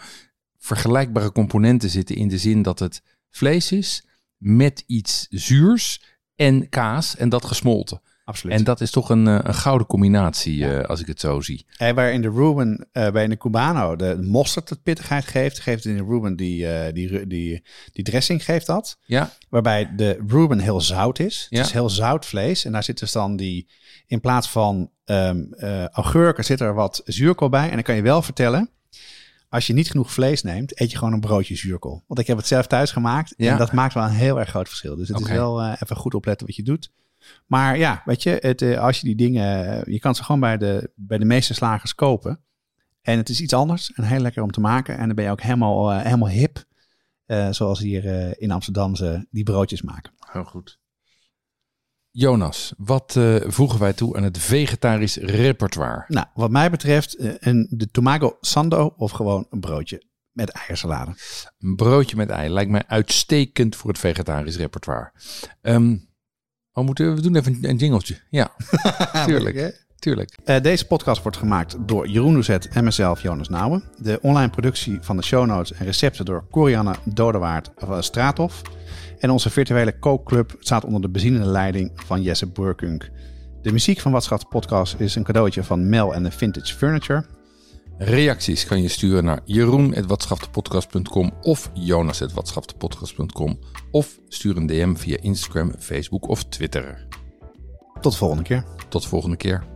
vergelijkbare 0.57 1.31
componenten 1.31 1.89
zitten 1.89 2.15
in 2.15 2.27
de 2.27 2.37
zin 2.37 2.61
dat 2.61 2.79
het 2.79 3.03
vlees 3.29 3.71
is 3.71 4.05
met 4.37 4.83
iets 4.87 5.27
zuurs 5.29 6.12
en 6.35 6.69
kaas 6.69 7.15
en 7.15 7.29
dat 7.29 7.45
gesmolten. 7.45 8.01
Absoluut. 8.25 8.57
En 8.57 8.63
dat 8.63 8.81
is 8.81 8.91
toch 8.91 9.09
een, 9.09 9.27
eh, 9.27 9.39
een 9.43 9.53
gouden 9.53 9.87
combinatie 9.87 10.67
eh, 10.67 10.89
als 10.89 10.99
ik 10.99 11.07
het 11.07 11.19
zo 11.19 11.41
zie. 11.41 11.65
En 11.77 11.95
waar 11.95 12.11
in 12.11 12.21
de 12.21 12.31
Reuben, 12.31 12.87
eh, 12.91 13.11
bij 13.11 13.27
de 13.27 13.37
Cubano, 13.37 13.95
de 13.95 14.17
mosterd 14.21 14.69
het 14.69 14.83
pittigheid 14.83 15.25
geeft, 15.25 15.59
geeft 15.59 15.85
in 15.85 15.97
de 15.97 16.03
Reuben 16.03 16.35
die, 16.35 16.91
die, 16.93 17.27
die, 17.27 17.63
die 17.91 18.03
dressing 18.03 18.43
geeft 18.43 18.65
dat. 18.65 18.97
Ja, 19.05 19.31
Waarbij 19.49 19.95
de 19.95 20.23
Reuben 20.27 20.59
heel 20.59 20.81
zout 20.81 21.19
is. 21.19 21.47
Ja. 21.49 21.57
Het 21.57 21.67
is 21.67 21.73
heel 21.73 21.89
zout 21.89 22.25
vlees. 22.25 22.65
En 22.65 22.71
daar 22.71 22.83
zit 22.83 22.99
dus 22.99 23.11
dan 23.11 23.35
die, 23.35 23.67
in 24.07 24.19
plaats 24.19 24.49
van 24.49 24.91
eh, 25.03 25.85
augurken, 25.85 26.45
zit 26.45 26.59
er 26.59 26.73
wat 26.73 27.01
zuurkool 27.05 27.49
bij. 27.49 27.67
En 27.67 27.73
dan 27.73 27.83
kan 27.83 27.95
je 27.95 28.01
wel 28.01 28.21
vertellen, 28.21 28.69
als 29.53 29.67
je 29.67 29.73
niet 29.73 29.89
genoeg 29.89 30.11
vlees 30.11 30.41
neemt, 30.41 30.79
eet 30.79 30.91
je 30.91 30.97
gewoon 30.97 31.13
een 31.13 31.19
broodje 31.19 31.55
zuurkool. 31.55 32.03
Want 32.07 32.19
ik 32.19 32.27
heb 32.27 32.37
het 32.37 32.47
zelf 32.47 32.67
thuis 32.67 32.91
gemaakt. 32.91 33.33
Ja. 33.37 33.51
En 33.51 33.57
dat 33.57 33.71
maakt 33.71 33.93
wel 33.93 34.03
een 34.03 34.09
heel 34.09 34.39
erg 34.39 34.49
groot 34.49 34.67
verschil. 34.67 34.95
Dus 34.95 35.07
het 35.07 35.19
is 35.19 35.27
wel 35.27 35.61
eh, 35.61 35.73
even 35.79 35.95
goed 35.95 36.13
opletten 36.13 36.47
wat 36.47 36.55
je 36.55 36.63
doet. 36.63 36.91
Maar 37.47 37.77
ja, 37.77 38.01
weet 38.05 38.23
je, 38.23 38.37
het, 38.39 38.61
eh, 38.61 38.79
als 38.79 38.99
je 38.99 39.05
die 39.05 39.15
dingen, 39.15 39.67
eh, 39.67 39.93
je 39.93 39.99
kan 39.99 40.15
ze 40.15 40.23
gewoon 40.23 40.41
bij 40.41 40.57
de, 40.57 40.91
bij 40.95 41.17
de 41.17 41.25
meeste 41.25 41.53
slagers 41.53 41.95
kopen. 41.95 42.39
En 43.01 43.17
het 43.17 43.29
is 43.29 43.41
iets 43.41 43.53
anders 43.53 43.93
en 43.93 44.03
heel 44.03 44.19
lekker 44.19 44.43
om 44.43 44.51
te 44.51 44.59
maken. 44.59 44.97
En 44.97 45.05
dan 45.05 45.15
ben 45.15 45.25
je 45.25 45.31
ook 45.31 45.41
helemaal, 45.41 45.99
helemaal 45.99 46.29
hip. 46.29 46.63
zoals 47.49 47.79
hier 47.79 48.35
in 48.41 48.51
Amsterdam 48.51 48.95
ze 48.95 49.27
die 49.29 49.43
broodjes 49.43 49.81
maken. 49.81 50.11
heel 50.19 50.43
goed. 50.43 50.79
Jonas, 52.15 52.73
wat 52.77 53.15
eh, 53.15 53.35
voegen 53.45 53.79
wij 53.79 53.93
toe 53.93 54.17
aan 54.17 54.23
het 54.23 54.37
vegetarisch 54.37 55.17
repertoire? 55.17 56.05
Nou, 56.07 56.25
wat 56.33 56.51
mij 56.51 56.69
betreft 56.71 57.15
eh, 57.15 57.31
een, 57.39 57.67
de 57.69 57.91
tomago 57.91 58.37
sando 58.41 58.93
of 58.97 59.11
gewoon 59.11 59.47
een 59.49 59.59
broodje 59.59 60.03
met 60.31 60.49
eiersalade. 60.49 61.15
Een 61.59 61.75
broodje 61.75 62.15
met 62.15 62.29
ei 62.29 62.49
lijkt 62.49 62.71
mij 62.71 62.83
uitstekend 62.87 63.75
voor 63.75 63.89
het 63.89 63.99
vegetarisch 63.99 64.57
repertoire. 64.57 65.11
Oh, 66.73 66.85
moeten 66.85 67.15
we, 67.15 67.21
doen 67.21 67.35
even 67.35 67.53
een, 67.53 67.69
een 67.69 67.77
jingeltje. 67.77 68.19
Ja, 68.29 68.51
tuurlijk. 69.25 69.85
tuurlijk. 69.99 70.37
Eh, 70.43 70.61
deze 70.61 70.87
podcast 70.87 71.21
wordt 71.21 71.37
gemaakt 71.37 71.75
door 71.79 72.07
Jeroen 72.07 72.33
Doezet 72.33 72.67
en 72.67 72.83
mezelf, 72.83 73.21
Jonas 73.21 73.49
Nouwen. 73.49 73.83
De 73.97 74.19
online 74.21 74.49
productie 74.49 74.97
van 75.01 75.17
de 75.17 75.23
show 75.23 75.45
notes 75.45 75.73
en 75.73 75.85
recepten 75.85 76.25
door 76.25 76.47
Corianne 76.51 76.95
Dodewaard 77.03 77.71
van 77.75 78.03
Straathof. 78.03 78.61
En 79.23 79.29
onze 79.29 79.49
virtuele 79.49 79.99
kookclub 79.99 80.55
staat 80.59 80.85
onder 80.85 81.01
de 81.01 81.09
bezielende 81.09 81.47
leiding 81.47 81.91
van 81.95 82.21
Jesse 82.21 82.47
Burkunk. 82.47 83.11
De 83.61 83.71
muziek 83.71 83.99
van 83.99 84.11
Wat 84.11 84.23
Schat 84.23 84.39
de 84.39 84.47
podcast 84.49 84.95
is 84.99 85.15
een 85.15 85.23
cadeautje 85.23 85.63
van 85.63 85.89
Mel 85.89 86.13
en 86.13 86.23
de 86.23 86.31
Vintage 86.31 86.75
Furniture. 86.75 87.25
Reacties 87.97 88.65
kan 88.65 88.81
je 88.81 88.87
sturen 88.87 89.23
naar 89.23 89.39
jeroen.watschaftepodcast.com 89.45 91.33
of 91.41 91.71
jonas.watschaftepodcast.com 91.73 93.59
of 93.91 94.19
stuur 94.27 94.57
een 94.57 94.67
DM 94.67 94.95
via 94.95 95.17
Instagram, 95.21 95.73
Facebook 95.79 96.27
of 96.27 96.43
Twitter. 96.43 97.07
Tot 98.01 98.11
de 98.11 98.17
volgende 98.17 98.43
keer. 98.43 98.65
Tot 98.89 99.01
de 99.01 99.07
volgende 99.07 99.37
keer. 99.37 99.72